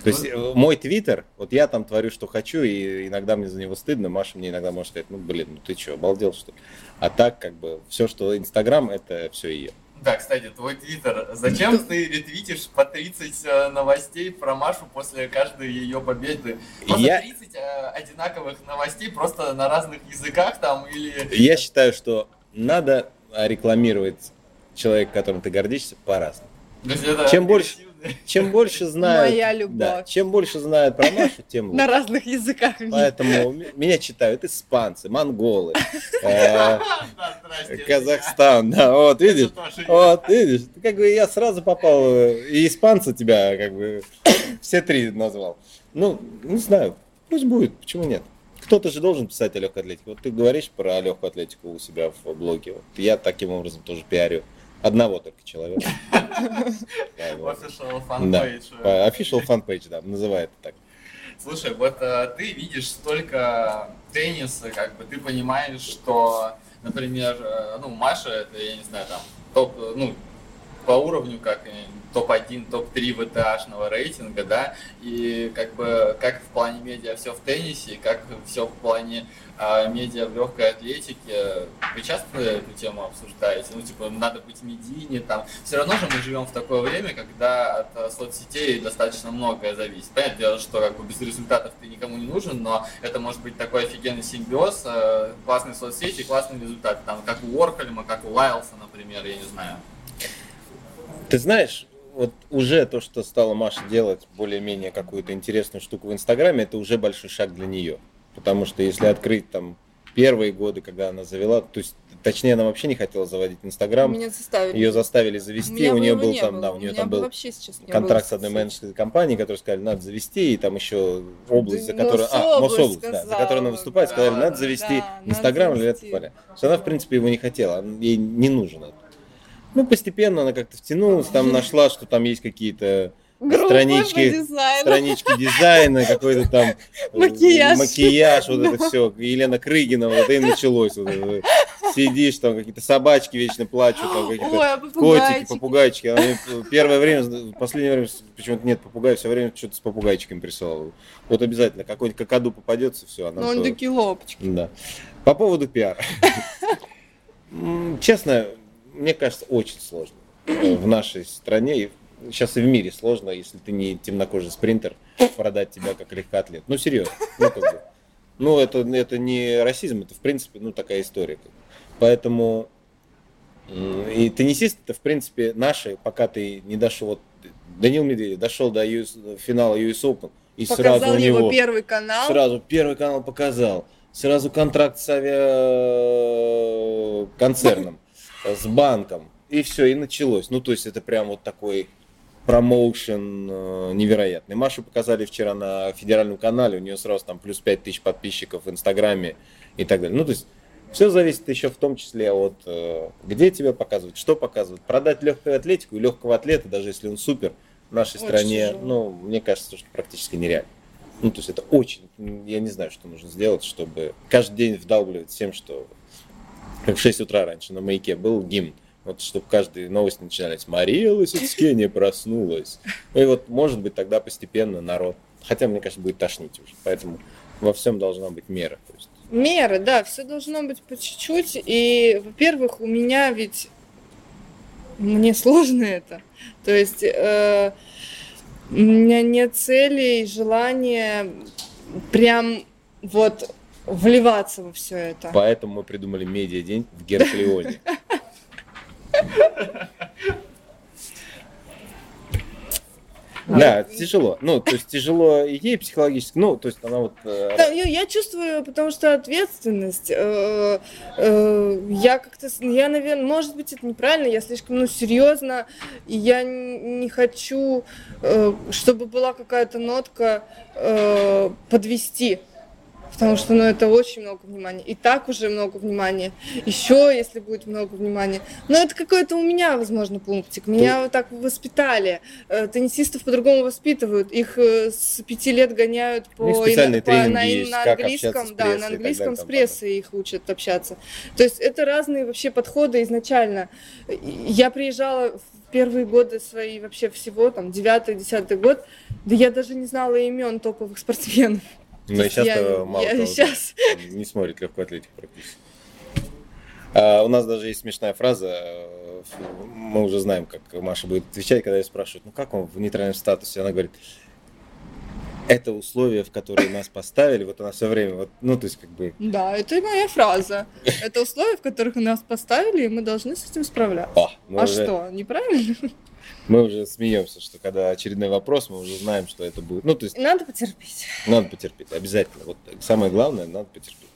То 0.03 0.09
есть 0.09 0.25
э, 0.25 0.53
мой 0.55 0.77
твиттер, 0.77 1.25
вот 1.37 1.53
я 1.53 1.67
там 1.67 1.83
творю, 1.83 2.09
что 2.09 2.25
хочу, 2.25 2.63
и 2.63 3.07
иногда 3.07 3.35
мне 3.35 3.47
за 3.47 3.59
него 3.59 3.75
стыдно, 3.75 4.09
Маша 4.09 4.37
мне 4.37 4.49
иногда 4.49 4.71
может 4.71 4.93
сказать, 4.93 5.09
ну, 5.09 5.17
блин, 5.17 5.49
ну 5.51 5.59
ты 5.63 5.79
что, 5.79 5.93
обалдел, 5.93 6.33
что 6.33 6.51
ли? 6.51 6.57
А 6.99 7.11
так, 7.11 7.39
как 7.39 7.53
бы, 7.53 7.81
все, 7.87 8.07
что 8.07 8.35
Инстаграм, 8.35 8.89
это 8.89 9.29
все 9.31 9.49
ее. 9.49 9.71
Да, 10.01 10.15
кстати, 10.15 10.49
твой 10.49 10.75
твиттер. 10.75 11.29
Зачем 11.33 11.77
ты 11.77 12.07
ретвитишь 12.07 12.67
по 12.67 12.85
30 12.85 13.45
э, 13.45 13.69
новостей 13.69 14.31
про 14.31 14.55
Машу 14.55 14.87
после 14.91 15.27
каждой 15.27 15.71
ее 15.71 16.01
победы? 16.01 16.57
Просто 16.87 17.05
Я- 17.05 17.21
30 17.21 17.55
э, 17.55 17.87
одинаковых 17.89 18.57
новостей 18.65 19.11
просто 19.11 19.53
на 19.53 19.69
разных 19.69 19.99
языках 20.09 20.59
там 20.59 20.87
или... 20.87 21.35
Я 21.35 21.55
считаю, 21.55 21.93
что 21.93 22.27
надо 22.51 23.11
а, 23.31 23.47
рекламировать 23.47 24.31
человека, 24.73 25.11
которым 25.13 25.41
ты 25.41 25.51
гордишься, 25.51 25.95
по-разному. 26.05 26.49
Чем 27.29 27.45
больше-. 27.45 27.77
Чем 28.25 28.51
больше 28.51 28.85
знают, 28.87 29.31
Моя 29.31 29.53
любовь. 29.53 29.77
да, 29.77 30.03
чем 30.03 30.31
больше 30.31 30.59
знают 30.59 30.97
про 30.97 31.11
Машу, 31.11 31.43
тем 31.47 31.75
На 31.75 31.83
лучше. 31.83 31.87
разных 31.97 32.25
языках. 32.25 32.75
Поэтому 32.89 33.53
меня 33.75 33.97
читают 33.97 34.43
испанцы, 34.43 35.09
монголы, 35.09 35.73
э, 36.23 36.79
Казахстан, 37.87 38.71
да, 38.71 38.93
вот 38.93 39.21
видишь, 39.21 39.49
вот 39.87 40.27
видишь, 40.29 40.61
как 40.81 40.95
бы 40.95 41.07
я 41.09 41.27
сразу 41.27 41.61
попал, 41.61 42.03
э, 42.05 42.49
и 42.49 42.67
испанца 42.67 43.13
тебя 43.13 43.55
как 43.57 43.73
бы 43.73 44.01
все 44.61 44.81
три 44.81 45.11
назвал. 45.11 45.57
Ну, 45.93 46.19
не 46.43 46.57
знаю, 46.57 46.95
пусть 47.29 47.45
будет, 47.45 47.75
почему 47.77 48.03
нет? 48.05 48.23
Кто-то 48.61 48.89
же 48.89 49.01
должен 49.01 49.27
писать 49.27 49.55
о 49.55 49.59
легкой 49.59 49.79
атлетике. 49.83 50.03
Вот 50.05 50.19
ты 50.21 50.31
говоришь 50.31 50.69
про 50.69 51.01
легкую 51.01 51.29
атлетику 51.29 51.71
у 51.73 51.79
себя 51.79 52.11
в 52.23 52.33
блоге. 52.33 52.73
Вот 52.73 52.83
я 52.95 53.17
таким 53.17 53.49
образом 53.51 53.81
тоже 53.83 54.03
пиарю 54.07 54.43
одного 54.81 55.19
только 55.19 55.43
человека. 55.43 55.87
Да, 57.17 57.35
вот. 57.37 57.59
Official 57.59 58.01
Да. 58.31 58.45
fanpage. 58.45 58.81
По- 58.81 58.87
Official 59.07 59.45
fanpage, 59.45 59.89
да, 59.89 60.01
называет 60.01 60.49
так. 60.61 60.73
Слушай, 61.37 61.73
вот 61.73 61.97
э, 62.01 62.33
ты 62.37 62.51
видишь 62.53 62.89
столько 62.89 63.89
тенниса, 64.11 64.69
как 64.71 64.95
бы 64.97 65.03
ты 65.03 65.19
понимаешь, 65.19 65.81
что, 65.81 66.53
например, 66.83 67.37
э, 67.39 67.77
ну, 67.81 67.89
Маша, 67.89 68.29
это, 68.29 68.57
я 68.57 68.75
не 68.75 68.83
знаю, 68.83 69.05
там, 69.07 69.21
топ, 69.53 69.75
э, 69.79 69.93
ну, 69.95 70.15
по 70.81 70.93
уровню, 70.93 71.39
как 71.39 71.65
э, 71.65 71.85
топ-1, 72.13 72.69
топ-3 72.69 73.25
ВТАшного 73.25 73.89
рейтинга, 73.89 74.43
да, 74.43 74.75
и 75.01 75.51
как 75.55 75.73
бы 75.75 76.15
как 76.19 76.41
в 76.41 76.45
плане 76.47 76.79
медиа 76.81 77.15
все 77.15 77.33
в 77.33 77.39
теннисе, 77.39 77.99
как 78.01 78.21
все 78.45 78.65
в 78.65 78.73
плане 78.73 79.25
а, 79.63 79.87
медиа 79.87 80.25
в 80.25 80.35
легкой 80.35 80.71
атлетике. 80.71 81.67
Вы 81.95 82.01
часто 82.01 82.39
эту 82.39 82.71
тему 82.73 83.03
обсуждаете? 83.03 83.67
Ну, 83.75 83.81
типа, 83.81 84.09
надо 84.09 84.39
быть 84.39 84.63
медийнее, 84.63 85.21
там. 85.21 85.45
Все 85.63 85.77
равно 85.77 85.93
же 85.97 86.07
мы 86.07 86.19
живем 86.21 86.45
в 86.47 86.51
такое 86.51 86.81
время, 86.81 87.13
когда 87.13 87.75
от 87.81 87.87
э, 87.95 88.09
соцсетей 88.09 88.79
достаточно 88.79 89.29
многое 89.29 89.75
зависит. 89.75 90.09
Понятное 90.15 90.37
дело, 90.37 90.59
что 90.59 90.79
как 90.79 90.97
бы 90.97 91.03
без 91.03 91.21
результатов 91.21 91.73
ты 91.79 91.85
никому 91.85 92.17
не 92.17 92.25
нужен, 92.25 92.63
но 92.63 92.87
это 93.03 93.19
может 93.19 93.41
быть 93.41 93.55
такой 93.55 93.83
офигенный 93.83 94.23
симбиоз, 94.23 94.81
э, 94.85 95.33
классные 95.45 95.75
соцсети, 95.75 96.23
классные 96.23 96.59
результаты, 96.59 97.01
там, 97.05 97.21
как 97.23 97.37
у 97.43 97.61
Орхольма, 97.61 98.03
как 98.03 98.25
у 98.25 98.29
Лайлса, 98.29 98.73
например, 98.79 99.23
я 99.25 99.35
не 99.35 99.43
знаю. 99.43 99.77
Ты 101.29 101.39
знаешь, 101.39 101.87
вот 102.13 102.33
уже 102.49 102.85
то, 102.85 102.99
что 103.01 103.23
стала 103.23 103.53
Маша 103.53 103.81
делать 103.89 104.27
более-менее 104.35 104.91
какую-то 104.91 105.33
интересную 105.33 105.81
штуку 105.81 106.09
в 106.09 106.13
Инстаграме, 106.13 106.63
это 106.63 106.77
уже 106.77 106.97
большой 106.97 107.29
шаг 107.29 107.53
для 107.53 107.67
нее. 107.67 107.99
Потому 108.35 108.65
что 108.65 108.83
если 108.83 109.07
открыть 109.07 109.49
там 109.49 109.77
первые 110.13 110.51
годы, 110.51 110.81
когда 110.81 111.09
она 111.09 111.23
завела, 111.23 111.61
то 111.61 111.77
есть, 111.79 111.95
точнее, 112.23 112.53
она 112.53 112.65
вообще 112.65 112.87
не 112.87 112.95
хотела 112.95 113.25
заводить 113.25 113.59
Инстаграм. 113.63 114.11
Меня 114.11 114.29
заставили. 114.29 114.75
Ее 114.75 114.91
заставили 114.91 115.37
завести, 115.37 115.89
у 115.89 115.93
бы 115.93 115.99
нее 115.99 116.15
был 116.15 116.33
там, 116.35 116.53
было, 116.53 116.61
да, 116.61 116.71
у 116.73 116.79
нее 116.79 116.93
там 116.93 117.09
бы 117.09 117.17
был 117.17 117.23
вообще 117.23 117.51
сейчас 117.51 117.79
контракт 117.87 118.27
с 118.27 118.33
одной 118.33 118.49
менеджерской 118.49 118.93
компанией, 118.93 119.37
которые 119.37 119.57
сказали, 119.57 119.81
надо 119.81 120.01
завести, 120.01 120.53
и 120.53 120.57
там 120.57 120.75
еще 120.75 121.23
область, 121.49 121.85
за 121.85 121.93
которую, 121.93 122.27
а, 122.31 122.59
Мособласть 122.59 123.01
Мособласть, 123.01 123.01
да, 123.01 123.25
за 123.25 123.35
которую 123.35 123.47
она 123.47 123.57
сказала, 123.59 123.71
выступает, 123.71 124.09
да, 124.09 124.15
сказали, 124.15 124.35
надо 124.35 124.57
завести 124.57 124.99
да, 124.99 125.21
Инстаграм 125.25 125.73
или 125.75 125.87
это 125.87 126.05
поля. 126.07 126.33
Она, 126.61 126.77
в 126.77 126.83
принципе, 126.83 127.15
его 127.17 127.29
не 127.29 127.37
хотела, 127.37 127.83
ей 127.99 128.17
не 128.17 128.49
нужен 128.49 128.83
это. 128.83 128.95
Ну, 129.73 129.85
постепенно 129.85 130.41
она 130.41 130.53
как-то 130.53 130.77
втянулась, 130.77 131.27
там 131.27 131.51
нашла, 131.53 131.89
что 131.89 132.05
там 132.05 132.23
есть 132.25 132.41
какие-то 132.41 133.13
Группа 133.39 133.65
странички, 133.65 134.13
по 134.29 134.37
дизайну. 134.37 134.81
странички 134.81 135.37
дизайна, 135.39 136.05
какой-то 136.05 136.47
там 136.47 136.67
э, 136.69 136.75
Макияж. 137.17 137.77
макияж, 137.79 138.47
вот 138.49 138.59
это 138.65 138.87
все. 138.87 139.11
Елена 139.17 139.57
Крыгина, 139.57 140.09
вот 140.09 140.17
это 140.17 140.33
и 140.33 140.39
началось. 140.39 140.95
Вот 140.95 141.09
это. 141.09 141.41
Сидишь, 141.95 142.37
там 142.37 142.55
какие-то 142.55 142.81
собачки 142.81 143.37
вечно 143.37 143.65
плачут, 143.65 144.03
там 144.13 144.29
какие-то 144.29 144.55
Ой, 144.55 144.67
а 144.73 144.77
котики, 144.77 144.93
попугайчики. 144.93 145.47
попугайчики. 145.49 146.07
Она 146.07 146.21
мне 146.21 146.37
первое 146.69 146.99
время, 146.99 147.23
в 147.23 147.53
последнее 147.53 147.93
время 147.93 148.09
почему-то 148.37 148.67
нет 148.67 148.79
попугая, 148.79 149.15
все 149.15 149.27
время 149.29 149.51
что-то 149.55 149.75
с 149.75 149.79
попугайчиками 149.79 150.39
присылала. 150.39 150.91
Вот 151.27 151.41
обязательно 151.41 151.83
какой-нибудь 151.83 152.17
какаду 152.19 152.51
попадется, 152.51 153.07
все, 153.07 153.25
она 153.29 153.41
Ну, 153.41 153.47
он 153.47 153.57
то- 153.57 153.63
такие 153.63 153.89
лопочки. 153.89 154.37
да. 154.41 154.69
По 155.25 155.33
поводу 155.33 155.67
пиара. 155.67 155.97
Честно, 157.99 158.45
мне 158.93 159.13
кажется, 159.13 159.45
очень 159.49 159.79
сложно 159.79 160.15
э, 160.45 160.75
в 160.75 160.87
нашей 160.87 161.25
стране. 161.25 161.83
и 161.83 161.89
Сейчас 162.31 162.55
и 162.57 162.61
в 162.61 162.65
мире 162.65 162.91
сложно, 162.91 163.31
если 163.31 163.57
ты 163.57 163.71
не 163.71 163.97
темнокожий 163.97 164.51
спринтер, 164.51 164.93
продать 165.35 165.71
тебя 165.71 165.95
как 165.95 166.11
легкоатлет. 166.11 166.63
Ну, 166.67 166.77
серьезно. 166.77 167.13
Ну, 167.39 167.49
как 167.49 167.59
бы. 167.59 167.81
Ну, 168.37 168.59
это, 168.59 168.79
это 168.79 169.17
не 169.17 169.63
расизм, 169.63 170.01
это, 170.01 170.13
в 170.13 170.19
принципе, 170.19 170.59
ну, 170.59 170.71
такая 170.71 171.01
история. 171.01 171.39
Поэтому 171.99 172.69
и 173.69 174.31
теннисисты 174.35 174.79
это, 174.85 174.93
в 174.93 174.99
принципе, 174.99 175.53
наши, 175.55 175.97
пока 176.03 176.27
ты 176.27 176.61
не 176.65 176.75
дошел, 176.75 177.07
вот 177.07 177.21
Данил 177.79 178.03
Медведев 178.03 178.37
дошел 178.39 178.69
до 178.69 178.85
US 178.85 179.37
финала 179.37 179.75
US 179.75 180.01
Open, 180.03 180.29
и 180.57 180.65
Показал 180.65 180.99
сразу 180.99 181.15
у 181.15 181.17
его 181.17 181.39
него 181.39 181.51
первый 181.51 181.83
канал. 181.83 182.27
Сразу 182.27 182.61
первый 182.67 182.97
канал 182.97 183.23
показал. 183.23 183.85
Сразу 184.11 184.51
контракт 184.51 184.99
с 184.99 185.07
авиаконцерном, 185.07 187.97
с 188.45 188.65
банком. 188.65 189.29
И 189.49 189.63
все, 189.63 189.85
и 189.85 189.95
началось. 189.95 190.49
Ну, 190.49 190.61
то 190.61 190.71
есть 190.71 190.85
это 190.85 191.01
прям 191.01 191.27
вот 191.27 191.43
такой 191.43 191.89
промоушен 192.45 193.49
э, 193.49 193.91
невероятный. 193.93 194.55
Машу 194.55 194.83
показали 194.83 195.25
вчера 195.25 195.53
на 195.53 195.91
федеральном 195.93 196.37
канале, 196.37 196.77
у 196.77 196.81
нее 196.81 196.97
сразу 196.97 197.25
там 197.25 197.37
плюс 197.37 197.59
5 197.59 197.83
тысяч 197.83 198.01
подписчиков 198.01 198.65
в 198.65 198.69
Инстаграме 198.69 199.35
и 199.77 199.85
так 199.85 200.01
далее. 200.01 200.17
Ну, 200.17 200.25
то 200.25 200.31
есть 200.31 200.47
все 200.91 201.09
зависит 201.09 201.47
еще 201.49 201.69
в 201.69 201.75
том 201.75 201.95
числе 201.95 202.31
от 202.31 202.55
э, 202.65 203.09
где 203.25 203.51
тебя 203.51 203.73
показывают, 203.73 204.17
что 204.17 204.35
показывают. 204.35 204.81
Продать 204.81 205.21
легкую 205.21 205.55
атлетику 205.55 205.95
и 205.95 205.99
легкого 205.99 206.35
атлета, 206.35 206.67
даже 206.67 206.89
если 206.89 207.07
он 207.07 207.17
супер, 207.17 207.53
в 207.89 207.93
нашей 207.93 208.17
Очень 208.17 208.27
стране, 208.27 208.67
тяжело. 208.69 208.81
ну, 208.81 209.09
мне 209.09 209.41
кажется, 209.41 209.77
что 209.77 209.87
практически 209.91 210.35
нереально. 210.35 210.69
Ну, 211.21 211.29
то 211.29 211.37
есть 211.37 211.49
это 211.49 211.61
очень, 211.69 212.09
я 212.17 212.59
не 212.59 212.69
знаю, 212.69 212.89
что 212.89 213.07
нужно 213.07 213.29
сделать, 213.29 213.63
чтобы 213.63 214.15
каждый 214.29 214.55
день 214.55 214.75
вдалбливать 214.75 215.29
всем, 215.29 215.53
что 215.53 215.85
как 216.85 216.97
в 216.97 216.99
6 216.99 217.21
утра 217.21 217.45
раньше 217.45 217.73
на 217.73 217.81
маяке 217.81 218.15
был 218.15 218.41
гимн. 218.41 218.73
Вот 219.03 219.19
чтобы 219.21 219.45
каждые 219.49 219.89
новости 219.89 220.23
начинались 220.23 220.67
«Мария 220.67 221.11
Лосицке 221.11 221.73
не 221.73 221.89
проснулась». 221.89 222.79
Ну 223.13 223.21
и 223.21 223.25
вот, 223.25 223.49
может 223.49 223.79
быть, 223.79 223.95
тогда 223.95 224.19
постепенно 224.19 224.79
народ, 224.79 225.15
хотя, 225.43 225.67
мне 225.67 225.81
кажется, 225.81 226.01
будет 226.01 226.17
тошнить 226.19 226.59
уже. 226.59 226.73
Поэтому 226.83 227.19
во 227.61 227.73
всем 227.73 227.97
должна 227.97 228.29
быть 228.29 228.47
мера. 228.47 228.77
То 228.87 228.93
есть, 228.95 229.09
Меры, 229.31 229.79
да, 229.79 230.03
все 230.03 230.23
должно 230.23 230.61
быть 230.61 230.81
по 230.81 230.97
чуть-чуть. 230.97 231.63
И, 231.65 232.21
во-первых, 232.23 232.81
у 232.81 232.85
меня 232.85 233.31
ведь 233.31 233.69
мне 234.97 235.33
сложно 235.33 235.83
это. 235.83 236.21
То 236.65 236.71
есть 236.71 237.01
э, 237.01 237.71
у 238.69 238.75
меня 238.75 239.21
нет 239.21 239.55
цели 239.55 240.21
и 240.21 240.25
желания 240.25 241.31
прям 242.11 242.65
вот 243.01 243.55
вливаться 243.85 244.63
во 244.63 244.71
все 244.71 244.95
это. 244.95 245.31
поэтому 245.33 245.73
мы 245.75 245.83
придумали 245.83 246.25
медиа-день 246.25 246.85
в 246.93 247.05
Герклеоне. 247.05 247.79
Да, 253.47 253.83
тяжело. 253.83 254.37
Ну, 254.41 254.59
то 254.59 254.71
есть 254.73 254.87
тяжело 254.87 255.43
и 255.43 255.59
ей 255.61 255.77
психологически. 255.77 256.37
Ну, 256.37 256.55
то 256.57 256.67
есть 256.67 256.79
она 256.83 256.99
вот... 256.99 257.13
э, 257.25 257.55
Да, 257.57 257.65
я, 257.67 257.83
я 257.83 258.05
чувствую, 258.05 258.63
потому 258.63 258.91
что 258.91 259.13
ответственность. 259.13 260.11
э, 260.11 260.79
э, 261.17 261.81
я 261.89 262.19
как-то, 262.19 262.47
я, 262.61 262.87
наверное, 262.87 263.25
может 263.25 263.55
быть, 263.55 263.73
это 263.73 263.85
неправильно, 263.85 264.27
я 264.27 264.41
слишком, 264.41 264.77
ну, 264.77 264.87
серьезно, 264.87 265.65
и 266.07 266.17
я 266.17 266.43
не 266.43 267.09
хочу, 267.09 267.83
э, 268.21 268.53
чтобы 268.69 269.05
была 269.05 269.33
какая-то 269.33 269.79
нотка 269.79 270.43
э, 270.75 271.49
подвести. 271.69 272.39
Потому 273.11 273.37
что, 273.37 273.53
ну, 273.53 273.63
это 273.63 273.87
очень 273.87 274.21
много 274.23 274.45
внимания. 274.45 274.83
И 274.83 274.95
так 274.95 275.29
уже 275.29 275.49
много 275.49 275.77
внимания. 275.77 276.31
Еще, 276.65 277.11
если 277.15 277.39
будет 277.39 277.67
много 277.67 277.93
внимания. 277.95 278.41
Но 278.67 278.77
это 278.77 278.95
какой-то 278.95 279.35
у 279.35 279.43
меня, 279.43 279.77
возможно, 279.77 280.19
пунктик. 280.19 280.67
Меня 280.67 281.03
вот 281.03 281.11
так 281.11 281.31
воспитали. 281.31 282.21
Э, 282.49 282.67
Теннисистов 282.67 283.23
по-другому 283.23 283.63
воспитывают. 283.63 284.31
Их 284.31 284.57
э, 284.57 284.91
с 284.91 285.21
пяти 285.23 285.51
лет 285.51 285.75
гоняют 285.75 286.27
по, 286.35 286.47
них 287.01 287.01
специальные 287.01 287.27
по- 287.27 287.33
на, 287.33 287.43
есть, 287.43 287.71
на 287.71 287.83
английском, 287.83 288.55
да, 288.55 288.75
и 288.75 288.77
на 288.79 288.87
английском 288.87 289.35
с 289.35 289.39
прессой 289.43 289.97
их 289.97 290.13
учат 290.13 290.49
общаться. 290.49 290.97
То 291.37 291.43
есть 291.43 291.59
это 291.59 291.85
разные 291.85 292.25
вообще 292.25 292.49
подходы 292.49 293.03
изначально. 293.03 293.69
И 294.07 294.15
Я 294.47 294.71
приезжала 294.71 295.37
в 295.37 295.71
первые 295.71 296.05
годы 296.05 296.39
свои 296.39 296.79
вообще 296.79 297.09
всего, 297.09 297.51
там, 297.51 297.71
девятый, 297.71 298.15
десятый 298.15 298.57
год, 298.57 298.83
да 299.25 299.35
я 299.35 299.51
даже 299.51 299.75
не 299.75 299.85
знала 299.85 300.15
имен 300.15 300.59
топовых 300.59 300.97
спортсменов. 300.97 301.61
Ну 302.07 302.15
и 302.15 302.17
есть 302.23 302.31
сейчас 302.35 302.47
я- 302.47 302.85
мало 302.85 303.03
я 303.03 303.13
кто 303.15 303.25
щас- 303.25 303.73
не 304.09 304.25
смотрит 304.25 304.59
легкую 304.61 304.83
атлетику 304.85 305.13
практически. 305.15 305.57
А, 306.93 307.23
у 307.23 307.27
нас 307.29 307.45
даже 307.45 307.67
есть 307.67 307.81
смешная 307.81 308.13
фраза, 308.13 308.47
э, 308.51 309.21
мы 309.75 310.03
уже 310.03 310.19
знаем, 310.19 310.45
как 310.45 310.61
Маша 310.73 311.07
будет 311.07 311.23
отвечать, 311.31 311.63
когда 311.63 311.77
ее 311.77 311.83
спрашивают, 311.83 312.25
ну 312.25 312.31
как 312.31 312.53
он 312.53 312.65
в 312.65 312.79
нейтральном 312.79 313.13
статусе, 313.13 313.61
она 313.61 313.71
говорит, 313.71 313.91
это 315.47 315.71
условия, 315.71 316.23
в 316.23 316.31
которые 316.31 316.69
нас 316.69 316.89
поставили, 316.89 317.43
вот 317.45 317.61
она 317.61 317.71
все 317.71 317.87
время, 317.87 318.15
вот, 318.15 318.29
ну 318.41 318.57
то 318.57 318.65
есть 318.65 318.77
как 318.77 318.89
бы, 318.89 319.13
Да, 319.19 319.55
это 319.57 319.75
и 319.77 319.81
моя 319.81 320.07
фраза. 320.07 320.65
Это 321.01 321.21
условия, 321.21 321.57
в 321.57 321.61
которых 321.61 321.95
нас 321.95 322.19
поставили, 322.27 322.85
и 322.85 322.87
мы 322.89 323.01
должны 323.01 323.35
с 323.35 323.49
этим 323.49 323.63
справляться. 323.63 324.11
о, 324.19 324.31
а 324.49 324.63
уже, 324.63 324.83
что, 324.83 325.09
неправильно? 325.11 325.75
Мы 326.51 326.63
уже 326.63 326.85
смеемся, 326.85 327.39
что 327.41 327.57
когда 327.59 327.89
очередной 327.89 328.29
вопрос, 328.29 328.69
мы 328.69 328.79
уже 328.79 328.97
знаем, 328.97 329.27
что 329.27 329.43
это 329.43 329.61
будет, 329.61 329.83
ну 329.83 329.95
то 329.95 330.05
есть 330.05 330.17
Надо 330.17 330.45
потерпеть. 330.45 331.05
надо 331.27 331.49
потерпеть, 331.49 331.91
обязательно, 331.91 332.43
вот 332.45 332.57
самое 332.79 333.11
главное, 333.11 333.45
надо 333.45 333.65
потерпеть. 333.73 334.07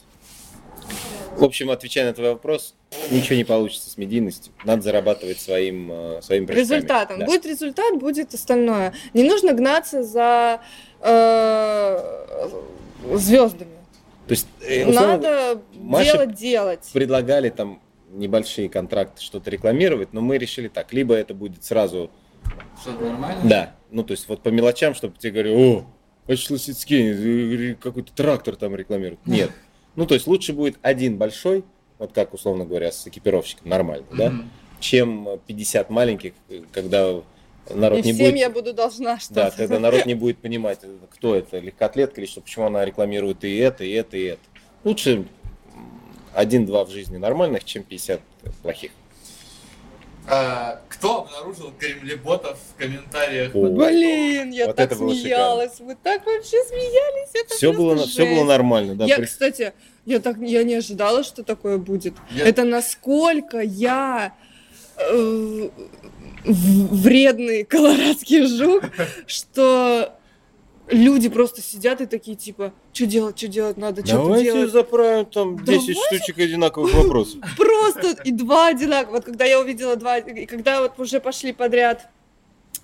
В 1.36 1.44
общем, 1.44 1.72
отвечая 1.72 2.06
на 2.08 2.14
твой 2.14 2.30
вопрос, 2.34 2.76
ничего 3.12 3.36
не 3.36 3.44
получится 3.44 3.90
с 3.90 3.98
медийностью. 3.98 4.54
Надо 4.64 4.84
зарабатывать 4.84 5.40
своим, 5.40 5.92
э, 5.92 6.22
своим 6.22 6.46
прыжками. 6.46 6.64
Результатом. 6.64 7.20
Да. 7.20 7.26
Будет 7.26 7.46
результат, 7.46 7.98
будет 8.00 8.34
остальное. 8.34 8.94
Не 9.14 9.24
нужно 9.24 9.54
гнаться 9.54 10.04
за 10.04 10.62
э, 11.02 12.50
звездами. 13.16 13.72
То 14.28 14.32
есть, 14.32 14.48
э, 14.62 14.86
условно, 14.88 15.18
Надо 15.18 15.62
Маша 15.74 16.12
делать, 16.12 16.36
делать. 16.36 16.90
предлагали 16.94 17.50
там 17.50 17.82
небольшие 18.12 18.70
контракты 18.70 19.22
что-то 19.22 19.50
рекламировать, 19.50 20.14
но 20.14 20.22
мы 20.22 20.38
решили 20.38 20.68
так. 20.68 20.94
Либо 20.94 21.16
это 21.16 21.34
будет 21.34 21.64
сразу, 21.64 22.10
Что-то 22.82 23.06
нормально? 23.06 23.42
да, 23.44 23.76
ну 23.92 24.04
то 24.04 24.12
есть 24.12 24.28
вот 24.28 24.42
по 24.42 24.50
мелочам, 24.50 24.94
чтобы 24.94 25.18
тебе 25.18 25.32
говорили, 25.32 25.56
о, 25.56 25.86
очень 26.28 26.54
Лосицкий, 26.54 27.72
э, 27.72 27.76
какой-то 27.76 28.14
трактор 28.14 28.56
там 28.56 28.76
рекламирует. 28.76 29.20
Нет. 29.26 29.52
Ну 29.96 30.06
то 30.06 30.14
есть 30.14 30.28
лучше 30.28 30.54
будет 30.54 30.78
один 30.82 31.18
большой, 31.18 31.64
вот 32.00 32.12
как 32.14 32.34
условно 32.34 32.66
говоря, 32.66 32.92
с 32.92 33.08
экипировщиком, 33.08 33.70
нормально, 33.70 34.06
да, 34.12 34.34
чем 34.80 35.40
50 35.48 35.90
маленьких, 35.90 36.34
когда 36.72 37.22
народ 37.70 38.00
И 38.00 38.04
не 38.04 38.14
всем 38.14 38.32
будет... 38.32 38.40
я 38.40 38.50
буду 38.50 38.74
должна 38.74 39.20
что-то. 39.20 39.36
Да, 39.36 39.52
когда 39.52 39.80
народ 39.80 40.06
не 40.06 40.16
будет 40.16 40.40
понимать, 40.40 40.80
кто 41.12 41.36
это, 41.36 41.60
легкоатлетка 41.60 42.22
или 42.22 42.28
что, 42.28 42.42
почему 42.42 42.66
она 42.66 42.84
рекламирует 42.86 43.44
и 43.44 43.56
это, 43.58 43.84
и 43.84 43.92
это, 43.92 44.18
и 44.18 44.24
это. 44.24 44.42
Лучше 44.84 45.26
один-два 46.34 46.86
в 46.86 46.92
жизни 46.92 47.18
нормальных, 47.18 47.64
чем 47.64 47.84
50 47.84 48.22
плохих. 48.62 48.92
А, 50.28 50.80
кто 50.90 51.22
обнаружил 51.22 51.72
кремлеботов 51.78 52.58
в 52.74 52.80
комментариях? 52.80 53.54
О. 53.56 53.68
Блин, 53.70 54.50
я 54.52 54.68
Вот 54.68 54.76
так 54.76 54.92
это 54.92 54.98
смеялась. 54.98 55.80
Мы 55.80 55.96
так 55.96 56.26
вообще 56.26 56.64
смеялись. 56.68 57.30
Это 57.34 57.54
Все 57.56 57.72
было, 57.74 57.96
на- 57.96 58.08
все 58.08 58.24
было 58.26 58.36
жесть. 58.38 58.48
нормально, 58.48 58.96
да. 58.96 59.06
я, 59.06 59.18
при- 59.18 59.26
кстати, 59.26 59.74
я 60.06 60.20
так 60.20 60.38
я 60.40 60.64
не 60.64 60.76
ожидала, 60.76 61.24
что 61.24 61.44
такое 61.44 61.78
будет. 61.78 62.16
Я- 62.32 62.48
Это 62.48 62.64
насколько 62.64 63.60
я 63.60 64.34
э, 64.98 65.70
вредный 66.44 67.64
колорадский 67.70 68.46
жук, 68.48 68.84
что 69.28 70.12
люди 70.90 71.30
просто 71.30 71.62
сидят 71.62 72.02
и 72.02 72.06
такие, 72.06 72.36
типа, 72.38 72.74
что 72.94 73.06
делать, 73.06 73.38
что 73.38 73.48
делать, 73.48 73.78
надо 73.78 74.04
Давайте 74.04 74.52
делать. 74.52 74.72
заправим 74.72 75.26
там 75.26 75.58
10 75.58 75.66
Давайте. 75.66 75.94
штучек 75.94 76.38
одинаковых 76.40 76.94
вопросов. 76.94 77.40
Просто 77.58 78.22
и 78.24 78.32
два 78.32 78.68
одинаковых. 78.68 79.16
Вот 79.16 79.26
когда 79.26 79.46
я 79.46 79.60
увидела 79.60 79.96
два, 79.96 80.18
и 80.18 80.46
когда 80.46 80.82
вот 80.82 81.00
уже 81.00 81.20
пошли 81.20 81.54
подряд, 81.54 82.10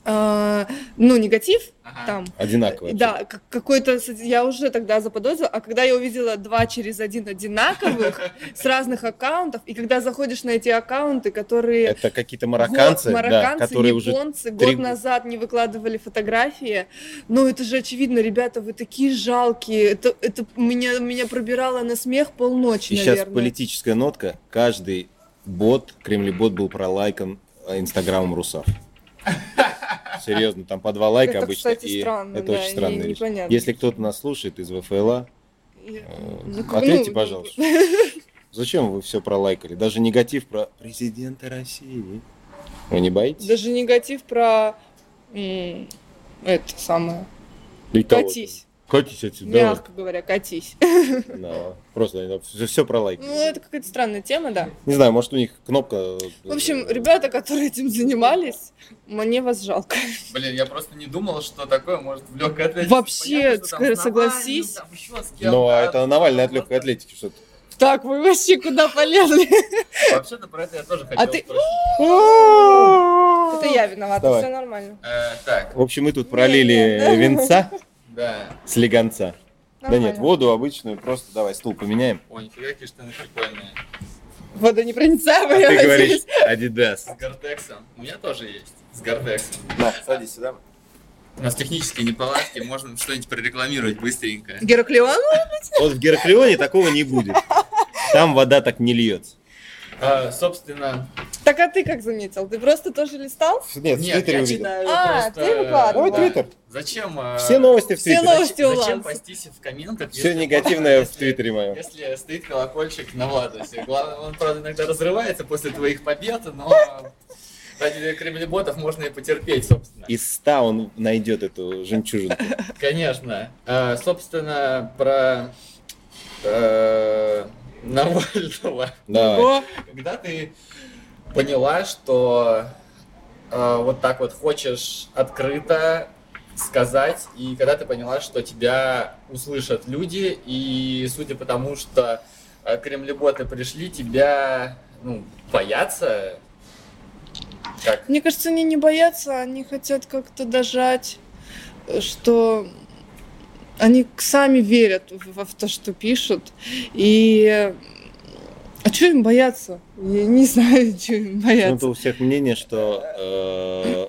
а, 0.03 0.67
ну, 0.97 1.17
негатив 1.17 1.61
Ага. 1.83 2.05
там, 2.05 2.25
Одинаковые. 2.37 2.95
да, 2.95 3.23
какой-то, 3.49 3.99
я 4.23 4.45
уже 4.45 4.69
тогда 4.71 4.99
заподозрила, 4.99 5.47
а 5.49 5.61
когда 5.61 5.83
я 5.83 5.95
увидела 5.95 6.37
два 6.37 6.65
через 6.65 6.99
один 6.99 7.27
одинаковых 7.27 8.19
с 8.55 8.65
разных 8.65 9.03
аккаунтов, 9.03 9.61
и 9.65 9.73
когда 9.73 10.01
заходишь 10.01 10.43
на 10.43 10.51
эти 10.51 10.69
аккаунты, 10.69 11.29
которые 11.31 11.85
Это 11.85 12.09
какие-то 12.09 12.47
марокканцы, 12.47 13.11
год, 13.11 13.21
да, 13.21 13.29
марокканцы, 13.29 13.67
которые 13.67 13.93
уже... 13.93 14.11
японцы 14.11 14.51
три- 14.51 14.75
год 14.75 14.79
назад 14.83 15.25
не 15.25 15.37
выкладывали 15.37 15.97
фотографии. 15.97 16.87
Ну, 17.27 17.47
это 17.47 17.63
же 17.63 17.77
очевидно, 17.77 18.19
ребята, 18.19 18.61
вы 18.61 18.73
такие 18.73 19.13
жалкие. 19.13 19.83
Это, 19.91 20.15
это 20.21 20.45
меня, 20.55 20.97
меня 20.99 21.27
пробирало 21.27 21.81
на 21.83 21.95
смех 21.95 22.31
полночи, 22.31 22.93
И 22.93 22.95
сейчас 22.95 23.07
наверное. 23.17 23.33
политическая 23.35 23.93
нотка. 23.93 24.39
Каждый 24.49 25.09
бот, 25.45 25.93
Кремлебот 26.03 26.53
был 26.53 26.69
пролайкан 26.69 27.39
э, 27.67 27.79
инстаграмом 27.79 28.33
Русав. 28.33 28.65
Серьезно, 30.25 30.63
там 30.65 30.79
по 30.79 30.93
два 30.93 31.09
лайка 31.09 31.37
Это, 31.37 31.45
обычно. 31.45 31.71
кстати, 31.71 31.85
и 31.87 32.01
странно, 32.01 32.37
это 32.37 32.53
да, 32.53 32.59
очень 32.59 33.01
вещь. 33.01 33.17
непонятно. 33.17 33.53
Если 33.53 33.73
кто-то 33.73 33.99
нас 34.01 34.19
слушает 34.19 34.59
из 34.59 34.69
ВФЛА, 34.69 35.27
И- 35.83 35.97
э, 35.97 36.39
ну, 36.45 36.63
как- 36.63 36.73
ответьте, 36.83 37.09
ну, 37.11 37.15
пожалуйста. 37.15 37.61
Зачем 38.51 38.91
вы 38.91 39.01
все 39.01 39.21
пролайкали? 39.21 39.75
Даже 39.75 39.99
негатив 39.99 40.45
про 40.45 40.65
президента 40.79 41.49
России. 41.49 42.21
Вы 42.89 42.99
не 42.99 43.09
боитесь? 43.09 43.45
Даже 43.47 43.71
негатив 43.71 44.23
про 44.23 44.75
это 45.33 46.63
самое. 46.77 47.25
Катись. 48.07 48.67
Катись 48.91 49.23
отсюда. 49.23 49.51
Мягко 49.51 49.89
говоря, 49.95 50.21
катись. 50.21 50.75
Да, 51.29 51.75
Просто 51.93 52.41
все, 52.65 52.85
пролайкали. 52.85 53.25
Ну, 53.25 53.33
это 53.33 53.61
какая-то 53.61 53.87
странная 53.87 54.21
тема, 54.21 54.51
да. 54.51 54.69
Не 54.85 54.95
знаю, 54.95 55.13
может 55.13 55.31
у 55.31 55.37
них 55.37 55.51
кнопка... 55.65 56.17
В 56.43 56.51
общем, 56.51 56.85
ребята, 56.89 57.29
которые 57.29 57.67
этим 57.67 57.89
занимались, 57.89 58.73
мне 59.07 59.41
вас 59.41 59.61
жалко. 59.61 59.95
Блин, 60.33 60.55
я 60.55 60.65
просто 60.65 60.95
не 60.97 61.05
думал, 61.07 61.41
что 61.41 61.65
такое 61.65 62.01
может 62.01 62.25
в 62.29 62.35
легкой 62.35 62.65
атлетике. 62.65 62.93
Вообще, 62.93 63.61
Понятно, 63.71 63.95
согласись. 63.95 64.77
Ну, 65.39 65.67
а 65.69 65.79
это 65.83 66.05
Навальный 66.05 66.43
от 66.43 66.51
легкой 66.51 66.77
атлетики 66.79 67.15
что-то. 67.15 67.35
Так, 67.77 68.03
вы 68.03 68.21
вообще 68.21 68.59
куда 68.59 68.89
полезли? 68.89 69.49
Вообще-то 70.13 70.47
про 70.47 70.65
это 70.65 70.75
я 70.75 70.83
тоже 70.83 71.05
хотел 71.05 71.19
А 71.23 71.27
ты- 71.27 71.39
спросить. 71.39 71.63
Это 73.63 73.73
я 73.73 73.87
виновата, 73.87 74.37
все 74.37 74.49
нормально. 74.49 74.97
Э, 75.01 75.35
Так, 75.45 75.75
В 75.75 75.81
общем, 75.81 76.03
мы 76.03 76.11
тут 76.11 76.29
пролили 76.29 77.15
венца 77.15 77.71
да. 78.15 78.49
с 78.65 78.75
легонца. 78.75 79.35
Да 79.81 79.89
нет, 79.89 80.01
Нормально. 80.01 80.21
воду 80.21 80.51
обычную, 80.51 80.97
просто 80.97 81.33
давай 81.33 81.55
стул 81.55 81.73
поменяем. 81.73 82.21
О, 82.29 82.39
нифига, 82.39 82.67
какие 82.67 82.87
штаны 82.87 83.11
прикольные. 83.11 83.71
А 83.73 84.57
Водонепроницаемые. 84.59 85.67
ты 85.67 85.75
вот 85.75 85.83
говоришь. 85.83 86.21
Adidas. 86.47 86.97
С 86.97 87.17
Гортексом. 87.17 87.77
У 87.97 88.01
меня 88.03 88.17
тоже 88.17 88.45
есть. 88.45 88.73
С 88.93 89.01
Гортексом. 89.01 89.61
На, 89.79 89.91
садись 90.05 90.35
сюда. 90.35 90.55
У 91.37 91.43
нас 91.43 91.55
технические 91.55 92.05
неполадки, 92.05 92.59
можно 92.59 92.95
что-нибудь 92.97 93.27
прорекламировать 93.27 93.99
быстренько. 93.99 94.53
Гераклеон? 94.61 95.17
Вот 95.79 95.93
в 95.93 95.97
Гераклеоне 95.99 96.57
такого 96.57 96.89
не 96.89 97.03
будет. 97.03 97.35
Там 98.13 98.35
вода 98.35 98.61
так 98.61 98.79
не 98.79 98.93
льется. 98.93 99.37
А, 100.01 100.31
собственно, 100.31 101.07
Так 101.43 101.59
а 101.59 101.67
ты 101.69 101.83
как 101.83 102.01
заметил? 102.03 102.47
Ты 102.47 102.59
просто 102.59 102.91
тоже 102.91 103.17
листал? 103.17 103.65
Нет, 103.75 103.97
в 103.99 104.01
нет, 104.01 104.13
Твиттере 104.13 104.37
я 104.37 104.43
увидел. 104.43 104.57
читаю 104.65 104.89
А, 104.89 105.21
просто... 105.31 105.31
ты 105.45 105.57
выкладывал. 105.57 106.03
Ой, 106.05 106.11
Твиттер. 106.11 106.45
Зачем? 106.69 107.19
а, 107.19 107.37
Все 107.37 107.57
новости 107.57 107.95
в 107.95 107.99
Все 107.99 108.11
Твиттере. 108.19 108.29
новости. 108.33 108.61
Зачем, 108.61 108.71
у 108.71 108.75
зачем 108.81 109.03
пастись 109.03 109.47
в 109.47 109.59
комментах? 109.61 110.11
Все 110.11 110.27
если 110.29 110.39
негативное 110.39 111.05
в 111.05 111.09
Твиттере 111.09 111.51
моем. 111.51 111.73
Если 111.75 112.15
стоит 112.15 112.45
колокольчик 112.45 113.13
на 113.15 113.27
Владусе. 113.27 113.83
Главное, 113.85 114.17
он, 114.17 114.35
правда, 114.35 114.61
иногда 114.61 114.85
разрывается 114.85 115.43
после 115.43 115.71
твоих 115.71 116.03
побед, 116.03 116.41
но 116.53 116.71
ради 117.79 118.13
кремлеботов 118.13 118.77
можно 118.77 119.03
и 119.05 119.09
потерпеть, 119.09 119.67
собственно. 119.67 120.05
Из 120.05 120.31
ста 120.31 120.61
он 120.61 120.91
найдет 120.95 121.41
эту 121.41 121.83
жемчужинку. 121.85 122.37
Конечно. 122.79 123.51
А, 123.65 123.97
собственно, 123.97 124.91
про 124.97 125.51
э, 126.43 127.45
Навального. 127.83 128.93
Ого. 129.07 129.63
Когда 129.87 130.17
ты 130.17 130.53
поняла, 131.33 131.85
что 131.85 132.65
э, 133.51 133.77
вот 133.77 134.01
так 134.01 134.19
вот 134.19 134.33
хочешь 134.33 135.07
открыто 135.13 136.07
сказать, 136.55 137.27
и 137.37 137.55
когда 137.55 137.75
ты 137.75 137.85
поняла, 137.85 138.21
что 138.21 138.41
тебя 138.41 139.15
услышат 139.29 139.87
люди, 139.87 140.37
и 140.45 141.07
судя 141.13 141.35
по 141.35 141.45
тому, 141.45 141.75
что 141.75 142.21
э, 142.63 142.77
кремлеботы 142.77 143.45
пришли, 143.45 143.89
тебя 143.89 144.77
ну, 145.03 145.23
боятся, 145.51 146.37
как 147.83 148.07
Мне 148.07 148.21
кажется, 148.21 148.49
они 148.49 148.63
не 148.63 148.77
боятся, 148.77 149.41
они 149.41 149.63
хотят 149.63 150.05
как-то 150.05 150.45
дожать, 150.45 151.17
что 151.99 152.67
они 153.79 154.05
сами 154.17 154.59
верят 154.59 155.11
в, 155.11 155.45
в 155.45 155.55
то, 155.55 155.67
что 155.67 155.93
пишут. 155.93 156.53
И 156.93 157.73
а 158.83 158.93
что 158.93 159.05
им 159.05 159.23
бояться? 159.23 159.79
Я 159.97 160.25
не 160.25 160.45
знаю, 160.45 160.95
что 160.99 161.13
им 161.15 161.35
Ну, 161.39 161.47
бояться. 161.47 161.75
это 161.75 161.87
у 161.87 161.93
всех 161.93 162.19
мнение, 162.19 162.55
что 162.55 163.03
э, 163.19 164.07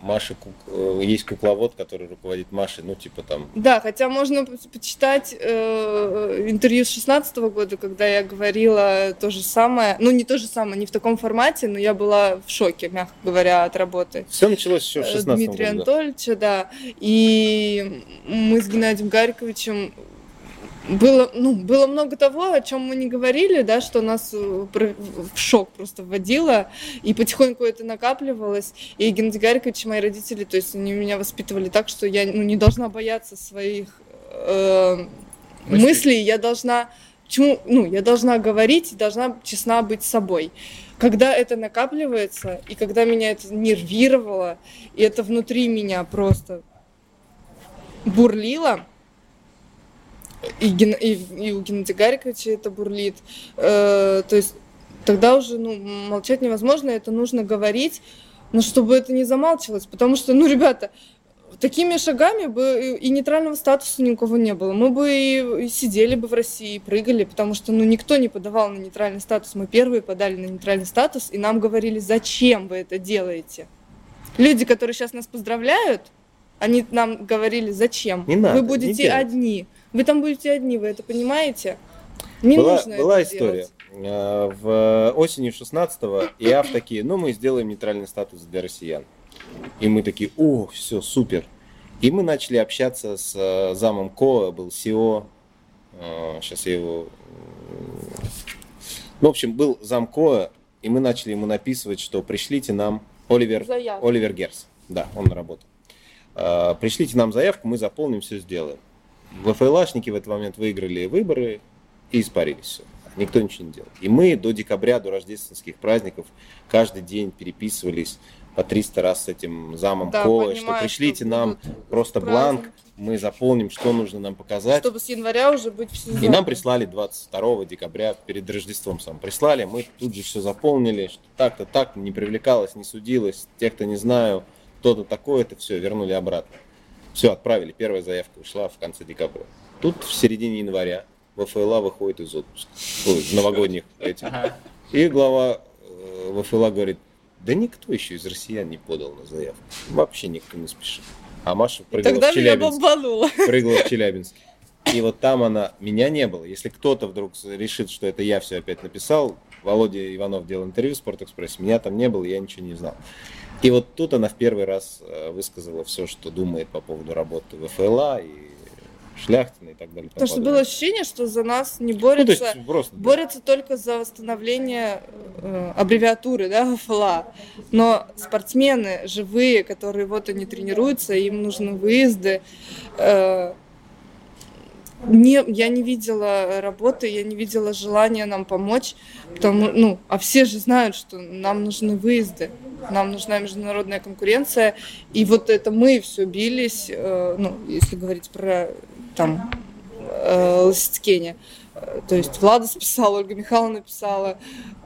Маша 0.00 0.34
кук- 0.34 0.52
э, 0.66 1.00
есть 1.04 1.24
кукловод, 1.24 1.74
который 1.76 2.08
руководит 2.08 2.50
Машей, 2.50 2.82
ну, 2.84 2.94
типа 2.96 3.22
там. 3.22 3.48
Да, 3.54 3.78
хотя 3.80 4.08
можно 4.08 4.44
по- 4.44 4.56
почитать 4.72 5.34
э, 5.38 6.46
интервью 6.48 6.84
с 6.84 6.88
16 6.90 7.36
года, 7.38 7.76
когда 7.76 8.06
я 8.06 8.24
говорила 8.24 9.14
то 9.18 9.30
же 9.30 9.42
самое. 9.42 9.96
Ну, 10.00 10.10
не 10.10 10.24
то 10.24 10.38
же 10.38 10.46
самое, 10.48 10.76
не 10.80 10.86
в 10.86 10.90
таком 10.90 11.16
формате, 11.16 11.68
но 11.68 11.78
я 11.78 11.94
была 11.94 12.40
в 12.44 12.50
шоке, 12.50 12.88
мягко 12.88 13.14
говоря, 13.22 13.62
от 13.64 13.76
работы. 13.76 14.26
Все 14.28 14.48
началось 14.48 14.84
еще 14.84 15.02
в 15.02 15.06
Э, 15.06 15.12
16 15.12 15.36
Дмитрия 15.36 15.66
году. 15.72 15.84
да. 15.84 15.92
Анатольевича, 15.92 16.36
да. 16.36 16.70
И 17.00 18.02
мы 18.26 18.60
с 18.60 18.68
Геннадием 18.68 19.08
Гариковичем 19.08 19.94
было, 20.88 21.30
ну, 21.34 21.54
было 21.54 21.86
много 21.86 22.16
того, 22.16 22.52
о 22.52 22.60
чем 22.60 22.82
мы 22.82 22.96
не 22.96 23.06
говорили, 23.06 23.62
да, 23.62 23.80
что 23.80 24.00
нас 24.00 24.34
э, 24.34 24.36
в 24.36 25.38
шок 25.38 25.70
просто 25.70 26.02
вводило, 26.02 26.70
и 27.02 27.14
потихоньку 27.14 27.64
это 27.64 27.84
накапливалось. 27.84 28.74
И 28.98 29.10
Геннадий 29.10 29.40
Гарикович, 29.40 29.86
мои 29.86 30.00
родители, 30.00 30.44
то 30.44 30.56
есть 30.56 30.74
они 30.74 30.92
меня 30.92 31.18
воспитывали 31.18 31.68
так, 31.68 31.88
что 31.88 32.06
я 32.06 32.26
ну, 32.26 32.42
не 32.42 32.56
должна 32.56 32.88
бояться 32.88 33.36
своих 33.36 33.88
э, 34.30 35.06
Мыслей. 35.66 35.86
мыслей, 35.86 36.22
я 36.22 36.38
должна 36.38 36.90
Почему, 37.32 37.60
ну, 37.64 37.86
я 37.86 38.02
должна 38.02 38.36
говорить, 38.36 38.94
должна 38.98 39.38
честна 39.42 39.80
быть 39.80 40.02
собой. 40.02 40.52
Когда 40.98 41.32
это 41.34 41.56
накапливается, 41.56 42.60
и 42.68 42.74
когда 42.74 43.06
меня 43.06 43.30
это 43.30 43.54
нервировало, 43.54 44.58
и 44.94 45.02
это 45.02 45.22
внутри 45.22 45.66
меня 45.68 46.04
просто 46.04 46.60
бурлило, 48.04 48.84
и, 50.60 50.68
Ген- 50.68 50.96
и, 50.98 51.14
и 51.14 51.52
у 51.52 51.60
Геннадия 51.60 51.94
Гариковича 51.94 52.50
это 52.50 52.70
бурлит, 52.70 53.16
э, 53.56 54.22
то 54.26 54.36
есть 54.36 54.54
тогда 55.04 55.36
уже 55.36 55.58
ну, 55.58 55.76
молчать 55.76 56.42
невозможно, 56.42 56.90
это 56.90 57.10
нужно 57.10 57.42
говорить, 57.42 58.02
но 58.52 58.60
чтобы 58.60 58.96
это 58.96 59.12
не 59.12 59.24
замалчивалось, 59.24 59.86
потому 59.86 60.16
что, 60.16 60.34
ну, 60.34 60.46
ребята, 60.46 60.90
такими 61.58 61.96
шагами 61.96 62.46
бы 62.46 62.98
и 63.00 63.10
нейтрального 63.10 63.54
статуса 63.54 64.02
ни 64.02 64.10
у 64.10 64.16
кого 64.16 64.36
не 64.36 64.54
было. 64.54 64.72
Мы 64.72 64.90
бы 64.90 65.10
и, 65.10 65.68
сидели 65.68 66.14
бы 66.14 66.28
в 66.28 66.34
России, 66.34 66.76
и 66.76 66.78
прыгали, 66.78 67.24
потому 67.24 67.54
что 67.54 67.72
ну, 67.72 67.84
никто 67.84 68.16
не 68.16 68.28
подавал 68.28 68.68
на 68.70 68.78
нейтральный 68.78 69.20
статус. 69.20 69.54
Мы 69.54 69.66
первые 69.66 70.02
подали 70.02 70.36
на 70.36 70.46
нейтральный 70.46 70.86
статус, 70.86 71.28
и 71.30 71.38
нам 71.38 71.60
говорили, 71.60 71.98
зачем 71.98 72.68
вы 72.68 72.76
это 72.76 72.98
делаете. 72.98 73.66
Люди, 74.38 74.64
которые 74.64 74.94
сейчас 74.94 75.12
нас 75.12 75.26
поздравляют, 75.26 76.02
они 76.58 76.86
нам 76.90 77.26
говорили, 77.26 77.70
зачем? 77.70 78.24
Не 78.26 78.36
надо, 78.36 78.54
вы 78.54 78.62
не 78.62 78.66
будете 78.66 78.94
делайте. 78.94 79.16
одни. 79.16 79.66
Вы 79.92 80.04
там 80.04 80.20
будете 80.20 80.52
одни, 80.52 80.78
вы 80.78 80.88
это 80.88 81.02
понимаете? 81.02 81.76
Не 82.42 82.56
была 82.56 82.76
нужно 82.76 82.96
была 82.96 83.20
это 83.20 83.34
история. 83.34 83.52
делать. 83.52 83.72
Э, 83.92 84.50
В 84.60 85.12
осенью 85.16 85.52
16-го 85.52 86.24
IAAF 86.38 86.70
такие, 86.72 87.04
ну, 87.04 87.16
мы 87.16 87.32
сделаем 87.32 87.68
нейтральный 87.68 88.06
статус 88.08 88.40
для 88.42 88.62
россиян. 88.62 89.04
И 89.80 89.88
мы 89.88 90.02
такие, 90.02 90.30
о, 90.36 90.66
все, 90.68 91.00
супер. 91.00 91.44
И 92.00 92.10
мы 92.10 92.22
начали 92.22 92.56
общаться 92.56 93.16
с 93.16 93.34
э, 93.36 93.74
замом 93.74 94.08
Коу, 94.10 94.50
был 94.50 94.70
CEO, 94.70 95.26
сейчас 96.40 96.66
я 96.66 96.74
его... 96.74 97.06
э, 97.28 98.24
Ну, 99.20 99.28
в 99.28 99.30
общем, 99.30 99.52
был 99.52 99.78
зам 99.80 100.06
Коу, 100.06 100.50
и 100.80 100.88
мы 100.88 100.98
начали 101.00 101.30
ему 101.32 101.46
написывать, 101.46 102.00
что 102.00 102.22
пришлите 102.22 102.72
нам 102.72 103.02
Оливье. 103.28 103.64
Оливье 104.02 104.32
Герс. 104.32 104.66
Да, 104.88 105.06
он 105.14 105.26
работал. 105.30 105.66
Э, 106.34 106.74
Пришлите 106.80 107.16
нам 107.16 107.32
заявку, 107.32 107.68
мы 107.68 107.78
заполним, 107.78 108.20
все 108.20 108.38
сделаем. 108.38 108.78
ВФЛАшники 109.44 110.10
в 110.10 110.14
этот 110.14 110.28
момент 110.28 110.58
выиграли 110.58 111.06
выборы 111.06 111.60
и 112.10 112.20
испарились 112.20 112.64
все. 112.64 112.82
Никто 113.16 113.40
ничего 113.40 113.66
не 113.66 113.72
делал. 113.72 113.88
И 114.00 114.08
мы 114.08 114.36
до 114.36 114.52
декабря, 114.52 114.98
до 114.98 115.10
рождественских 115.10 115.76
праздников 115.76 116.26
каждый 116.70 117.02
день 117.02 117.30
переписывались 117.30 118.18
по 118.54 118.64
300 118.64 119.02
раз 119.02 119.24
с 119.24 119.28
этим 119.28 119.76
замом 119.76 120.10
Да, 120.10 120.22
Ковой, 120.22 120.56
что 120.56 120.78
пришлите 120.80 121.24
что 121.24 121.26
нам 121.26 121.58
просто 121.88 122.20
праздники. 122.20 122.62
бланк, 122.62 122.74
мы 122.96 123.18
заполним, 123.18 123.70
что 123.70 123.92
нужно 123.92 124.20
нам 124.20 124.34
показать. 124.34 124.82
Чтобы 124.82 125.00
с 125.00 125.08
января 125.08 125.50
уже 125.50 125.70
быть 125.70 125.90
в 125.90 125.96
сезоне. 125.96 126.26
И 126.26 126.28
нам 126.28 126.44
прислали 126.44 126.84
22 126.84 127.64
декабря, 127.64 128.14
перед 128.14 128.48
Рождеством 128.48 129.00
сам 129.00 129.18
прислали, 129.18 129.64
мы 129.64 129.86
тут 129.98 130.14
же 130.14 130.22
все 130.22 130.40
заполнили, 130.40 131.08
что 131.08 131.22
так-то 131.36 131.64
так, 131.64 131.96
не 131.96 132.12
привлекалось, 132.12 132.74
не 132.74 132.84
судилось, 132.84 133.46
тех, 133.58 133.74
кто 133.74 133.84
не 133.84 133.96
знаю, 133.96 134.44
кто-то 134.80 135.04
такое-то, 135.04 135.56
все, 135.56 135.78
вернули 135.78 136.12
обратно. 136.12 136.54
Все, 137.14 137.32
отправили, 137.32 137.74
первая 137.76 138.02
заявка 138.02 138.38
ушла 138.38 138.68
в 138.68 138.78
конце 138.78 139.04
декабря. 139.04 139.42
Тут 139.80 140.02
в 140.04 140.12
середине 140.12 140.60
января 140.60 141.04
ВФЛА 141.36 141.80
выходит 141.80 142.20
из 142.20 142.34
отпуска, 142.34 142.70
ой, 143.06 143.24
новогодних 143.32 143.84
этих. 143.98 144.28
И 144.92 145.08
глава 145.08 145.60
э, 145.82 146.42
ВФЛА 146.42 146.70
говорит, 146.70 146.98
да 147.40 147.54
никто 147.54 147.92
еще 147.92 148.14
из 148.14 148.24
россиян 148.26 148.68
не 148.68 148.78
подал 148.78 149.12
на 149.14 149.24
заявку, 149.26 149.62
вообще 149.90 150.28
никто 150.28 150.56
не 150.56 150.68
спешит. 150.68 151.02
А 151.44 151.54
Маша 151.54 151.82
прыгала 151.84 152.12
Тогда 152.12 152.30
в 152.30 152.34
Челябинск 152.34 152.80
прыгала 153.46 153.76
в 153.78 153.88
Челябинске. 153.88 154.40
И 154.92 155.00
вот 155.00 155.20
там 155.20 155.42
она, 155.42 155.72
меня 155.80 156.08
не 156.08 156.26
было. 156.26 156.44
Если 156.44 156.68
кто-то 156.68 157.06
вдруг 157.06 157.32
решит, 157.44 157.90
что 157.90 158.06
это 158.06 158.22
я 158.22 158.40
все 158.40 158.58
опять 158.58 158.82
написал, 158.82 159.36
Володя 159.62 160.14
Иванов 160.14 160.46
делал 160.46 160.64
интервью 160.64 160.94
в 160.94 160.98
Спортэкспрессе, 160.98 161.62
меня 161.62 161.78
там 161.78 161.96
не 161.96 162.08
было, 162.08 162.24
я 162.24 162.38
ничего 162.38 162.66
не 162.66 162.74
знал. 162.74 162.94
И 163.62 163.70
вот 163.70 163.94
тут 163.94 164.14
она 164.14 164.28
в 164.28 164.34
первый 164.34 164.64
раз 164.64 165.00
э, 165.02 165.30
высказала 165.30 165.84
все, 165.84 166.06
что 166.06 166.30
думает 166.30 166.68
по 166.68 166.80
поводу 166.80 167.14
работы 167.14 167.56
ВФЛА 167.56 168.20
и 168.20 168.52
Шляхтина 169.16 169.70
и 169.70 169.74
так 169.74 169.92
далее. 169.94 170.10
Потому 170.10 170.26
что 170.26 170.40
было 170.40 170.60
ощущение, 170.60 171.04
что 171.04 171.26
за 171.26 171.44
нас 171.44 171.78
не 171.80 171.92
Ну, 171.92 171.98
то 171.98 172.06
борются, 172.06 172.54
просто... 172.66 172.96
да. 172.96 173.02
борются 173.02 173.40
только 173.40 173.76
за 173.76 173.98
восстановление 173.98 175.02
э, 175.38 175.72
аббревиатуры, 175.76 176.48
да, 176.48 176.76
ФЛА. 176.76 177.32
Но 177.70 178.06
спортсмены 178.16 179.02
живые, 179.04 179.64
которые 179.64 180.06
вот 180.06 180.28
они 180.28 180.44
тренируются, 180.46 181.14
им 181.14 181.42
нужны 181.42 181.72
выезды. 181.72 182.42
э, 182.98 183.54
не, 185.06 185.42
я 185.48 185.68
не 185.68 185.82
видела 185.82 186.60
работы, 186.60 187.08
я 187.08 187.22
не 187.22 187.34
видела 187.36 187.72
желания 187.72 188.26
нам 188.26 188.44
помочь, 188.44 188.94
потому, 189.34 189.70
ну, 189.72 189.98
а 190.08 190.18
все 190.18 190.44
же 190.44 190.58
знают, 190.58 190.94
что 190.94 191.18
нам 191.18 191.64
нужны 191.64 191.96
выезды, 191.96 192.50
нам 192.90 193.12
нужна 193.12 193.38
международная 193.38 194.00
конкуренция, 194.00 194.74
и 195.12 195.24
вот 195.24 195.50
это 195.50 195.70
мы 195.70 196.00
все 196.00 196.24
бились, 196.24 196.86
э, 196.88 197.36
ну, 197.38 197.56
если 197.68 197.96
говорить 197.96 198.30
про 198.30 198.70
там 199.14 199.50
э, 200.12 200.60
Лосицкене. 200.64 201.36
Э, 201.74 202.00
То 202.06 202.14
есть 202.16 202.40
Влада 202.40 202.66
списала, 202.66 203.18
Ольга 203.18 203.34
Михайловна 203.34 203.80
писала, 203.80 204.36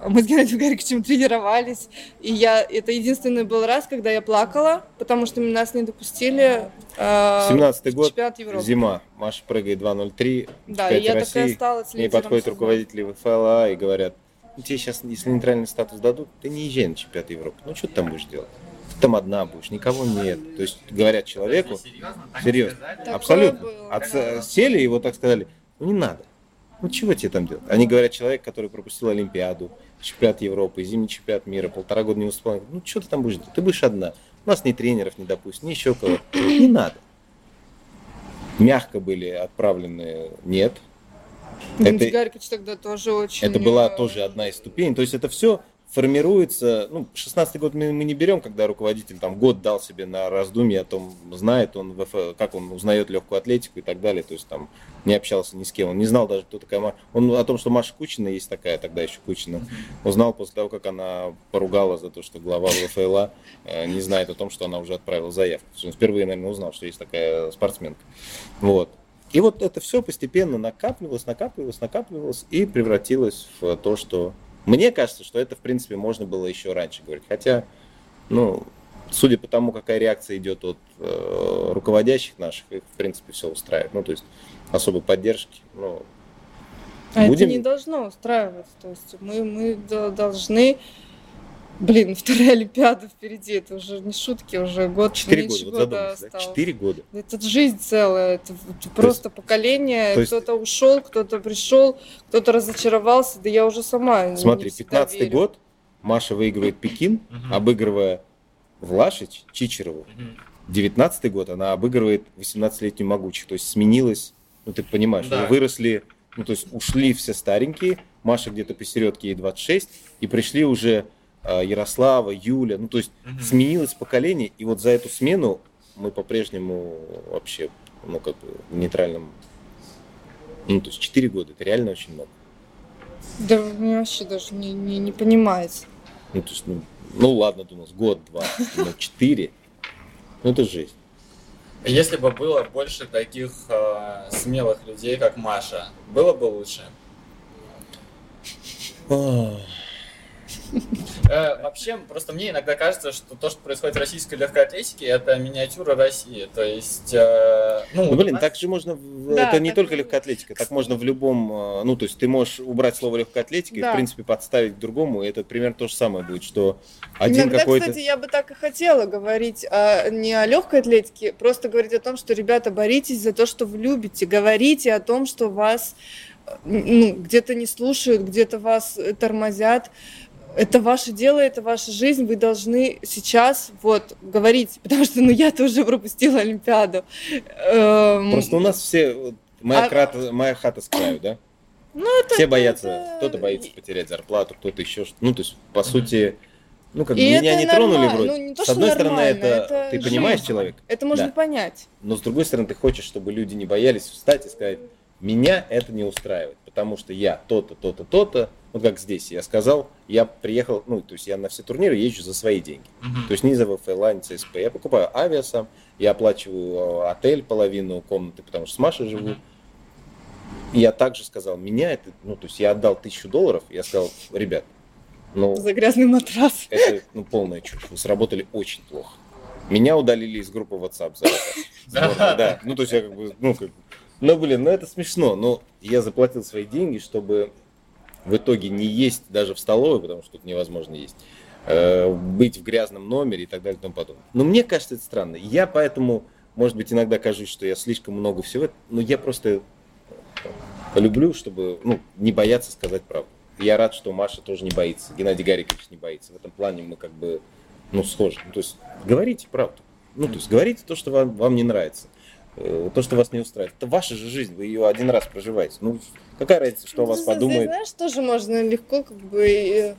мы 0.06 0.22
с 0.22 0.26
Геннадием 0.26 0.58
Гариковичем 0.58 1.02
тренировались. 1.02 1.88
И 2.20 2.32
я, 2.32 2.60
это 2.62 2.92
единственный 2.92 3.44
был 3.44 3.66
раз, 3.66 3.86
когда 3.86 4.10
я 4.10 4.22
плакала, 4.22 4.84
потому 4.98 5.26
что 5.26 5.40
нас 5.40 5.74
не 5.74 5.82
допустили 5.82 6.70
э, 6.96 7.48
17-й 7.50 7.90
в 7.90 7.94
год, 7.94 8.06
чемпионат 8.08 8.38
Европы. 8.38 8.64
зима, 8.64 9.02
Маша 9.16 9.42
прыгает 9.46 9.80
2.03, 9.80 10.48
Да, 10.68 10.90
и 10.90 11.02
я 11.02 11.12
такая 11.14 11.24
России. 11.44 11.52
осталась 11.52 11.88
К 11.90 11.94
ней 11.94 12.02
лидером 12.04 12.22
подходят 12.22 12.44
сезона. 12.44 12.54
руководители 12.54 13.02
ВФЛА 13.12 13.70
и 13.70 13.76
говорят, 13.76 14.14
ну, 14.56 14.62
тебе 14.62 14.78
сейчас, 14.78 15.00
если 15.04 15.28
нейтральный 15.30 15.66
статус 15.66 16.00
дадут, 16.00 16.28
ты 16.40 16.48
не 16.48 16.62
езжай 16.66 16.86
на 16.86 16.94
чемпионат 16.94 17.28
Европы. 17.30 17.56
Ну, 17.66 17.74
что 17.74 17.88
ты 17.88 17.94
там 17.94 18.08
будешь 18.08 18.24
делать? 18.24 18.48
Ты 18.96 19.02
там 19.02 19.14
одна 19.14 19.44
будешь, 19.44 19.70
никого 19.70 20.04
нет. 20.06 20.56
То 20.56 20.62
есть 20.62 20.78
говорят 20.90 21.26
человеку, 21.26 21.78
серьезно, 22.42 22.86
абсолютно. 23.06 23.60
было, 23.60 23.94
От- 23.94 24.10
да. 24.12 24.42
Сели 24.42 24.80
и 24.80 24.86
вот 24.86 25.02
так 25.02 25.14
сказали, 25.14 25.46
ну, 25.78 25.86
не 25.88 25.92
надо. 25.92 26.22
Ну, 26.80 26.88
чего 26.88 27.14
тебе 27.14 27.28
там 27.30 27.46
делать? 27.46 27.62
Они 27.68 27.86
говорят, 27.86 28.12
человек, 28.12 28.42
который 28.42 28.68
пропустил 28.70 29.08
Олимпиаду, 29.08 29.70
чемпионат 30.00 30.40
Европы, 30.42 30.82
зимний 30.84 31.08
чемпионат 31.08 31.46
мира, 31.46 31.68
полтора 31.68 32.02
года 32.04 32.18
не 32.18 32.26
выступал. 32.26 32.62
Ну, 32.70 32.80
что 32.84 33.00
ты 33.00 33.08
там 33.08 33.22
будешь 33.22 33.36
делать? 33.36 33.52
Ты 33.54 33.62
будешь 33.62 33.82
одна. 33.82 34.12
У 34.44 34.50
нас 34.50 34.64
ни 34.64 34.72
тренеров 34.72 35.18
не 35.18 35.24
допустят, 35.24 35.62
ни 35.64 35.70
еще 35.70 35.94
кого. 35.94 36.18
Не 36.34 36.68
надо. 36.68 36.94
Мягко 38.58 39.00
были 39.00 39.28
отправлены 39.28 40.30
нет. 40.44 40.72
Это- 41.78 42.10
Гарикович 42.10 42.48
тогда 42.48 42.76
тоже 42.76 43.12
очень... 43.12 43.46
Это 43.46 43.58
была 43.58 43.86
э, 43.88 43.96
тоже 43.96 44.22
одна 44.22 44.48
из 44.48 44.56
ступеней. 44.56 44.94
То 44.94 45.02
есть 45.02 45.14
это 45.14 45.28
все 45.28 45.60
формируется, 45.96 46.88
ну, 46.90 47.06
16 47.14 47.58
год 47.58 47.72
мы, 47.72 47.90
мы 47.90 48.04
не 48.04 48.12
берем, 48.12 48.42
когда 48.42 48.66
руководитель 48.66 49.18
там 49.18 49.38
год 49.38 49.62
дал 49.62 49.80
себе 49.80 50.04
на 50.04 50.28
раздумье 50.28 50.82
о 50.82 50.84
том, 50.84 51.14
знает 51.32 51.74
он, 51.74 51.94
ВФ, 51.94 52.36
как 52.36 52.54
он 52.54 52.70
узнает 52.70 53.08
легкую 53.08 53.38
атлетику 53.38 53.78
и 53.78 53.82
так 53.82 54.02
далее, 54.02 54.22
то 54.22 54.34
есть 54.34 54.46
там 54.46 54.68
не 55.06 55.14
общался 55.14 55.56
ни 55.56 55.64
с 55.64 55.72
кем, 55.72 55.88
он 55.88 55.96
не 55.96 56.04
знал 56.04 56.28
даже, 56.28 56.42
кто 56.42 56.58
такая 56.58 56.80
Маша. 56.80 56.96
Он 57.14 57.34
о 57.34 57.42
том, 57.44 57.56
что 57.56 57.70
Маша 57.70 57.94
Кучина 57.96 58.28
есть 58.28 58.50
такая, 58.50 58.76
тогда 58.76 59.00
еще 59.00 59.20
Кучина, 59.24 59.62
узнал 60.04 60.34
после 60.34 60.56
того, 60.56 60.68
как 60.68 60.84
она 60.84 61.34
поругала 61.50 61.96
за 61.96 62.10
то, 62.10 62.20
что 62.22 62.40
глава 62.40 62.68
ВФЛА 62.68 63.30
э, 63.64 63.86
не 63.86 64.02
знает 64.02 64.28
о 64.28 64.34
том, 64.34 64.50
что 64.50 64.66
она 64.66 64.78
уже 64.80 64.92
отправила 64.92 65.30
заявку. 65.30 65.66
Он 65.82 65.92
впервые, 65.92 66.26
наверное, 66.26 66.50
узнал, 66.50 66.74
что 66.74 66.84
есть 66.84 66.98
такая 66.98 67.50
спортсменка. 67.52 68.00
Вот. 68.60 68.90
И 69.32 69.40
вот 69.40 69.62
это 69.62 69.80
все 69.80 70.02
постепенно 70.02 70.58
накапливалось, 70.58 71.24
накапливалось, 71.24 71.80
накапливалось 71.80 72.44
и 72.50 72.66
превратилось 72.66 73.48
в 73.62 73.76
то, 73.76 73.96
что... 73.96 74.34
Мне 74.66 74.90
кажется, 74.92 75.24
что 75.24 75.38
это, 75.38 75.54
в 75.56 75.58
принципе, 75.60 75.96
можно 75.96 76.26
было 76.26 76.46
еще 76.46 76.72
раньше 76.72 77.02
говорить. 77.02 77.24
Хотя, 77.28 77.64
ну, 78.28 78.64
судя 79.10 79.38
по 79.38 79.46
тому, 79.46 79.72
какая 79.72 79.98
реакция 79.98 80.36
идет 80.36 80.64
от 80.64 80.76
э, 80.98 81.70
руководящих 81.72 82.38
наших, 82.38 82.64
их, 82.70 82.82
в 82.92 82.96
принципе, 82.96 83.32
все 83.32 83.48
устраивает. 83.48 83.94
Ну, 83.94 84.02
то 84.02 84.10
есть 84.12 84.24
особой 84.72 85.00
поддержки. 85.02 85.60
Ну, 85.74 86.02
А 87.14 87.26
будем- 87.26 87.46
это 87.46 87.56
не 87.56 87.62
должно 87.62 88.06
устраивать. 88.08 88.66
То 88.82 88.90
есть 88.90 89.16
мы, 89.20 89.44
мы 89.44 89.74
до- 89.76 90.10
должны... 90.10 90.78
Блин, 91.80 92.14
вторая 92.14 92.52
Олимпиада 92.52 93.08
впереди. 93.08 93.52
Это 93.54 93.74
уже 93.74 94.00
не 94.00 94.12
шутки, 94.12 94.56
уже 94.56 94.88
год, 94.88 95.12
четыре 95.12 95.42
меньше 95.42 95.64
года, 95.66 95.78
вот 95.78 95.84
года 95.88 96.10
осталось. 96.12 96.44
Четыре 96.46 96.72
года. 96.72 97.02
Это 97.12 97.40
жизнь 97.40 97.78
целая, 97.78 98.36
это, 98.36 98.54
это 98.78 98.88
просто 98.94 99.28
поколение. 99.30 100.14
то 100.14 100.20
есть- 100.20 100.32
Кто-то 100.32 100.54
ушел, 100.54 101.00
кто-то 101.00 101.38
пришел, 101.40 101.98
кто-то 102.28 102.52
разочаровался. 102.52 103.40
Да 103.40 103.48
я 103.50 103.66
уже 103.66 103.82
сама. 103.82 104.36
Смотри, 104.36 104.70
всегда 104.70 105.02
15-й 105.02 105.18
верю. 105.20 105.30
год 105.32 105.58
Маша 106.02 106.34
выигрывает 106.34 106.76
Пекин, 106.78 107.20
Мгм. 107.30 107.52
обыгрывая 107.52 108.22
Влашич, 108.80 109.44
Чичерову. 109.52 110.06
19 110.68 111.30
год 111.30 111.48
она 111.50 111.72
обыгрывает 111.72 112.22
18-летнюю 112.36 113.08
могучих. 113.08 113.46
То 113.46 113.52
есть 113.54 113.68
сменилась, 113.68 114.32
ну 114.64 114.72
ты 114.72 114.82
понимаешь, 114.82 115.26
Да. 115.28 115.46
выросли, 115.46 116.02
ну 116.36 116.44
то 116.44 116.52
есть 116.52 116.66
ушли 116.72 117.12
все 117.12 117.34
старенькие, 117.34 117.98
Маша 118.22 118.50
где-то 118.50 118.74
посередке 118.74 119.28
ей 119.28 119.34
26, 119.34 119.88
и 120.20 120.26
пришли 120.26 120.64
уже 120.64 121.04
Ярослава, 121.48 122.30
Юля, 122.30 122.78
ну 122.78 122.88
то 122.88 122.98
есть 122.98 123.10
Мгм. 123.24 123.40
сменилось 123.40 123.94
поколение, 123.94 124.52
и 124.58 124.64
вот 124.64 124.80
за 124.80 124.90
эту 124.90 125.08
смену 125.08 125.60
мы 125.96 126.10
по-прежнему 126.10 126.98
вообще, 127.30 127.70
ну 128.06 128.18
как 128.20 128.36
бы 128.38 128.48
в 128.70 128.76
нейтральном, 128.76 129.30
ну 130.68 130.80
то 130.80 130.88
есть 130.88 131.00
4 131.00 131.28
года, 131.28 131.52
это 131.52 131.64
реально 131.64 131.92
очень 131.92 132.14
много. 132.14 132.28
Да 133.38 133.58
мне 133.58 133.98
вообще 133.98 134.24
даже 134.24 134.54
не, 134.54 134.72
не, 134.72 134.98
не 134.98 135.12
понимается. 135.12 135.86
Ну, 136.32 136.42
то 136.42 136.50
есть, 136.50 136.66
ну, 136.66 136.82
ну 137.14 137.32
ладно, 137.32 137.64
думал, 137.64 137.88
год-два, 137.94 138.44
но 138.76 138.92
4, 138.96 139.50
ну 140.42 140.50
это 140.50 140.64
жизнь. 140.64 140.92
Если 141.84 142.16
бы 142.16 142.30
было 142.32 142.64
больше 142.64 143.06
таких 143.06 143.52
э, 143.68 144.28
смелых 144.32 144.78
людей, 144.86 145.16
как 145.16 145.36
Маша, 145.36 145.88
было 146.12 146.32
бы 146.32 146.44
лучше. 146.44 146.82
Э, 151.28 151.60
вообще, 151.60 151.96
просто 151.96 152.32
мне 152.32 152.50
иногда 152.50 152.76
кажется, 152.76 153.10
что 153.10 153.34
то, 153.34 153.50
что 153.50 153.58
происходит 153.60 153.96
в 153.96 153.98
российской 153.98 154.36
легкой 154.36 154.62
атлетике, 154.62 155.06
это 155.06 155.36
миниатюра 155.36 155.96
России. 155.96 156.48
То 156.54 156.62
есть, 156.62 157.12
э, 157.12 157.82
ну, 157.94 158.04
Ну, 158.04 158.16
блин, 158.16 158.34
нас- 158.34 158.40
так 158.40 158.54
же 158.54 158.68
можно, 158.68 158.94
в- 158.94 159.34
Да, 159.34 159.48
это 159.48 159.58
не 159.58 159.72
только 159.72 159.94
и- 159.94 159.98
легкая 159.98 160.20
атлетика, 160.20 160.54
так 160.54 160.70
можно 160.70 160.94
в 160.94 161.02
любом, 161.02 161.50
э, 161.52 161.82
ну, 161.82 161.96
то 161.96 162.04
есть 162.04 162.18
ты 162.18 162.28
можешь 162.28 162.60
убрать 162.60 162.94
слово 162.94 163.16
легкая 163.16 163.42
атлетика 163.42 163.76
и, 163.76 163.82
в 163.82 163.92
принципе, 163.92 164.22
подставить 164.22 164.78
другому, 164.78 165.24
и 165.24 165.28
это 165.28 165.42
примерно 165.42 165.74
то 165.74 165.88
же 165.88 165.96
самое 165.96 166.24
будет, 166.24 166.44
что 166.44 166.78
один 167.18 167.42
Иногда, 167.42 167.58
какой-то... 167.58 167.86
кстати, 167.86 168.04
я 168.04 168.16
бы 168.16 168.28
так 168.28 168.52
и 168.52 168.54
хотела 168.54 169.06
говорить 169.06 169.66
а, 169.68 170.08
не 170.10 170.32
о 170.32 170.46
легкой 170.46 170.80
атлетике, 170.80 171.32
просто 171.32 171.68
говорить 171.68 171.92
о 171.92 171.98
том, 172.00 172.16
что, 172.16 172.34
ребята, 172.34 172.70
боритесь 172.70 173.20
за 173.20 173.32
то, 173.32 173.46
что 173.46 173.66
вы 173.66 173.78
любите, 173.78 174.26
говорите 174.26 174.94
о 174.94 175.00
том, 175.00 175.26
что 175.26 175.48
вас 175.48 175.96
ну, 176.64 177.12
где-то 177.14 177.54
не 177.54 177.66
слушают, 177.66 178.22
где-то 178.22 178.58
вас 178.58 178.98
тормозят. 179.18 179.90
Это 180.56 180.80
ваше 180.80 181.12
дело, 181.12 181.38
это 181.38 181.60
ваша 181.60 181.92
жизнь, 181.92 182.24
вы 182.24 182.36
должны 182.36 182.98
сейчас 183.02 183.70
вот 183.82 184.16
говорить, 184.22 184.80
потому 184.82 185.04
что, 185.04 185.20
ну, 185.20 185.30
я 185.30 185.50
тоже 185.52 185.84
пропустила 185.84 186.40
Олимпиаду. 186.40 187.04
Эм, 187.70 188.32
Просто 188.32 188.56
у 188.56 188.60
нас 188.60 188.80
все... 188.80 189.12
вот, 189.14 189.34
Моя, 189.60 189.84
А- 189.84 189.88
крата- 189.88 190.32
моя 190.32 190.54
хата 190.54 190.80
с 190.80 190.88
краю, 190.88 191.20
да? 191.20 191.38
Ну, 191.94 192.06
это... 192.20 192.34
Все 192.34 192.46
боятся, 192.46 192.88
это- 192.88 193.16
кто-то 193.18 193.38
боится 193.38 193.70
потерять 193.70 194.08
зарплату, 194.10 194.54
кто-то 194.58 194.82
еще 194.82 195.04
что 195.06 195.16
Ну, 195.22 195.32
то 195.34 195.40
есть, 195.40 195.56
по 195.72 195.82
сути, 195.82 196.36
ну, 196.92 197.04
как 197.06 197.16
бы 197.16 197.22
меня 197.22 197.56
не 197.56 197.66
тронули 197.66 197.96
нормально. 198.06 198.14
вроде. 198.16 198.30
Ну, 198.32 198.48
не 198.48 198.54
то, 198.54 198.64
с 198.66 198.68
одной 198.68 198.90
стороны, 198.90 199.20
это, 199.20 199.46
это 199.46 199.88
ты 199.90 199.96
жизнь. 199.96 200.08
понимаешь 200.10 200.40
человека, 200.42 200.78
Это 200.88 201.06
можно 201.06 201.26
Да. 201.28 201.32
понять. 201.32 201.86
но 202.02 202.16
с 202.16 202.20
другой 202.20 202.44
стороны, 202.44 202.68
ты 202.68 202.74
хочешь, 202.74 203.04
чтобы 203.06 203.32
люди 203.32 203.54
не 203.54 203.64
боялись 203.64 204.02
встать 204.04 204.44
и 204.44 204.48
сказать, 204.50 204.78
меня 205.20 205.64
это 205.70 205.90
не 205.92 206.04
устраивает, 206.04 206.58
потому 206.66 206.98
что 206.98 207.14
я 207.14 207.40
то-то, 207.48 207.74
то-то, 207.74 208.04
то-то, 208.04 208.50
вот 208.76 208.82
как 208.82 208.98
здесь 208.98 209.30
я 209.30 209.42
сказал, 209.42 209.88
я 210.06 210.26
приехал, 210.26 210.82
ну, 210.86 211.00
то 211.00 211.14
есть 211.14 211.26
я 211.26 211.38
на 211.38 211.48
все 211.48 211.62
турниры 211.62 211.96
езжу 211.96 212.22
за 212.22 212.34
свои 212.34 212.60
деньги. 212.60 212.84
Мгм. 213.00 213.26
То 213.26 213.32
есть 213.32 213.42
не 213.42 213.54
за 213.54 213.64
ВФЛА, 213.64 214.12
не 214.12 214.20
ЦСП. 214.20 214.56
Я 214.56 214.70
покупаю 214.70 215.08
авиа 215.16 215.42
сам, 215.42 215.66
я 215.98 216.10
оплачиваю 216.10 217.04
э, 217.04 217.10
отель, 217.10 217.42
половину 217.42 218.02
комнаты, 218.02 218.42
потому 218.42 218.66
что 218.66 218.74
с 218.74 218.78
Машей 218.78 219.08
живу. 219.08 219.36
И 220.74 220.80
я 220.80 220.92
также 220.92 221.24
сказал, 221.24 221.56
меня 221.56 221.92
это, 221.92 222.10
ну, 222.22 222.36
то 222.36 222.48
есть 222.48 222.60
я 222.60 222.72
отдал 222.72 223.00
тысячу 223.00 223.30
долларов, 223.30 223.64
я 223.70 223.82
сказал, 223.82 224.10
ребят, 224.30 224.64
ну, 225.34 225.56
За 225.56 225.72
грязный 225.72 226.04
матрас. 226.04 226.66
это 226.68 227.02
ну, 227.14 227.24
полная 227.24 227.62
чушь, 227.62 227.88
вы 227.88 227.96
сработали 227.96 228.46
очень 228.52 228.82
плохо. 228.90 229.16
Меня 229.70 229.96
удалили 229.96 230.38
из 230.38 230.50
группы 230.50 230.74
WhatsApp 230.74 231.16
за 231.16 231.28
это. 231.28 231.36
Здорово, 231.86 232.34
да. 232.36 232.60
Ну, 232.62 232.74
то 232.74 232.82
есть 232.82 232.92
я 232.92 233.00
как 233.00 233.14
бы, 233.16 233.34
ну, 233.40 233.54
как 233.54 233.68
бы, 233.68 233.74
ну, 234.20 234.38
блин, 234.38 234.64
ну 234.64 234.70
это 234.70 234.86
смешно, 234.86 235.34
но 235.34 235.62
я 235.80 236.02
заплатил 236.02 236.44
свои 236.44 236.66
деньги, 236.66 236.98
чтобы 236.98 237.52
в 238.26 238.36
итоге 238.36 238.68
не 238.68 238.84
есть 238.84 239.24
даже 239.28 239.54
в 239.54 239.58
столовой, 239.58 240.00
потому 240.00 240.22
что 240.22 240.32
тут 240.32 240.44
невозможно 240.44 240.94
есть, 240.94 241.16
э, 241.66 242.12
быть 242.12 242.58
в 242.58 242.62
грязном 242.62 243.08
номере 243.08 243.44
и 243.44 243.46
так 243.46 243.62
далее 243.62 243.78
и 243.78 243.82
тому 243.82 243.94
подобное. 243.94 244.24
Но 244.34 244.44
мне 244.44 244.64
кажется 244.64 244.96
это 244.96 245.04
странно. 245.04 245.36
Я 245.36 245.66
поэтому, 245.66 246.24
может 246.56 246.76
быть, 246.76 246.92
иногда 246.92 247.18
кажусь, 247.18 247.48
что 247.48 247.66
я 247.66 247.76
слишком 247.76 248.14
много 248.14 248.42
всего, 248.42 248.68
но 248.90 249.00
я 249.00 249.16
просто 249.16 249.62
люблю, 250.94 251.32
чтобы, 251.32 251.78
ну, 251.84 252.00
не 252.16 252.32
бояться 252.32 252.72
сказать 252.72 253.02
правду. 253.02 253.28
Я 253.58 253.76
рад, 253.76 253.94
что 253.94 254.12
Маша 254.12 254.42
тоже 254.42 254.64
не 254.64 254.70
боится, 254.70 255.14
Геннадий 255.16 255.44
Гарикович 255.44 255.86
не 255.90 255.96
боится. 255.96 256.32
В 256.32 256.36
этом 256.36 256.50
плане 256.50 256.82
мы 256.82 256.96
как 256.96 257.12
бы, 257.12 257.40
ну, 257.92 258.04
схожи. 258.04 258.38
Ну, 258.44 258.52
то 258.52 258.58
есть 258.58 258.76
говорите 259.04 259.46
правду. 259.50 259.82
Ну, 260.14 260.28
то 260.28 260.34
есть 260.34 260.50
говорите 260.50 260.82
то, 260.86 260.94
что 260.94 261.10
вам, 261.10 261.36
вам 261.36 261.54
не 261.54 261.62
нравится. 261.62 262.08
Э, 262.56 262.90
То, 262.94 263.02
что 263.02 263.16
вас 263.16 263.32
не 263.32 263.40
устраивает. 263.40 263.74
Это 263.78 263.86
ваша 263.86 264.14
же 264.14 264.28
жизнь, 264.28 264.54
вы 264.54 264.66
ее 264.66 264.86
один 264.88 265.10
раз 265.10 265.26
проживаете. 265.26 265.76
Ну, 265.82 265.98
какая 266.38 266.58
разница, 266.60 266.86
что 266.88 267.02
о 267.02 267.06
вас 267.06 267.18
Здесь, 267.18 267.26
подумает. 267.26 267.64
Знаешь, 267.64 267.90
тоже 267.92 268.22
можно 268.22 268.62
легко 268.62 269.02
как 269.02 269.16
бы 269.16 269.46
э, 269.46 269.94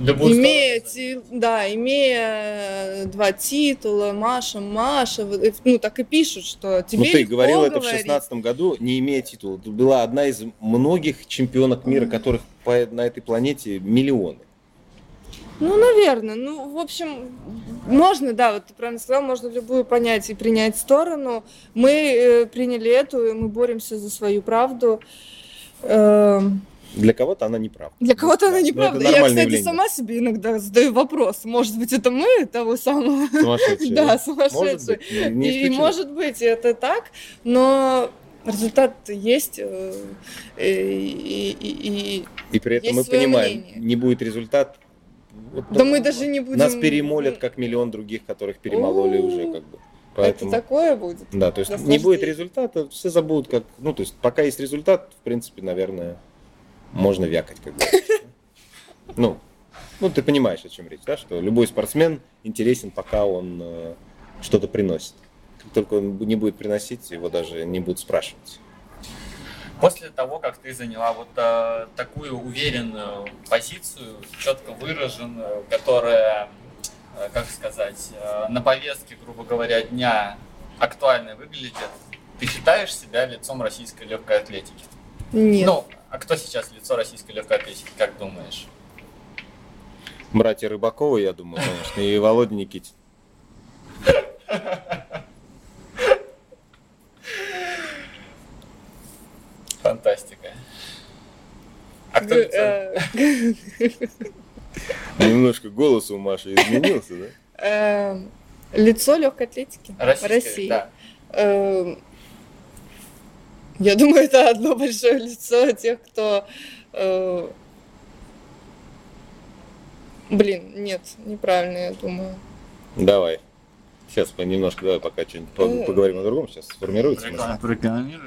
Любую 0.00 0.34
имея, 0.38 0.80
сторону. 0.80 1.22
ти- 1.30 1.38
да, 1.38 1.74
имея 1.74 3.04
два 3.06 3.32
титула, 3.32 4.12
Маша, 4.12 4.60
Маша, 4.60 5.22
э, 5.22 5.52
ну 5.64 5.78
так 5.78 5.98
и 5.98 6.04
пишут, 6.04 6.44
что 6.44 6.82
тебе 6.82 6.98
Ну, 7.00 7.04
ты 7.04 7.18
легко 7.18 7.32
говорила 7.32 7.64
это 7.66 7.80
в 7.80 7.84
шестнадцатом 7.84 8.40
году, 8.40 8.76
не 8.78 8.98
имея 8.98 9.22
титула. 9.22 9.58
Ты 9.58 9.70
была 9.70 10.02
одна 10.02 10.26
из 10.26 10.42
многих 10.60 11.26
чемпионок 11.26 11.84
мира, 11.86 12.06
которых 12.06 12.40
по- 12.64 12.86
на 12.90 13.06
этой 13.06 13.20
планете 13.22 13.78
миллионы. 13.78 14.38
Ну, 15.60 15.76
наверное. 15.76 16.34
Ну, 16.34 16.70
в 16.70 16.78
общем, 16.78 17.30
можно, 17.86 18.32
да, 18.32 18.54
вот 18.54 18.66
ты 18.66 18.74
правильно 18.74 18.98
сказал, 19.00 19.22
можно 19.22 19.48
любую 19.48 19.84
понять 19.84 20.28
и 20.30 20.34
принять 20.34 20.76
сторону. 20.76 21.44
Мы 21.74 21.90
э, 21.90 22.46
приняли 22.46 22.90
эту, 22.90 23.24
и 23.26 23.32
мы 23.32 23.48
боремся 23.48 23.96
за 23.98 24.10
свою 24.10 24.42
правду. 24.42 25.00
Эм, 25.82 26.62
Для 26.94 27.12
кого-то 27.14 27.46
она 27.46 27.58
не 27.58 27.68
права. 27.68 27.92
Для 28.00 28.14
кого-то 28.16 28.48
она 28.48 28.58
ну, 28.60 28.64
это 28.66 28.74
правда. 28.74 29.04
Я, 29.04 29.10
кстати, 29.22 29.30
явление. 29.40 29.62
сама 29.62 29.88
себе 29.88 30.18
иногда 30.18 30.58
задаю 30.58 30.92
вопрос. 30.92 31.44
Может 31.44 31.78
быть, 31.78 31.92
это 31.92 32.10
мы 32.10 32.46
того 32.46 32.76
самого? 32.76 33.28
Сумасшедшие. 33.32 33.94
Да, 33.94 34.02
Может 34.04 34.22
сумасшедшие. 34.22 34.98
быть, 34.98 35.10
не- 35.10 35.48
не 35.48 35.66
И 35.66 35.70
может 35.70 36.10
быть 36.10 36.42
это 36.42 36.74
так, 36.74 37.04
но 37.44 38.10
результат 38.44 38.94
есть. 39.08 39.58
э, 39.58 39.92
И, 40.58 41.56
и- 41.60 41.88
и- 42.20 42.24
И 42.52 42.58
при 42.60 42.76
этом 42.76 42.94
мы 42.96 43.04
понимаем, 43.04 43.60
мнение. 43.60 43.74
не 43.78 43.96
будет 43.96 44.22
результат. 44.22 44.76
Вот 45.52 45.64
да 45.70 45.84
мы 45.84 46.00
даже 46.00 46.26
не 46.26 46.40
будем... 46.40 46.58
Нас 46.58 46.74
перемолят, 46.74 47.38
как 47.38 47.58
миллион 47.58 47.90
других, 47.90 48.24
которых 48.24 48.58
перемололи 48.58 49.18
уже, 49.18 49.52
как 49.52 49.62
бы. 49.64 49.78
Это 50.14 50.22
Поэтому, 50.22 50.50
такое 50.50 50.96
будет. 50.96 51.26
да, 51.32 51.50
то 51.50 51.60
есть 51.60 51.78
не 51.86 51.98
будет 51.98 52.22
результата, 52.22 52.86
все 52.90 53.08
забудут, 53.08 53.48
как, 53.48 53.64
ну, 53.78 53.94
то 53.94 54.02
есть 54.02 54.14
пока 54.20 54.42
есть 54.42 54.60
результат, 54.60 55.10
в 55.18 55.24
принципе, 55.24 55.62
наверное, 55.62 56.18
можно 56.92 57.24
вякать, 57.24 57.58
как 57.60 57.74
бы. 57.74 57.84
Ну, 59.16 59.38
ну, 60.00 60.10
ты 60.10 60.22
понимаешь, 60.22 60.64
о 60.64 60.68
чем 60.68 60.88
речь, 60.88 61.00
да, 61.06 61.16
что 61.16 61.40
любой 61.40 61.66
спортсмен 61.66 62.20
интересен, 62.44 62.90
пока 62.90 63.24
он 63.24 63.60
э, 63.62 63.94
что-то 64.40 64.68
приносит. 64.68 65.14
Как 65.62 65.72
только 65.72 65.94
он 65.94 66.18
не 66.18 66.36
будет 66.36 66.56
приносить, 66.56 67.10
его 67.10 67.28
даже 67.28 67.64
не 67.64 67.80
будут 67.80 67.98
спрашивать. 67.98 68.58
После 69.82 70.10
того, 70.10 70.38
как 70.38 70.58
ты 70.58 70.72
заняла 70.72 71.12
вот 71.12 71.26
э, 71.34 71.88
такую 71.96 72.38
уверенную 72.38 73.26
позицию, 73.50 74.14
четко 74.38 74.70
выраженную, 74.70 75.64
которая, 75.68 76.48
э, 77.18 77.28
как 77.34 77.50
сказать, 77.50 78.10
э, 78.14 78.46
на 78.48 78.62
повестке, 78.62 79.16
грубо 79.16 79.42
говоря, 79.42 79.82
дня 79.82 80.38
актуально 80.78 81.34
выглядит, 81.34 81.74
ты 82.38 82.46
считаешь 82.46 82.94
себя 82.94 83.26
лицом 83.26 83.60
российской 83.60 84.04
легкой 84.04 84.38
атлетики? 84.38 84.84
Нет. 85.32 85.66
Ну, 85.66 85.84
а 86.10 86.18
кто 86.18 86.36
сейчас 86.36 86.70
лицо 86.70 86.94
российской 86.94 87.32
легкой 87.32 87.56
атлетики, 87.56 87.90
как 87.98 88.16
думаешь? 88.18 88.68
Братья 90.32 90.68
Рыбаковы, 90.68 91.22
я 91.22 91.32
думаю, 91.32 91.60
конечно, 91.60 92.00
и 92.00 92.16
Володя 92.18 92.54
Никитин. 92.54 92.94
Фантастика. 99.82 100.48
А 102.12 102.20
кто 102.20 102.21
Г- 102.21 102.21
лицо? 102.21 102.21
э, 102.21 102.21
Немножко 105.18 105.68
голос 105.70 106.10
у 106.10 106.18
Маши 106.18 106.54
изменился, 106.54 107.14
да? 107.16 107.26
э, 107.58 108.22
Лицо 108.74 109.16
легкой 109.16 109.46
атлетики 109.46 109.94
России. 109.98 110.72
Я 113.78 113.96
думаю, 113.96 114.24
это 114.24 114.50
одно 114.50 114.76
большое 114.76 115.18
лицо 115.18 115.72
тех, 115.72 115.98
кто... 116.02 116.46
э, 116.92 117.48
Блин, 120.30 120.72
нет, 120.84 121.00
неправильно, 121.26 121.78
я 121.78 121.92
думаю. 121.92 122.34
Давай. 122.96 123.40
Сейчас 124.08 124.32
немножко, 124.38 124.82
давай 124.84 125.00
пока 125.00 125.22
что-нибудь 125.22 125.50
по- 125.54 125.84
поговорим 125.86 126.18
о 126.18 126.22
другом. 126.22 126.48
Сейчас 126.48 126.66
сформируется. 126.68 127.26
мысль. 127.30 127.42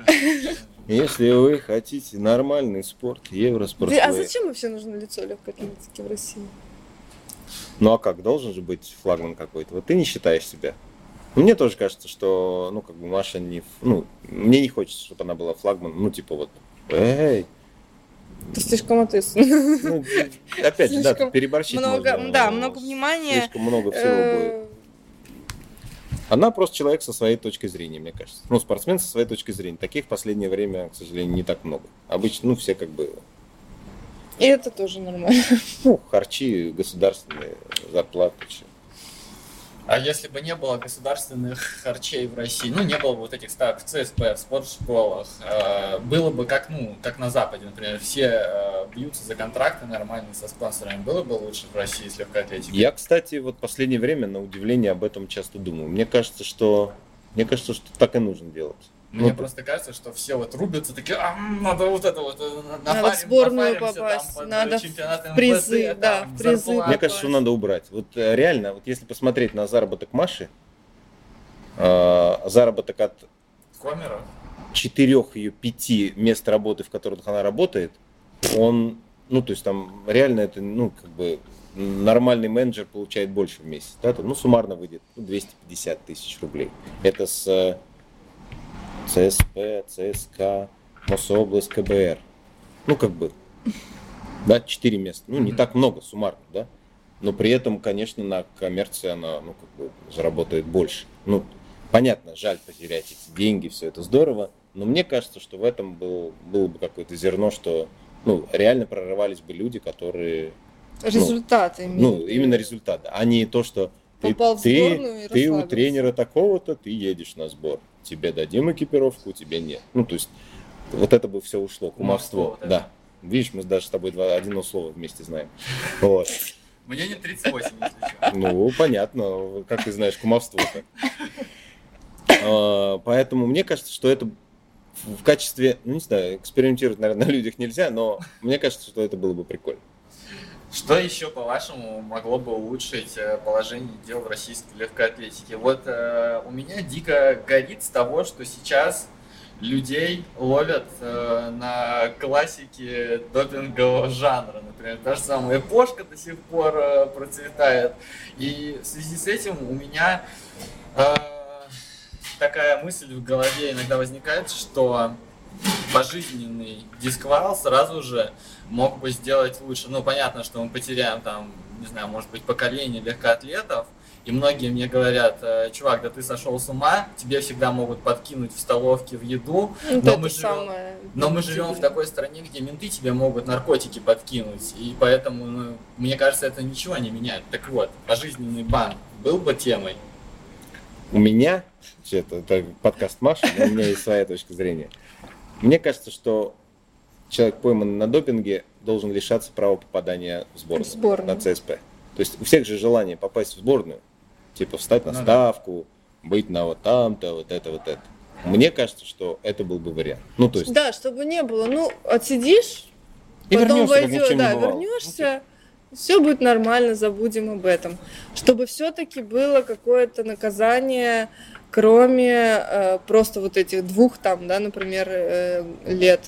Если 0.88 1.32
вы 1.32 1.60
хотите 1.60 2.18
нормальный 2.18 2.84
спорт, 2.84 3.22
Евроспорт. 3.32 3.92
Ты- 3.92 4.00
а 4.00 4.14
зачем 4.14 4.48
вообще 4.48 4.70
нужно 4.70 4.96
лицо 4.96 5.24
легкой 5.24 5.54
атлетики 5.54 6.02
в 6.02 6.08
России? 6.08 6.44
Ну 7.80 7.94
а 7.94 7.98
как, 7.98 8.22
должен 8.22 8.54
же 8.54 8.62
быть 8.62 8.96
флагман 9.02 9.36
какой-то. 9.36 9.76
Вот 9.76 9.86
ты 9.86 9.96
не 9.96 10.04
считаешь 10.04 10.46
себя. 10.46 10.74
Мне 11.36 11.56
тоже 11.56 11.76
кажется, 11.76 12.08
что, 12.08 12.70
ну, 12.72 12.82
как 12.82 12.96
бы 12.96 13.08
Маша 13.08 13.40
не... 13.40 13.62
Ну, 13.82 14.06
мне 14.24 14.62
не 14.62 14.70
хочется, 14.70 15.04
чтобы 15.04 15.24
она 15.26 15.36
была 15.36 15.54
флагманом. 15.54 16.02
Ну, 16.02 16.10
типа 16.10 16.34
вот, 16.36 16.50
эй, 16.90 17.46
Ты 18.54 18.62
слишком 18.62 19.00
ответственный. 19.02 19.80
ну, 19.84 20.06
опять 20.64 20.94
же, 20.94 21.02
да, 21.02 21.14
переборщить 21.14 21.78
Много, 21.78 22.14
можно, 22.14 22.32
да, 22.32 22.52
но 22.52 22.58
много 22.58 22.78
внимания. 22.80 23.42
Слишком 23.42 23.64
много 23.64 23.92
всего 23.92 24.14
будет. 24.14 24.75
Она 26.30 26.50
просто 26.52 26.76
человек 26.76 27.02
со 27.02 27.14
своей 27.14 27.38
точкой 27.38 27.68
зрения, 27.68 28.00
мне 28.00 28.12
кажется. 28.12 28.42
Ну, 28.50 28.60
спортсмен 28.60 28.98
со 29.00 29.08
своей 29.08 29.28
точкой 29.28 29.52
зрения. 29.52 29.78
Таких 29.78 30.06
в 30.06 30.08
последнее 30.08 30.50
время, 30.50 30.90
к 30.90 30.96
сожалению, 30.96 31.36
не 31.36 31.44
так 31.44 31.64
много. 31.64 31.84
Обычно, 32.08 32.50
ну, 32.50 32.56
все 32.56 32.74
как 32.74 32.90
бы, 32.90 33.14
И 34.40 34.46
это 34.46 34.72
тоже 34.72 35.00
нормально. 35.00 35.44
ну, 35.84 36.00
харчи, 36.10 36.72
государственные 36.72 37.56
зарплаты. 37.92 38.36
всё. 38.48 38.66
А 39.88 40.00
если 40.00 40.28
бы 40.28 40.42
не 40.42 40.56
было 40.56 40.78
государственных 40.78 41.60
харчей 41.84 42.28
в 42.28 42.36
России, 42.36 42.70
ну, 42.70 42.82
не 42.84 42.98
было 42.98 43.14
бы 43.14 43.20
вот 43.20 43.34
этих 43.34 43.52
ставок 43.52 43.80
в 43.80 43.84
ЦСП, 43.84 44.20
в 44.36 44.38
спортшколах, 44.38 45.28
э, 45.44 46.00
было 46.00 46.32
бы 46.32 46.46
как, 46.46 46.70
ну, 46.70 46.96
как 47.04 47.20
на 47.20 47.30
Западе, 47.30 47.66
например, 47.66 48.00
все 48.00 48.42
э, 48.46 48.88
бьются 48.96 49.24
за 49.24 49.36
контракты 49.36 49.86
нормальные 49.86 50.34
со 50.34 50.48
спонсорами, 50.48 51.02
было 51.04 51.22
бы 51.22 51.34
лучше 51.34 51.66
в 51.72 51.76
России 51.76 52.08
с 52.08 52.18
легкой 52.18 52.44
атлетикой? 52.44 52.80
Я, 52.80 52.92
кстати, 52.92 53.36
вот 53.36 53.58
последнее 53.58 54.00
время, 54.00 54.28
на 54.28 54.42
удивление, 54.42 54.92
об 54.92 55.04
этом 55.04 55.28
часто 55.28 55.60
думаю. 55.60 55.88
Мне 55.88 56.06
кажется, 56.06 56.44
что, 56.44 56.94
мне 57.36 57.46
кажется, 57.46 57.76
что 57.76 57.86
так 58.00 58.16
и 58.16 58.20
нужно 58.20 58.50
делать. 58.50 58.76
Мне 59.16 59.30
Ну, 59.30 59.36
просто 59.38 59.64
кажется, 59.64 59.94
что 59.94 60.12
все 60.12 60.36
вот 60.36 60.54
рубятся, 60.56 60.94
такие, 60.94 61.18
а, 61.18 61.38
надо 61.38 61.86
вот 61.86 62.04
это 62.04 62.20
вот, 62.20 62.38
э, 62.42 62.62
на- 62.84 62.94
Надо 62.96 63.12
в 63.16 63.20
сборную 63.20 63.80
попасть, 63.80 64.28
там 64.28 64.36
под 64.36 64.50
надо 64.50 64.78
в 64.78 65.36
призы, 65.38 65.84
МВД, 65.92 66.00
да, 66.02 66.20
там, 66.22 66.36
в 66.36 66.38
призы 66.38 66.58
зарплаты. 66.58 66.90
Мне 66.90 66.98
кажется, 66.98 67.20
что 67.20 67.30
надо 67.30 67.52
убрать. 67.52 67.86
Вот 67.92 68.06
э, 68.16 68.36
реально, 68.36 68.74
вот 68.74 68.84
если 68.86 69.06
посмотреть 69.06 69.54
на 69.54 69.68
заработок 69.68 70.10
Маши, 70.12 70.50
э, 71.78 72.36
заработок 72.50 73.00
от 73.00 73.14
Комеров? 73.82 74.20
четырех 74.74 75.34
ее 75.38 75.52
пяти 75.52 76.12
мест 76.18 76.46
работы, 76.50 76.84
в 76.84 76.90
которых 76.90 77.20
она 77.26 77.42
работает, 77.42 77.94
он, 78.58 78.98
ну, 79.30 79.42
то 79.42 79.52
есть 79.52 79.64
там 79.64 80.04
реально 80.08 80.42
это, 80.42 80.60
ну, 80.60 80.90
как 80.90 81.10
бы 81.12 81.40
нормальный 81.76 82.50
менеджер 82.50 82.86
получает 82.86 83.30
больше 83.30 83.62
в 83.62 83.66
месяц, 83.66 83.96
да, 84.02 84.12
там, 84.12 84.28
ну, 84.28 84.36
суммарно 84.36 84.76
выйдет 84.76 85.02
ну, 85.16 85.24
250 85.24 86.06
тысяч 86.06 86.38
рублей. 86.42 86.70
Это 87.04 87.26
с 87.28 87.48
э, 87.48 87.78
ЦСП, 89.16 89.88
ЦСК, 89.88 90.70
Мособласть, 91.08 91.70
КБР. 91.70 92.18
Ну, 92.86 92.98
как 92.98 93.12
бы, 93.12 93.32
да, 94.46 94.60
четыре 94.60 94.98
места. 94.98 95.24
Ну, 95.28 95.40
не 95.40 95.54
так 95.54 95.74
много 95.74 96.02
суммарно, 96.02 96.40
да. 96.52 96.68
Но 97.22 97.32
при 97.32 97.50
этом, 97.52 97.80
конечно, 97.80 98.26
на 98.26 98.46
коммерции 98.60 99.10
она, 99.10 99.40
ну, 99.40 99.54
как 99.54 99.70
бы, 99.78 99.92
заработает 100.14 100.66
больше. 100.66 101.06
Ну, 101.26 101.46
понятно, 101.92 102.36
жаль 102.36 102.58
потерять 102.66 103.06
эти 103.06 103.38
деньги, 103.38 103.70
все 103.70 103.88
это 103.88 104.04
здорово, 104.04 104.52
Но 104.74 104.84
мне 104.84 105.06
кажется, 105.06 105.40
что 105.40 105.58
в 105.58 105.64
этом 105.64 105.96
был, 105.96 106.34
было 106.52 106.68
бы 106.68 106.78
какое-то 106.78 107.16
зерно, 107.16 107.52
что 107.52 107.88
ну, 108.26 108.46
реально 108.52 108.86
прорывались 108.86 109.40
бы 109.40 109.54
люди, 109.54 109.80
которые... 109.80 110.52
Результаты. 111.02 111.88
Ну, 111.88 112.18
ну 112.18 112.28
именно 112.28 112.56
результаты, 112.56 113.08
а 113.14 113.24
не 113.24 113.46
то, 113.46 113.64
что 113.64 113.92
ты, 114.20 114.34
Попал 114.34 114.58
ты, 114.58 115.30
ты 115.30 115.50
у 115.50 115.62
тренера 115.66 116.12
такого-то, 116.12 116.76
ты 116.76 116.90
едешь 116.90 117.38
на 117.38 117.48
сбор. 117.48 117.80
Тебе 118.06 118.32
дадим 118.32 118.72
экипировку, 118.72 119.34
тебе 119.34 119.60
нет. 119.60 119.82
Ну, 119.96 120.06
то 120.06 120.14
есть, 120.14 120.30
вот 120.92 121.12
это 121.12 121.28
бы 121.28 121.42
все 121.42 121.60
ушло, 121.60 121.90
кумовство. 121.90 122.52
кумовство 122.52 122.68
да. 122.68 122.90
Видишь, 123.24 123.54
мы 123.54 123.64
даже 123.64 123.88
с 123.88 123.90
тобой 123.90 124.12
два, 124.12 124.36
один 124.36 124.62
слово 124.64 124.92
вместе 124.92 125.24
знаем. 125.24 125.50
Вот. 126.02 126.28
Мне 126.86 127.08
не 127.08 127.16
38, 127.16 127.70
если. 127.82 128.38
Ну, 128.38 128.72
понятно. 128.78 129.64
Как 129.68 129.84
ты 129.84 129.92
знаешь, 129.92 130.18
кумовство-то. 130.18 130.84
А, 132.44 133.00
поэтому 133.00 133.48
мне 133.48 133.64
кажется, 133.64 133.92
что 133.92 134.08
это 134.08 134.30
в 135.04 135.24
качестве, 135.24 135.80
ну 135.84 135.96
не 135.96 136.00
знаю, 136.00 136.38
экспериментировать, 136.38 137.00
наверное, 137.00 137.26
на 137.26 137.32
людях 137.32 137.58
нельзя, 137.58 137.90
но 137.90 138.20
мне 138.42 138.60
кажется, 138.60 138.88
что 138.88 139.02
это 139.02 139.18
было 139.18 139.34
бы 139.34 139.44
прикольно. 139.44 139.82
Что 140.76 141.00
еще, 141.00 141.30
по-вашему, 141.30 142.02
могло 142.02 142.38
бы 142.38 142.52
улучшить 142.52 143.18
э, 143.18 143.38
положение 143.38 143.98
дел 144.06 144.20
в 144.20 144.28
российской 144.28 144.76
легкоатлетике? 144.76 145.56
Вот 145.56 145.84
э, 145.86 146.42
у 146.44 146.52
меня 146.52 146.82
дико 146.82 147.42
горит 147.48 147.82
с 147.82 147.88
того, 147.88 148.26
что 148.26 148.44
сейчас 148.44 149.08
людей 149.62 150.26
ловят 150.38 150.84
э, 151.00 151.50
на 151.52 152.10
классике 152.20 153.22
допингового 153.32 154.10
жанра. 154.10 154.62
Например, 154.68 154.98
та 155.02 155.16
же 155.16 155.22
самая 155.22 155.62
Пошка 155.62 156.04
до 156.04 156.18
сих 156.18 156.38
пор 156.40 156.76
э, 156.76 157.06
процветает. 157.06 157.94
И 158.38 158.78
в 158.84 158.86
связи 158.86 159.16
с 159.16 159.28
этим 159.28 159.58
у 159.70 159.74
меня 159.76 160.26
э, 160.98 161.16
такая 162.38 162.84
мысль 162.84 163.16
в 163.16 163.24
голове 163.24 163.72
иногда 163.72 163.96
возникает, 163.96 164.52
что 164.52 165.16
пожизненный 165.94 166.84
дисквал 167.02 167.56
сразу 167.56 168.02
же 168.02 168.32
мог 168.70 169.00
бы 169.00 169.12
сделать 169.12 169.60
лучше. 169.62 169.88
Ну, 169.90 170.04
понятно, 170.04 170.44
что 170.44 170.64
мы 170.64 170.70
потеряем 170.70 171.22
там, 171.22 171.52
не 171.80 171.88
знаю, 171.88 172.08
может 172.08 172.30
быть, 172.30 172.42
поколение 172.42 173.02
легкоатлетов, 173.02 173.88
и 174.26 174.32
многие 174.32 174.72
мне 174.72 174.88
говорят, 174.88 175.38
«Э, 175.44 175.70
чувак, 175.72 176.02
да 176.02 176.10
ты 176.10 176.24
сошел 176.24 176.60
с 176.60 176.68
ума, 176.68 177.08
тебе 177.16 177.42
всегда 177.42 177.72
могут 177.72 178.02
подкинуть 178.02 178.56
в 178.56 178.60
столовке 178.60 179.18
в 179.18 179.22
еду, 179.22 179.76
ну, 179.90 180.02
но, 180.04 180.18
мы 180.18 180.30
живем, 180.30 180.72
но 181.14 181.30
мы 181.30 181.44
живем 181.44 181.74
в 181.74 181.80
такой 181.80 182.08
стране, 182.08 182.42
где 182.42 182.60
менты 182.60 182.90
тебе 182.90 183.14
могут 183.14 183.46
наркотики 183.46 184.00
подкинуть, 184.00 184.74
и 184.80 184.96
поэтому, 185.00 185.46
ну, 185.46 185.78
мне 185.98 186.18
кажется, 186.18 186.48
это 186.48 186.64
ничего 186.64 186.98
не 186.98 187.12
меняет. 187.12 187.44
Так 187.52 187.70
вот, 187.70 187.92
пожизненный 188.08 188.64
бан 188.64 188.96
был 189.24 189.38
бы 189.38 189.54
темой? 189.54 189.96
У 191.12 191.20
меня, 191.20 191.64
это, 192.12 192.38
это 192.38 192.66
подкаст 192.82 193.22
Маши, 193.22 193.46
но 193.58 193.66
у 193.66 193.70
меня 193.70 193.86
есть 193.86 194.02
своя 194.02 194.26
точка 194.26 194.54
зрения. 194.54 194.90
Мне 195.62 195.80
кажется, 195.80 196.12
что 196.12 196.56
человек, 197.30 197.56
пойманный 197.58 197.98
на 197.98 198.08
допинге, 198.08 198.64
должен 198.82 199.12
лишаться 199.12 199.52
права 199.54 199.78
попадания 199.78 200.46
в 200.54 200.60
сборную, 200.60 200.90
сборную. 200.90 201.36
на 201.36 201.40
ЦСП. 201.40 201.68
То 202.16 202.20
есть 202.20 202.40
у 202.40 202.46
всех 202.46 202.66
же 202.66 202.78
желание 202.78 203.18
попасть 203.18 203.56
в 203.56 203.60
сборную, 203.60 204.00
типа 204.54 204.78
встать 204.78 205.06
на 205.06 205.12
ну, 205.12 205.22
ставку, 205.22 205.86
да. 206.24 206.30
быть 206.30 206.50
на 206.50 206.66
вот 206.66 206.82
там-то, 206.82 207.34
вот 207.34 207.52
это, 207.52 207.72
вот 207.72 207.88
это. 207.88 208.02
Мне 208.46 208.70
кажется, 208.70 209.06
что 209.06 209.40
это 209.44 209.64
был 209.64 209.80
бы 209.80 209.92
вариант. 209.92 210.22
Ну, 210.38 210.50
то 210.50 210.60
есть... 210.60 210.72
Да, 210.72 210.94
чтобы 210.94 211.26
не 211.26 211.42
было. 211.42 211.66
Ну, 211.66 211.92
отсидишь, 212.04 212.86
и 213.50 213.58
потом 213.58 213.86
войдешь, 213.88 214.36
да, 214.36 214.54
вернешься, 214.54 215.42
ну, 215.44 215.55
все 215.96 216.20
будет 216.20 216.42
нормально, 216.42 216.96
забудем 216.96 217.52
об 217.52 217.66
этом. 217.66 217.98
Чтобы 218.36 218.66
все-таки 218.66 219.22
было 219.22 219.62
какое-то 219.62 220.24
наказание, 220.24 221.30
кроме 221.72 222.60
э, 222.60 223.00
просто 223.08 223.42
вот 223.42 223.58
этих 223.58 223.86
двух 223.86 224.18
там, 224.18 224.48
да, 224.48 224.60
например, 224.60 225.08
э, 225.10 225.64
лет 225.86 226.22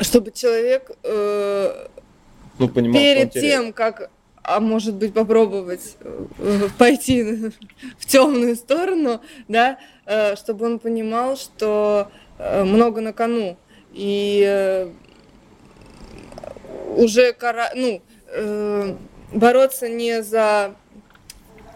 чтобы 0.00 0.32
человек 0.32 0.90
э, 1.02 1.86
ну, 2.58 2.68
понимал, 2.68 2.94
перед 2.94 3.32
тем, 3.32 3.72
как, 3.72 4.10
а 4.42 4.60
может 4.60 4.94
быть, 4.94 5.14
попробовать 5.14 5.96
э, 6.00 6.68
пойти 6.78 7.22
в 7.98 8.06
темную 8.06 8.56
сторону, 8.56 9.20
да, 9.48 9.78
э, 10.06 10.36
чтобы 10.36 10.66
он 10.66 10.78
понимал, 10.78 11.36
что 11.36 12.10
э, 12.38 12.64
много 12.64 13.00
на 13.00 13.12
кону. 13.12 13.56
И 13.92 14.88
уже 16.96 17.32
кора... 17.32 17.70
ну, 17.76 18.02
э, 18.34 18.94
бороться 19.32 19.88
не 19.88 20.22
за 20.22 20.74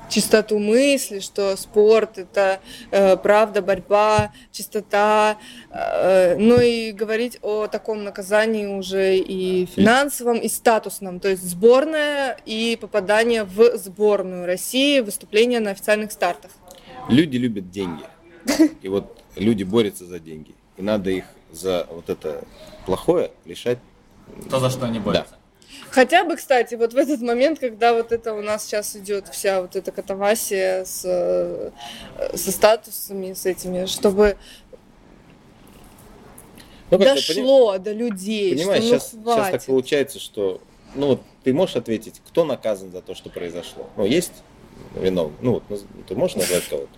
чистоту 0.08 0.58
мысли, 0.58 1.20
что 1.20 1.56
спорт 1.56 2.18
это 2.18 2.60
э, 2.90 3.16
правда, 3.16 3.62
борьба, 3.62 4.32
чистота, 4.52 5.38
э, 5.70 6.36
ну 6.38 6.60
и 6.60 6.92
говорить 6.92 7.38
о 7.42 7.66
таком 7.66 8.04
наказании 8.04 8.66
уже 8.66 9.16
и 9.16 9.66
финансовом, 9.66 10.38
и 10.38 10.48
статусном, 10.48 11.20
то 11.20 11.28
есть 11.28 11.42
сборная 11.42 12.38
и 12.46 12.78
попадание 12.80 13.44
в 13.44 13.76
сборную 13.76 14.46
России, 14.46 15.00
выступление 15.00 15.60
на 15.60 15.70
официальных 15.70 16.12
стартах. 16.12 16.50
Люди 17.08 17.36
любят 17.36 17.70
деньги, 17.70 18.04
и 18.82 18.88
вот 18.88 19.18
люди 19.36 19.62
борются 19.62 20.06
за 20.06 20.18
деньги, 20.18 20.54
и 20.76 20.82
надо 20.82 21.10
их 21.10 21.24
за 21.52 21.86
вот 21.90 22.08
это 22.10 22.44
плохое 22.86 23.30
лишать. 23.44 23.78
То, 24.50 24.60
за 24.60 24.70
что 24.70 24.86
они 24.86 24.98
борются. 24.98 25.32
Да. 25.32 25.37
Хотя 25.90 26.24
бы, 26.24 26.36
кстати, 26.36 26.74
вот 26.74 26.92
в 26.92 26.96
этот 26.96 27.20
момент, 27.20 27.58
когда 27.58 27.94
вот 27.94 28.12
это 28.12 28.34
у 28.34 28.42
нас 28.42 28.66
сейчас 28.66 28.94
идет 28.96 29.28
вся 29.28 29.62
вот 29.62 29.74
эта 29.76 29.90
катавасия 29.90 30.84
с, 30.84 31.02
э, 31.04 31.70
со 32.34 32.52
статусами, 32.52 33.32
с 33.32 33.46
этими, 33.46 33.86
чтобы 33.86 34.36
ну, 36.90 36.98
дошло 36.98 37.72
поним... 37.72 37.82
до 37.82 37.92
людей. 37.92 38.54
Понимаешь, 38.54 38.84
что, 38.84 38.94
ну, 38.94 39.00
сейчас, 39.00 39.12
сейчас 39.12 39.50
так 39.50 39.64
получается, 39.64 40.20
что 40.20 40.60
ну 40.94 41.08
вот 41.08 41.22
ты 41.44 41.52
можешь 41.52 41.76
ответить, 41.76 42.20
кто 42.26 42.44
наказан 42.44 42.90
за 42.90 43.02
то, 43.02 43.14
что 43.14 43.30
произошло? 43.30 43.88
Ну, 43.96 44.04
есть 44.04 44.32
виновный? 44.94 45.36
Ну, 45.40 45.62
вот, 45.68 45.82
ты 46.06 46.14
можешь 46.14 46.36
назвать 46.36 46.64
кого-то? 46.68 46.88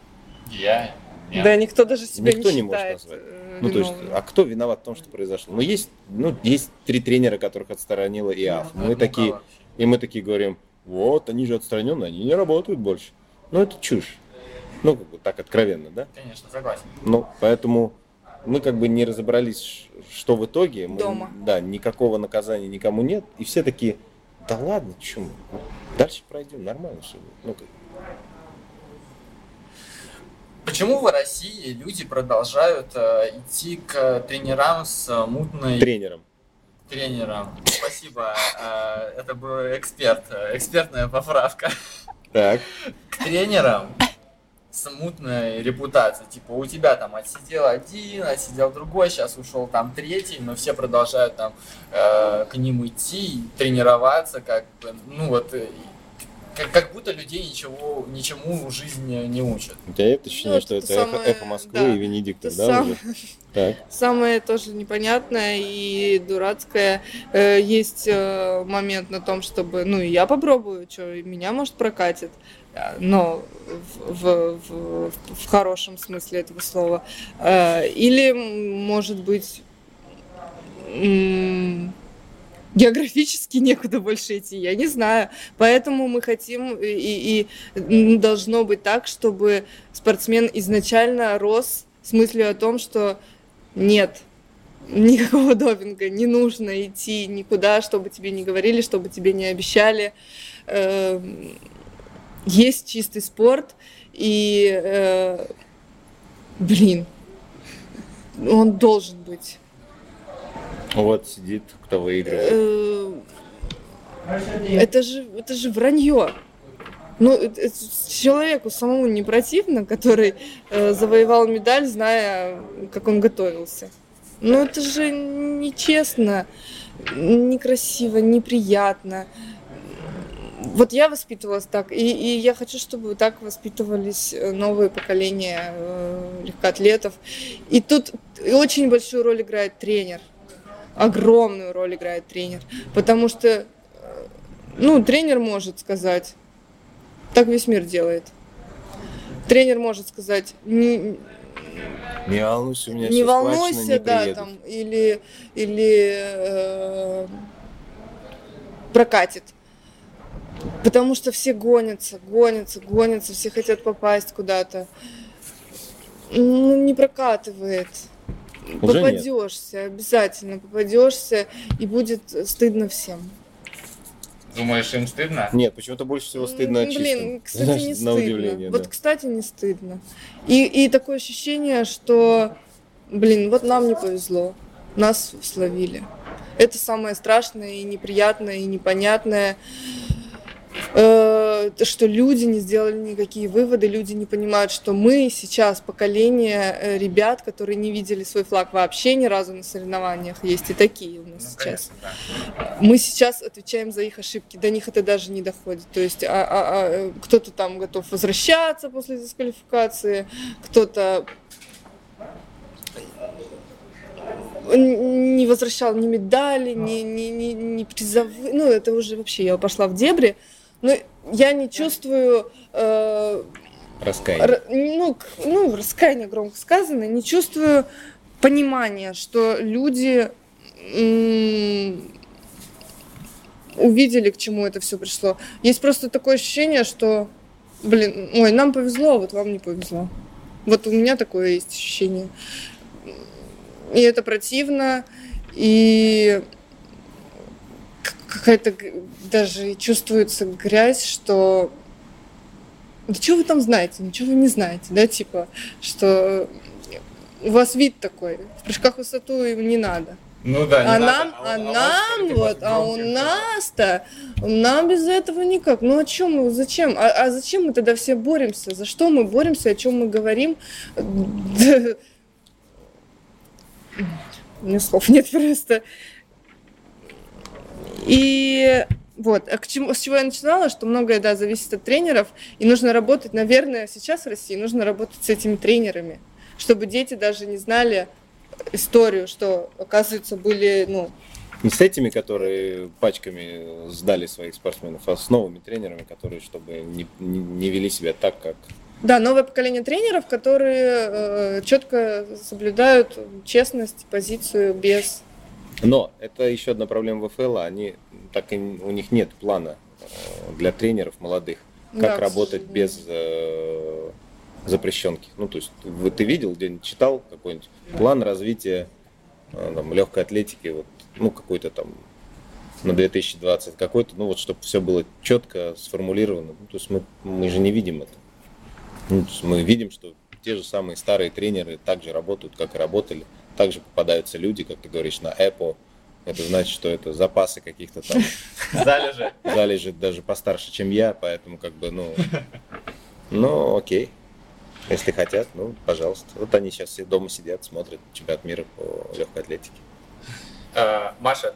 Я. 0.51 0.95
Нет. 1.31 1.45
Да, 1.45 1.57
никто 1.57 1.85
даже 1.85 2.07
себя 2.07 2.33
никто 2.33 2.51
не, 2.51 2.57
не 2.57 2.63
может 2.63 2.93
назвать. 2.93 3.21
Ну, 3.61 3.71
то 3.71 3.79
есть, 3.79 3.93
а 4.13 4.23
кто 4.23 4.43
виноват 4.43 4.81
в 4.81 4.83
том, 4.85 4.97
что 4.97 5.09
произошло? 5.09 5.55
Ну, 5.55 5.61
есть, 5.61 5.91
ну, 6.09 6.35
есть 6.43 6.71
три 6.87 7.01
тренера, 7.01 7.39
которых 7.39 7.71
отстранила 7.71 8.31
ИАФ. 8.31 8.75
Мы 8.75 8.97
такие, 8.97 9.41
и 9.77 9.87
мы 9.87 9.99
такие 9.99 10.25
говорим, 10.25 10.59
вот, 10.85 11.29
они 11.29 11.47
же 11.47 11.55
отстранены, 11.55 12.05
они 12.05 12.25
не 12.25 12.35
работают 12.35 12.81
больше. 12.81 13.13
Ну, 13.51 13.61
это 13.61 13.77
чушь. 13.81 14.19
Ну, 14.83 14.97
как 14.97 15.07
бы 15.09 15.19
так 15.19 15.39
откровенно, 15.39 15.91
да? 15.91 16.09
Конечно, 16.15 16.49
согласен. 16.51 16.85
Ну, 17.03 17.27
поэтому 17.41 17.93
мы 18.47 18.61
как 18.61 18.79
бы 18.79 18.89
не 18.89 19.05
разобрались, 19.05 19.89
что 20.11 20.37
в 20.37 20.47
итоге. 20.47 20.89
Мы, 20.89 20.99
Дома. 20.99 21.31
Да, 21.45 21.61
никакого 21.61 22.17
наказания 22.17 22.69
никому 22.69 23.03
нет. 23.03 23.25
И 23.39 23.45
все 23.45 23.63
такие, 23.63 23.97
да 24.49 24.59
ладно, 24.59 24.95
почему? 24.95 25.29
Дальше 25.99 26.23
пройдем, 26.29 26.65
нормально 26.65 27.01
все 27.03 27.19
будет. 27.19 27.35
Ну, 27.45 27.55
как... 27.55 27.67
Почему 30.71 31.01
в 31.01 31.07
России 31.07 31.73
люди 31.73 32.05
продолжают 32.05 32.95
э, 32.95 33.33
идти 33.35 33.77
к 33.77 34.21
тренерам 34.21 34.85
с 34.85 35.09
э, 35.09 35.27
мутной... 35.27 35.81
Тренером. 35.81 36.23
Тренером. 36.89 37.49
Спасибо. 37.67 38.37
Э, 38.57 39.11
это 39.19 39.35
был 39.35 39.77
эксперт. 39.77 40.23
Э, 40.31 40.57
экспертная 40.57 41.09
поправка. 41.09 41.73
Так. 42.33 42.61
К 43.11 43.25
тренерам 43.25 43.93
с 44.71 44.89
мутной 44.93 45.61
репутацией. 45.61 46.29
Типа 46.31 46.53
у 46.53 46.65
тебя 46.65 46.95
там 46.95 47.17
отсидел 47.17 47.67
один, 47.67 48.23
отсидел 48.23 48.71
другой, 48.71 49.11
сейчас 49.11 49.37
ушел 49.39 49.67
там 49.67 49.93
третий, 49.93 50.39
но 50.39 50.55
все 50.55 50.73
продолжают 50.73 51.35
там 51.35 51.53
э, 51.91 52.45
к 52.45 52.55
ним 52.55 52.87
идти, 52.87 53.43
тренироваться, 53.59 54.41
как 54.41 54.67
бы, 54.81 54.95
ну 55.09 55.31
вот 55.31 55.53
как, 56.55 56.71
как 56.71 56.93
будто 56.93 57.13
людей 57.13 57.49
ничего, 57.49 58.07
ничему 58.13 58.69
в 58.69 58.71
жизни 58.71 59.27
не 59.27 59.43
учат. 59.43 59.77
У 59.89 59.93
тебя 59.93 60.11
нет 60.11 60.27
ощущения, 60.27 60.55
ну, 60.57 60.61
что 60.61 60.75
это, 60.75 60.93
это 60.93 61.05
самое, 61.05 61.31
эхо, 61.31 61.45
Москвы 61.45 61.73
да, 61.73 61.95
и 61.95 61.99
Венедиктов, 61.99 62.57
да, 62.57 62.67
сам... 62.67 62.91
уже? 62.91 62.99
Так. 63.53 63.77
Самое 63.91 64.41
тоже 64.41 64.73
непонятное 64.73 65.59
и 65.59 66.19
дурацкое. 66.19 67.03
Э, 67.33 67.61
есть 67.61 68.07
э, 68.07 68.65
момент 68.65 69.11
на 69.11 69.21
том, 69.21 69.43
чтобы, 69.43 69.85
ну, 69.85 70.01
и 70.01 70.09
я 70.09 70.27
попробую, 70.27 70.87
что 70.89 71.03
меня, 71.23 71.53
может, 71.53 71.75
прокатит 71.75 72.31
но 72.99 73.43
в, 74.07 74.13
в, 74.13 74.61
в, 74.69 75.35
в 75.35 75.47
хорошем 75.47 75.99
смысле 75.99 76.41
этого 76.41 76.61
слова. 76.61 77.05
Э, 77.39 77.89
или, 77.89 78.33
может 78.33 79.21
быть, 79.23 79.63
географически 82.75 83.59
некуда 83.59 84.01
больше 84.01 84.39
идти, 84.39 84.57
я 84.59 84.75
не 84.75 84.87
знаю. 84.87 85.31
Поэтому 85.59 86.09
мы 86.09 86.23
хотим 86.23 86.77
и, 86.77 87.47
и 87.75 88.17
должно 88.17 88.65
быть 88.65 88.83
так, 88.83 89.07
чтобы 89.07 89.65
спортсмен 89.93 90.51
изначально 90.55 91.39
рос 91.39 91.87
с 92.03 92.13
мыслью 92.13 92.51
о 92.51 92.55
том, 92.55 92.79
что 92.79 93.21
нет, 93.75 94.23
никакого 94.89 95.55
допинга, 95.55 96.09
не 96.09 96.27
нужно 96.27 96.87
идти 96.87 97.27
никуда, 97.27 97.83
чтобы 97.83 98.11
тебе 98.11 98.31
не 98.31 98.45
говорили, 98.45 98.81
чтобы 98.81 99.09
тебе 99.09 99.33
не 99.33 99.47
обещали. 99.47 100.13
Эм, 100.67 101.59
есть 102.47 102.89
чистый 102.89 103.21
спорт, 103.21 103.75
и, 104.13 104.81
э, 104.83 105.47
блин, 106.59 107.07
он 108.39 108.79
должен 108.79 109.23
быть. 109.23 109.59
Вот 110.95 111.29
сидит, 111.29 111.63
кто 111.85 112.01
выигрывает. 112.01 112.51
Э, 112.53 113.13
это 114.71 115.03
же, 115.03 115.27
это 115.37 115.55
же 115.55 115.71
вранье. 115.71 116.33
Ну, 117.19 117.39
человеку 118.09 118.71
самому 118.71 119.07
не 119.07 119.23
противно, 119.23 119.85
который 119.85 120.35
э, 120.71 120.93
завоевал 120.95 121.47
медаль, 121.47 121.87
зная, 121.87 122.63
как 122.93 123.09
он 123.09 123.21
готовился. 123.21 123.91
Ну, 124.41 124.65
это 124.65 124.81
же 124.81 125.11
нечестно, 125.11 126.47
некрасиво, 127.15 128.19
неприятно. 128.19 129.27
Вот 130.63 130.93
я 130.93 131.09
воспитывалась 131.09 131.67
так, 131.67 131.93
и, 131.93 131.97
и 131.97 132.39
я 132.39 132.55
хочу, 132.55 132.79
чтобы 132.79 133.15
так 133.15 133.43
воспитывались 133.43 134.33
э, 134.33 134.53
новые 134.53 134.89
поколения 134.89 135.75
э, 135.75 136.43
легкоатлетов. 136.45 137.15
И 137.69 137.83
тут 137.83 138.13
очень 138.51 138.89
большую 138.89 139.25
роль 139.25 139.43
играет 139.43 139.79
тренер, 139.79 140.21
огромную 141.01 141.73
роль 141.73 141.95
играет 141.95 142.27
тренер, 142.27 142.61
потому 142.95 143.29
что, 143.29 143.49
э, 143.49 143.65
ну, 144.77 145.03
тренер 145.03 145.39
может 145.39 145.81
сказать, 145.81 146.35
так 147.33 147.47
весь 147.47 147.67
мир 147.67 147.85
делает. 147.85 148.25
Тренер 149.49 149.79
может 149.79 150.09
сказать, 150.09 150.55
не, 150.65 151.19
не 152.29 152.43
волнуйся, 152.45 152.91
у 152.91 152.95
меня 152.95 153.09
не 153.09 153.25
волнуйся, 153.25 153.73
схвачено, 153.73 153.93
не 153.93 153.99
да, 153.99 154.19
приедут. 154.19 154.37
там, 154.37 154.59
или, 154.67 155.23
или 155.55 156.13
э, 156.13 157.27
прокатит. 158.93 159.45
Потому 160.85 161.15
что 161.15 161.33
все 161.33 161.55
гонятся, 161.55 162.19
гонятся, 162.29 162.81
гонятся, 162.81 163.33
все 163.33 163.51
хотят 163.51 163.83
попасть 163.83 164.35
куда-то. 164.35 164.87
Ну, 166.31 166.85
не 166.85 166.93
прокатывает. 166.93 167.89
Уже 168.83 169.01
нет. 169.01 169.17
попадешься, 169.17 169.85
обязательно 169.85 170.59
попадешься, 170.59 171.47
и 171.79 171.87
будет 171.87 172.23
стыдно 172.47 172.89
всем. 172.89 173.31
Думаешь, 174.57 174.93
им 174.95 175.07
стыдно? 175.07 175.49
Нет, 175.53 175.75
почему-то 175.75 176.05
больше 176.05 176.27
всего 176.27 176.47
стыдно 176.47 176.87
чистым. 176.87 177.03
Блин, 177.03 177.41
кстати, 177.41 177.65
Знаешь, 177.65 177.83
не 177.83 177.89
на 177.89 177.95
стыдно. 177.95 178.15
удивление, 178.15 178.71
вот, 178.71 178.83
да. 178.83 178.89
кстати, 178.89 179.27
не 179.27 179.43
стыдно. 179.43 180.01
И, 180.47 180.65
и 180.65 180.89
такое 180.89 181.17
ощущение, 181.17 181.85
что, 181.85 182.57
блин, 183.11 183.51
вот 183.51 183.63
нам 183.63 183.87
не 183.87 183.95
повезло, 183.95 184.55
нас 184.97 185.35
словили. 185.43 186.03
Это 186.59 186.79
самое 186.79 187.15
страшное 187.15 187.75
и 187.75 187.85
неприятное 187.85 188.57
и 188.57 188.65
непонятное, 188.67 189.57
э, 190.95 191.71
то, 191.77 191.85
что 191.85 192.07
люди 192.07 192.45
не 192.45 192.59
сделали 192.61 192.97
никакие 192.99 193.49
выводы, 193.49 193.87
люди 193.87 194.13
не 194.13 194.27
понимают, 194.27 194.71
что 194.71 194.93
мы 194.93 195.29
сейчас 195.31 195.81
поколение 195.81 196.77
э, 196.81 196.99
ребят, 196.99 197.43
которые 197.43 197.77
не 197.77 197.91
видели 197.93 198.25
свой 198.25 198.45
флаг 198.45 198.73
вообще 198.73 199.15
ни 199.15 199.27
разу 199.27 199.53
на 199.53 199.63
соревнованиях, 199.63 200.43
есть 200.45 200.71
и 200.71 200.75
такие 200.75 201.21
у 201.21 201.27
нас 201.27 201.43
Ну, 201.43 201.51
сейчас 201.51 201.57
конечно, 201.57 201.95
да. 202.59 202.77
мы 202.81 202.99
сейчас 202.99 203.43
отвечаем 203.43 203.93
за 203.93 204.03
их 204.03 204.19
ошибки, 204.19 204.57
до 204.57 204.71
них 204.71 204.89
это 204.89 205.03
даже 205.03 205.31
не 205.31 205.43
доходит. 205.43 205.85
То 205.93 206.01
есть 206.01 206.25
а- 206.25 206.29
а- 206.29 206.47
а, 206.51 207.13
кто-то 207.23 207.51
там 207.51 207.79
готов 207.79 208.11
возвращаться 208.11 208.89
после 208.91 209.19
дисквалификации, 209.19 210.27
кто-то 210.65 211.27
не 214.77 215.47
возвращал 215.47 215.95
ни 215.95 216.07
медали, 216.07 216.75
ни, 216.75 217.01
ни, 217.01 217.23
ни, 217.31 217.53
ни 217.53 217.85
призовые. 217.85 218.53
Ну, 218.53 218.67
это 218.67 218.93
уже 218.93 219.17
вообще 219.17 219.45
я 219.45 219.59
пошла 219.59 219.89
в 219.89 219.95
дебри. 219.95 220.37
Но 220.83 220.97
я 221.33 221.53
не 221.53 221.69
чувствую 221.69 222.51
э, 222.73 223.43
Раскаяние. 224.01 224.47
Р- 224.47 224.63
ну, 224.71 225.17
ну, 225.45 225.77
раскаяние 225.77 226.27
громко 226.27 226.57
сказано, 226.57 227.05
не 227.07 227.23
чувствую 227.23 227.85
понимания, 228.41 229.13
что 229.13 229.59
люди 229.59 230.31
увидели, 233.77 234.31
к 234.31 234.37
чему 234.37 234.67
это 234.67 234.81
все 234.81 234.99
пришло. 234.99 235.37
Есть 235.63 235.81
просто 235.81 236.09
такое 236.09 236.35
ощущение, 236.37 236.85
что, 236.85 237.29
блин, 237.83 238.31
ой, 238.35 238.53
нам 238.53 238.73
повезло, 238.73 239.13
а 239.15 239.19
вот 239.19 239.33
вам 239.33 239.53
не 239.53 239.59
повезло. 239.59 240.09
Вот 240.67 240.87
у 240.87 240.91
меня 240.91 241.17
такое 241.17 241.49
есть 241.51 241.71
ощущение. 241.71 242.29
И 243.95 244.01
это 244.01 244.23
противно, 244.23 245.05
и 245.55 246.43
какая-то 248.31 248.73
даже 249.31 249.75
чувствуется 249.75 250.47
грязь, 250.47 251.05
что 251.05 251.71
да 253.09 253.15
что 253.15 253.37
вы 253.37 253.45
там 253.45 253.61
знаете? 253.61 254.03
Ничего 254.05 254.29
вы 254.29 254.35
не 254.35 254.49
знаете, 254.49 254.87
да, 254.91 255.07
типа, 255.07 255.49
что 255.81 256.49
у 257.43 257.51
вас 257.51 257.75
вид 257.75 257.99
такой, 257.99 258.39
в 258.61 258.65
прыжках 258.65 258.95
в 258.95 258.99
высоту 258.99 259.43
им 259.45 259.69
не 259.69 259.77
надо. 259.77 260.17
Ну 260.43 260.67
да, 260.67 260.83
не 260.83 260.89
а 260.89 260.99
надо. 260.99 261.05
нам, 261.05 261.35
а, 261.37 261.59
у 261.59 261.65
вас 261.65 261.75
нам 261.75 262.35
вот, 262.35 262.63
а 262.63 262.81
у 262.81 262.97
нас-то, 262.97 264.07
нам 264.39 264.89
без 264.89 265.07
этого 265.07 265.43
никак. 265.43 265.83
Ну 265.83 265.99
о 265.99 266.05
чем 266.05 266.33
мы, 266.37 266.51
зачем? 266.51 266.95
А, 266.97 267.09
а 267.09 267.31
зачем 267.31 267.65
мы 267.65 267.73
тогда 267.75 267.95
все 267.95 268.15
боремся? 268.15 268.75
За 268.75 268.87
что 268.87 269.11
мы 269.11 269.25
боремся, 269.25 269.71
о 269.71 269.75
чем 269.75 269.99
мы 270.01 270.07
говорим? 270.07 270.57
У 274.63 274.67
меня 274.67 274.81
слов 274.81 275.09
нет 275.09 275.31
просто. 275.31 275.83
И 278.07 278.87
вот, 279.17 279.49
а 279.49 279.59
к 279.59 279.67
чему, 279.67 279.93
с 279.93 280.01
чего 280.01 280.17
я 280.17 280.25
начинала, 280.25 280.71
что 280.71 280.87
многое, 280.87 281.21
да, 281.21 281.37
зависит 281.37 281.75
от 281.75 281.85
тренеров, 281.85 282.29
и 282.59 282.65
нужно 282.65 282.93
работать, 282.93 283.35
наверное, 283.35 283.87
сейчас 283.87 284.23
в 284.23 284.27
России 284.27 284.57
нужно 284.57 284.85
работать 284.85 285.23
с 285.23 285.29
этими 285.29 285.57
тренерами, 285.57 286.21
чтобы 286.57 286.87
дети 286.87 287.15
даже 287.15 287.47
не 287.47 287.59
знали 287.59 288.09
историю, 288.73 289.29
что, 289.29 289.71
оказывается, 289.79 290.37
были, 290.37 290.87
ну, 290.89 291.11
Не 291.63 291.71
с 291.71 291.81
этими, 291.83 292.09
которые 292.09 292.91
пачками 293.01 293.91
сдали 293.91 294.27
своих 294.27 294.55
спортсменов, 294.55 295.03
а 295.07 295.17
с 295.17 295.29
новыми 295.29 295.59
тренерами, 295.59 296.05
которые, 296.09 296.41
чтобы 296.41 296.81
не, 296.81 297.07
не- 297.19 297.39
не 297.39 297.69
вели 297.69 297.91
себя 297.91 298.15
так, 298.19 298.41
как... 298.41 298.57
да, 299.03 299.19
новое 299.19 299.43
поколение 299.43 299.83
тренеров, 299.83 300.27
которые 300.27 301.63
четко 301.63 302.27
соблюдают 302.43 303.19
честность, 303.45 304.07
позицию 304.11 304.73
без... 304.73 305.23
Но 305.83 306.13
это 306.19 306.45
еще 306.45 306.73
одна 306.73 306.87
проблема 306.87 307.29
ВФЛ, 307.29 307.59
они 307.59 307.95
так 308.33 308.53
и, 308.53 308.57
у 308.59 308.91
них 308.91 309.13
нет 309.13 309.31
плана 309.31 309.77
э, 310.01 310.07
для 310.59 310.73
тренеров 310.73 311.15
молодых, 311.21 311.59
как 311.93 312.03
Да, 312.03 312.17
работать 312.19 312.63
без 312.65 313.05
э, 313.07 314.11
запрещенки. 314.67 315.31
Ну, 315.37 315.49
то 315.49 315.57
есть, 315.57 315.73
вы, 315.85 316.11
ты 316.11 316.25
видел, 316.25 316.53
где-нибудь 316.53 316.83
читал 316.83 317.23
какой-нибудь 317.31 317.69
план 317.97 318.23
развития 318.23 318.89
э, 319.53 319.73
там, 319.75 319.93
легкой 319.95 320.25
атлетики, 320.25 320.69
вот, 320.69 320.87
ну, 321.17 321.31
какой-то 321.31 321.71
там 321.71 321.95
на 322.83 322.95
2020 322.95 323.77
какой-то, 323.77 324.15
ну, 324.17 324.27
вот, 324.27 324.39
чтобы 324.39 324.61
все 324.61 324.81
было 324.81 325.05
четко 325.23 325.75
сформулировано. 325.77 326.55
Ну, 326.59 326.67
то 326.67 326.77
есть, 326.77 326.91
мы, 326.91 327.03
мы 327.25 327.49
же 327.49 327.59
не 327.59 327.71
видим 327.71 328.03
это. 328.03 328.13
Ну, 329.09 329.25
мы 329.43 329.63
видим, 329.63 329.91
что 329.91 330.15
те 330.43 330.57
же 330.57 330.65
самые 330.65 330.97
старые 330.97 331.31
тренеры 331.31 331.79
также 331.85 332.13
работают, 332.13 332.55
как 332.57 332.75
и 332.75 332.79
работали. 332.79 333.25
Также 333.61 333.81
попадаются 333.81 334.39
люди, 334.39 334.65
как 334.65 334.79
ты 334.79 334.89
говоришь, 334.89 335.21
на 335.21 335.29
Apple. 335.29 335.77
Это 336.25 336.43
значит, 336.43 336.73
что 336.73 336.89
это 336.89 337.13
запасы 337.13 337.61
каких-то 337.61 338.01
там 338.01 338.23
Залежи. 338.73 339.35
залежи 339.45 339.93
даже 339.93 340.23
постарше, 340.23 340.73
чем 340.73 340.89
я, 340.89 341.13
поэтому 341.13 341.59
как 341.59 341.75
бы, 341.75 341.91
ну, 341.91 342.15
ну, 343.31 343.77
окей. 343.77 344.09
Если 344.89 345.11
хотят, 345.13 345.47
ну, 345.53 345.75
пожалуйста. 345.85 346.27
Вот 346.37 346.55
они 346.55 346.71
сейчас 346.71 346.89
все 346.89 347.05
дома 347.05 347.29
сидят, 347.29 347.63
смотрят 347.63 348.01
чемпионат 348.15 348.45
мира 348.45 348.65
по 348.79 349.15
легкой 349.15 349.43
атлетике. 349.43 349.77
А, 350.75 351.15
Маша, 351.21 351.55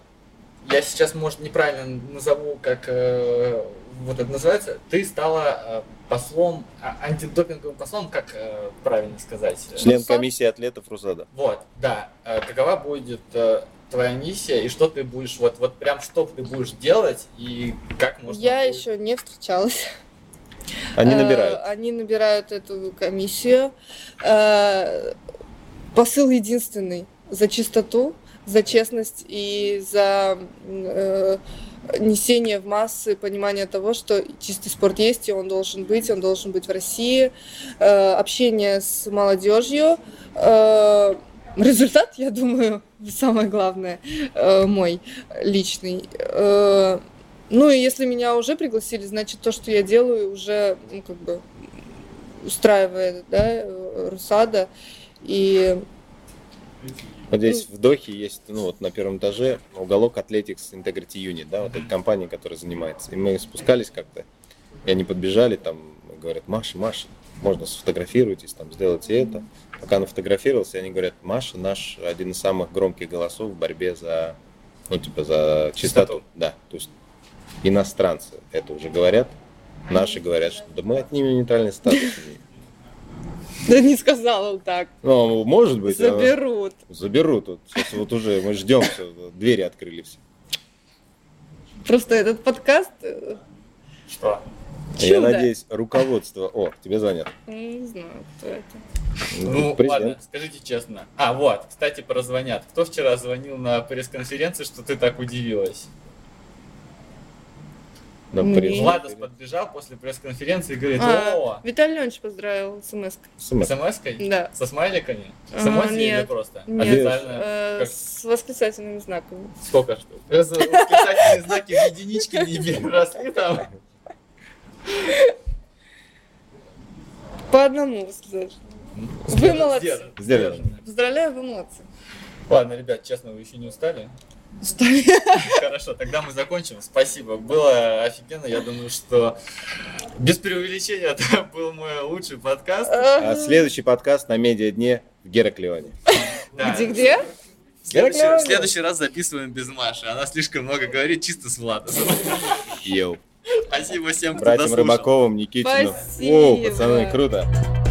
я 0.71 0.83
сейчас, 0.83 1.15
может, 1.15 1.41
неправильно 1.41 2.01
назову, 2.13 2.59
как 2.63 2.85
э, 2.89 3.65
вот 4.03 4.19
это 4.19 4.31
называется. 4.31 4.79
Ты 4.91 5.05
стала 5.05 5.63
э, 5.67 5.83
послом, 6.09 6.65
а, 6.83 6.97
антидопинговым 7.03 7.77
послом, 7.77 8.09
как 8.09 8.35
э, 8.35 8.71
правильно 8.83 9.19
сказать? 9.19 9.59
Член 9.77 9.97
Русад? 9.99 10.09
комиссии 10.09 10.45
атлетов 10.45 10.89
Русада. 10.89 11.27
Вот, 11.35 11.61
да. 11.81 12.09
Э, 12.25 12.41
Какова 12.41 12.77
будет 12.77 13.21
э, 13.35 13.63
твоя 13.91 14.13
миссия 14.13 14.65
и 14.65 14.69
что 14.69 14.89
ты 14.89 15.05
будешь, 15.05 15.39
вот, 15.39 15.59
вот 15.59 15.75
прям 15.75 16.01
что 16.01 16.27
ты 16.27 16.43
будешь 16.43 16.73
делать 16.73 17.27
и 17.39 17.75
как 17.99 18.23
можно 18.23 18.41
Я 18.41 18.65
будет- 18.67 18.77
еще 18.77 18.99
не 18.99 19.17
встречалась. 19.17 19.87
Они 20.97 21.13
Э, 21.13 21.23
набирают. 21.23 21.61
Они 21.65 21.93
набирают 21.93 22.51
эту 22.53 22.93
комиссию. 22.99 23.73
Э, 24.25 25.13
Посыл 25.95 26.31
единственный. 26.31 27.07
За 27.31 27.47
чистоту, 27.49 28.15
за 28.47 28.63
честность 28.63 29.25
и 29.29 29.83
за 29.91 30.39
э, 30.67 31.39
несение 31.99 32.61
в 32.61 32.67
массы 32.67 33.17
понимание 33.17 33.67
того, 33.67 33.95
что 33.95 34.25
чистый 34.39 34.69
спорт 34.69 34.99
есть, 34.99 35.29
и 35.29 35.33
он 35.33 35.49
должен 35.49 35.85
быть, 35.85 36.11
он 36.11 36.21
должен 36.21 36.53
быть 36.53 36.67
в 36.67 36.71
России. 36.71 37.33
Э, 37.79 38.15
Общение 38.15 38.81
с 38.81 39.11
молодежью. 39.11 39.99
Э, 40.35 41.15
Результат, 41.57 42.15
я 42.17 42.31
думаю, 42.31 42.83
самое 43.09 43.49
главное, 43.49 44.01
э, 44.35 44.67
мой 44.67 45.01
личный. 45.41 46.03
Э, 46.19 46.99
ну 47.49 47.71
и 47.71 47.79
если 47.79 48.07
меня 48.07 48.35
уже 48.35 48.57
пригласили, 48.57 49.05
значит 49.05 49.41
то, 49.41 49.53
что 49.53 49.71
я 49.71 49.85
делаю, 49.85 50.33
уже 50.33 50.77
ну, 50.91 51.03
как 51.03 51.17
бы 51.17 51.41
устраивает, 52.45 53.25
да, 53.31 53.45
э, 53.47 54.09
Русада. 54.11 54.69
И 55.23 55.79
Вот 57.31 57.39
здесь 57.39 57.69
в 57.69 57.79
Дохе 57.79 58.13
есть, 58.13 58.43
ну 58.49 58.63
вот 58.63 58.81
на 58.81 58.91
первом 58.91 59.19
этаже 59.19 59.59
уголок 59.77 60.17
Athletics 60.19 60.73
Integrity 60.73 61.17
Unit, 61.17 61.49
да, 61.51 61.63
вот 61.63 61.75
эта 61.75 61.87
компания, 61.89 62.29
которая 62.29 62.59
занимается. 62.59 63.13
И 63.13 63.17
мы 63.17 63.39
спускались 63.39 63.91
как-то, 63.91 64.25
и 64.85 64.91
они 64.91 65.05
подбежали, 65.05 65.57
там, 65.57 65.81
говорят, 66.21 66.47
Маша, 66.49 66.79
Маша, 66.79 67.07
можно 67.43 67.67
сфотографируйтесь, 67.67 68.53
там, 68.53 68.73
сделайте 68.73 69.19
это. 69.21 69.43
Пока 69.81 69.97
он 69.97 70.07
фотографировался, 70.07 70.79
они 70.79 70.91
говорят, 70.91 71.15
Маша 71.23 71.59
наш 71.59 71.99
один 71.99 72.31
из 72.31 72.39
самых 72.39 72.73
громких 72.73 73.09
голосов 73.09 73.51
в 73.51 73.55
борьбе 73.55 73.95
за, 73.95 74.37
ну, 74.89 74.99
типа, 74.99 75.25
за 75.25 75.73
чистоту. 75.75 76.23
Да, 76.35 76.55
то 76.71 76.77
есть 76.77 76.91
иностранцы 77.63 78.35
это 78.53 78.73
уже 78.73 78.89
говорят, 78.89 79.29
наши 79.91 80.21
говорят, 80.21 80.53
что 80.53 80.65
да 80.75 80.83
мы 80.83 80.99
отнимем 80.99 81.37
нейтральный 81.37 81.73
статус. 81.73 82.01
Да 83.69 83.81
не 83.81 83.97
сказал 83.97 84.55
он 84.55 84.61
так. 84.61 84.89
Ну, 85.03 85.45
может 85.45 85.81
быть. 85.81 85.99
а- 86.01 86.11
Заберут. 86.11 86.75
Заберут. 86.89 87.49
Вот, 87.49 87.61
сейчас 87.69 87.93
вот 87.93 88.13
уже 88.13 88.41
мы 88.43 88.53
ждем, 88.55 88.83
всё, 88.83 89.31
двери 89.35 89.63
открыли 89.63 90.03
все. 90.03 90.19
Просто 91.87 92.15
этот 92.15 92.43
подкаст... 92.43 92.91
э, 93.03 93.37
Что? 94.09 94.41
Я 94.99 95.17
Чудо. 95.17 95.21
надеюсь, 95.33 95.67
руководство... 95.71 96.47
О, 96.49 96.71
тебе 96.83 96.99
звонят. 97.01 97.29
Не 97.47 97.87
знаю, 97.87 98.07
кто 98.39 98.49
это. 98.49 98.63
Ну, 99.41 99.75
Президент. 99.75 99.89
ладно, 99.91 100.19
скажите 100.23 100.61
честно. 100.63 101.07
А, 101.17 101.33
вот, 101.35 101.67
кстати, 101.69 102.01
прозвонят. 102.01 102.65
Кто 102.71 102.85
вчера 102.85 103.17
звонил 103.17 103.57
на 103.59 103.81
пресс-конференции, 103.81 104.65
что 104.65 104.83
ты 104.83 104.97
так 104.97 105.19
удивилась? 105.19 105.87
На 108.35 108.43
Мне? 108.43 108.59
пресс- 108.59 108.81
Владос 108.81 109.15
подбежал 109.15 109.71
после 109.73 109.97
пресс-конференции 109.97 110.73
и 110.73 110.77
говорит, 110.77 111.01
А, 111.03 111.35
о, 111.37 111.61
Виталий 111.63 111.95
Леонидович 111.95 112.21
поздравил 112.21 112.83
смс 112.83 113.17
СМС. 113.39 113.69
смс-кой? 113.69 114.29
Да. 114.29 114.51
Со 114.53 114.67
смайликами? 114.67 115.31
С 115.51 115.61
Ага, 115.61 115.69
эмоциями 115.69 116.01
или 116.03 116.07
нет. 116.11 116.27
просто? 116.29 116.65
Нет, 116.67 116.87
Официально? 116.89 117.31
э, 117.45 117.79
Как- 117.81 117.89
с 117.89 118.25
восклицательными 118.25 118.99
знаками. 118.99 119.49
Сколько 119.65 119.95
штук? 119.97 120.21
Просто 120.29 120.55
Восклицательные 120.57 121.43
знаки 121.43 121.73
в 121.73 121.97
единички 121.99 122.37
не 122.37 122.59
переросли 122.59 123.31
там. 123.31 123.61
По 127.53 127.65
одному 127.67 128.07
восклицательному. 128.07 128.69
Вы 129.29 129.53
молодцы. 129.55 130.13
Поздравляю, 130.85 131.33
вы 131.35 131.43
молодцы. 131.43 131.83
Ладно, 132.51 132.75
ребят, 132.75 133.03
честно, 133.05 133.31
вы 133.33 133.41
еще 133.41 133.57
не 133.59 133.69
устали? 133.69 134.09
Хорошо, 135.61 135.95
тогда 135.95 136.23
мы 136.23 136.33
закончим. 136.33 136.81
Спасибо. 136.81 137.37
Было 137.37 138.03
офигенно. 138.05 138.47
Я 138.47 138.61
думаю, 138.61 138.91
что 138.91 139.39
без 140.19 140.39
преувеличения 140.39 141.09
это 141.09 141.49
был 141.55 141.73
мой 141.73 142.01
лучший 142.03 142.39
подкаст. 142.39 142.91
А 142.93 143.35
следующий 143.37 143.83
подкаст 143.83 144.29
на 144.29 144.37
медиа-дне 144.37 145.03
в 145.23 145.29
Гераклеоне. 145.29 145.91
Где-где? 146.53 147.19
В 147.83 147.89
следующий, 147.89 148.45
следующий 148.47 148.81
раз 148.81 148.99
записываем 148.99 149.53
без 149.53 149.69
Маши. 149.69 150.07
Она 150.07 150.25
слишком 150.27 150.65
много 150.65 150.87
говорит, 150.87 151.23
чисто 151.23 151.51
с 151.51 151.59
Владом. 151.59 151.95
Йоу. 152.83 153.19
Спасибо 153.69 154.11
всем, 154.13 154.37
кто 154.37 154.45
Братьям 154.45 154.69
дослушал. 154.69 154.85
Рыбаковым, 154.85 155.37
Никитину. 155.37 155.93
Спасибо. 155.93 156.35
О, 156.35 156.57
пацаны, 156.71 157.11
круто. 157.11 157.84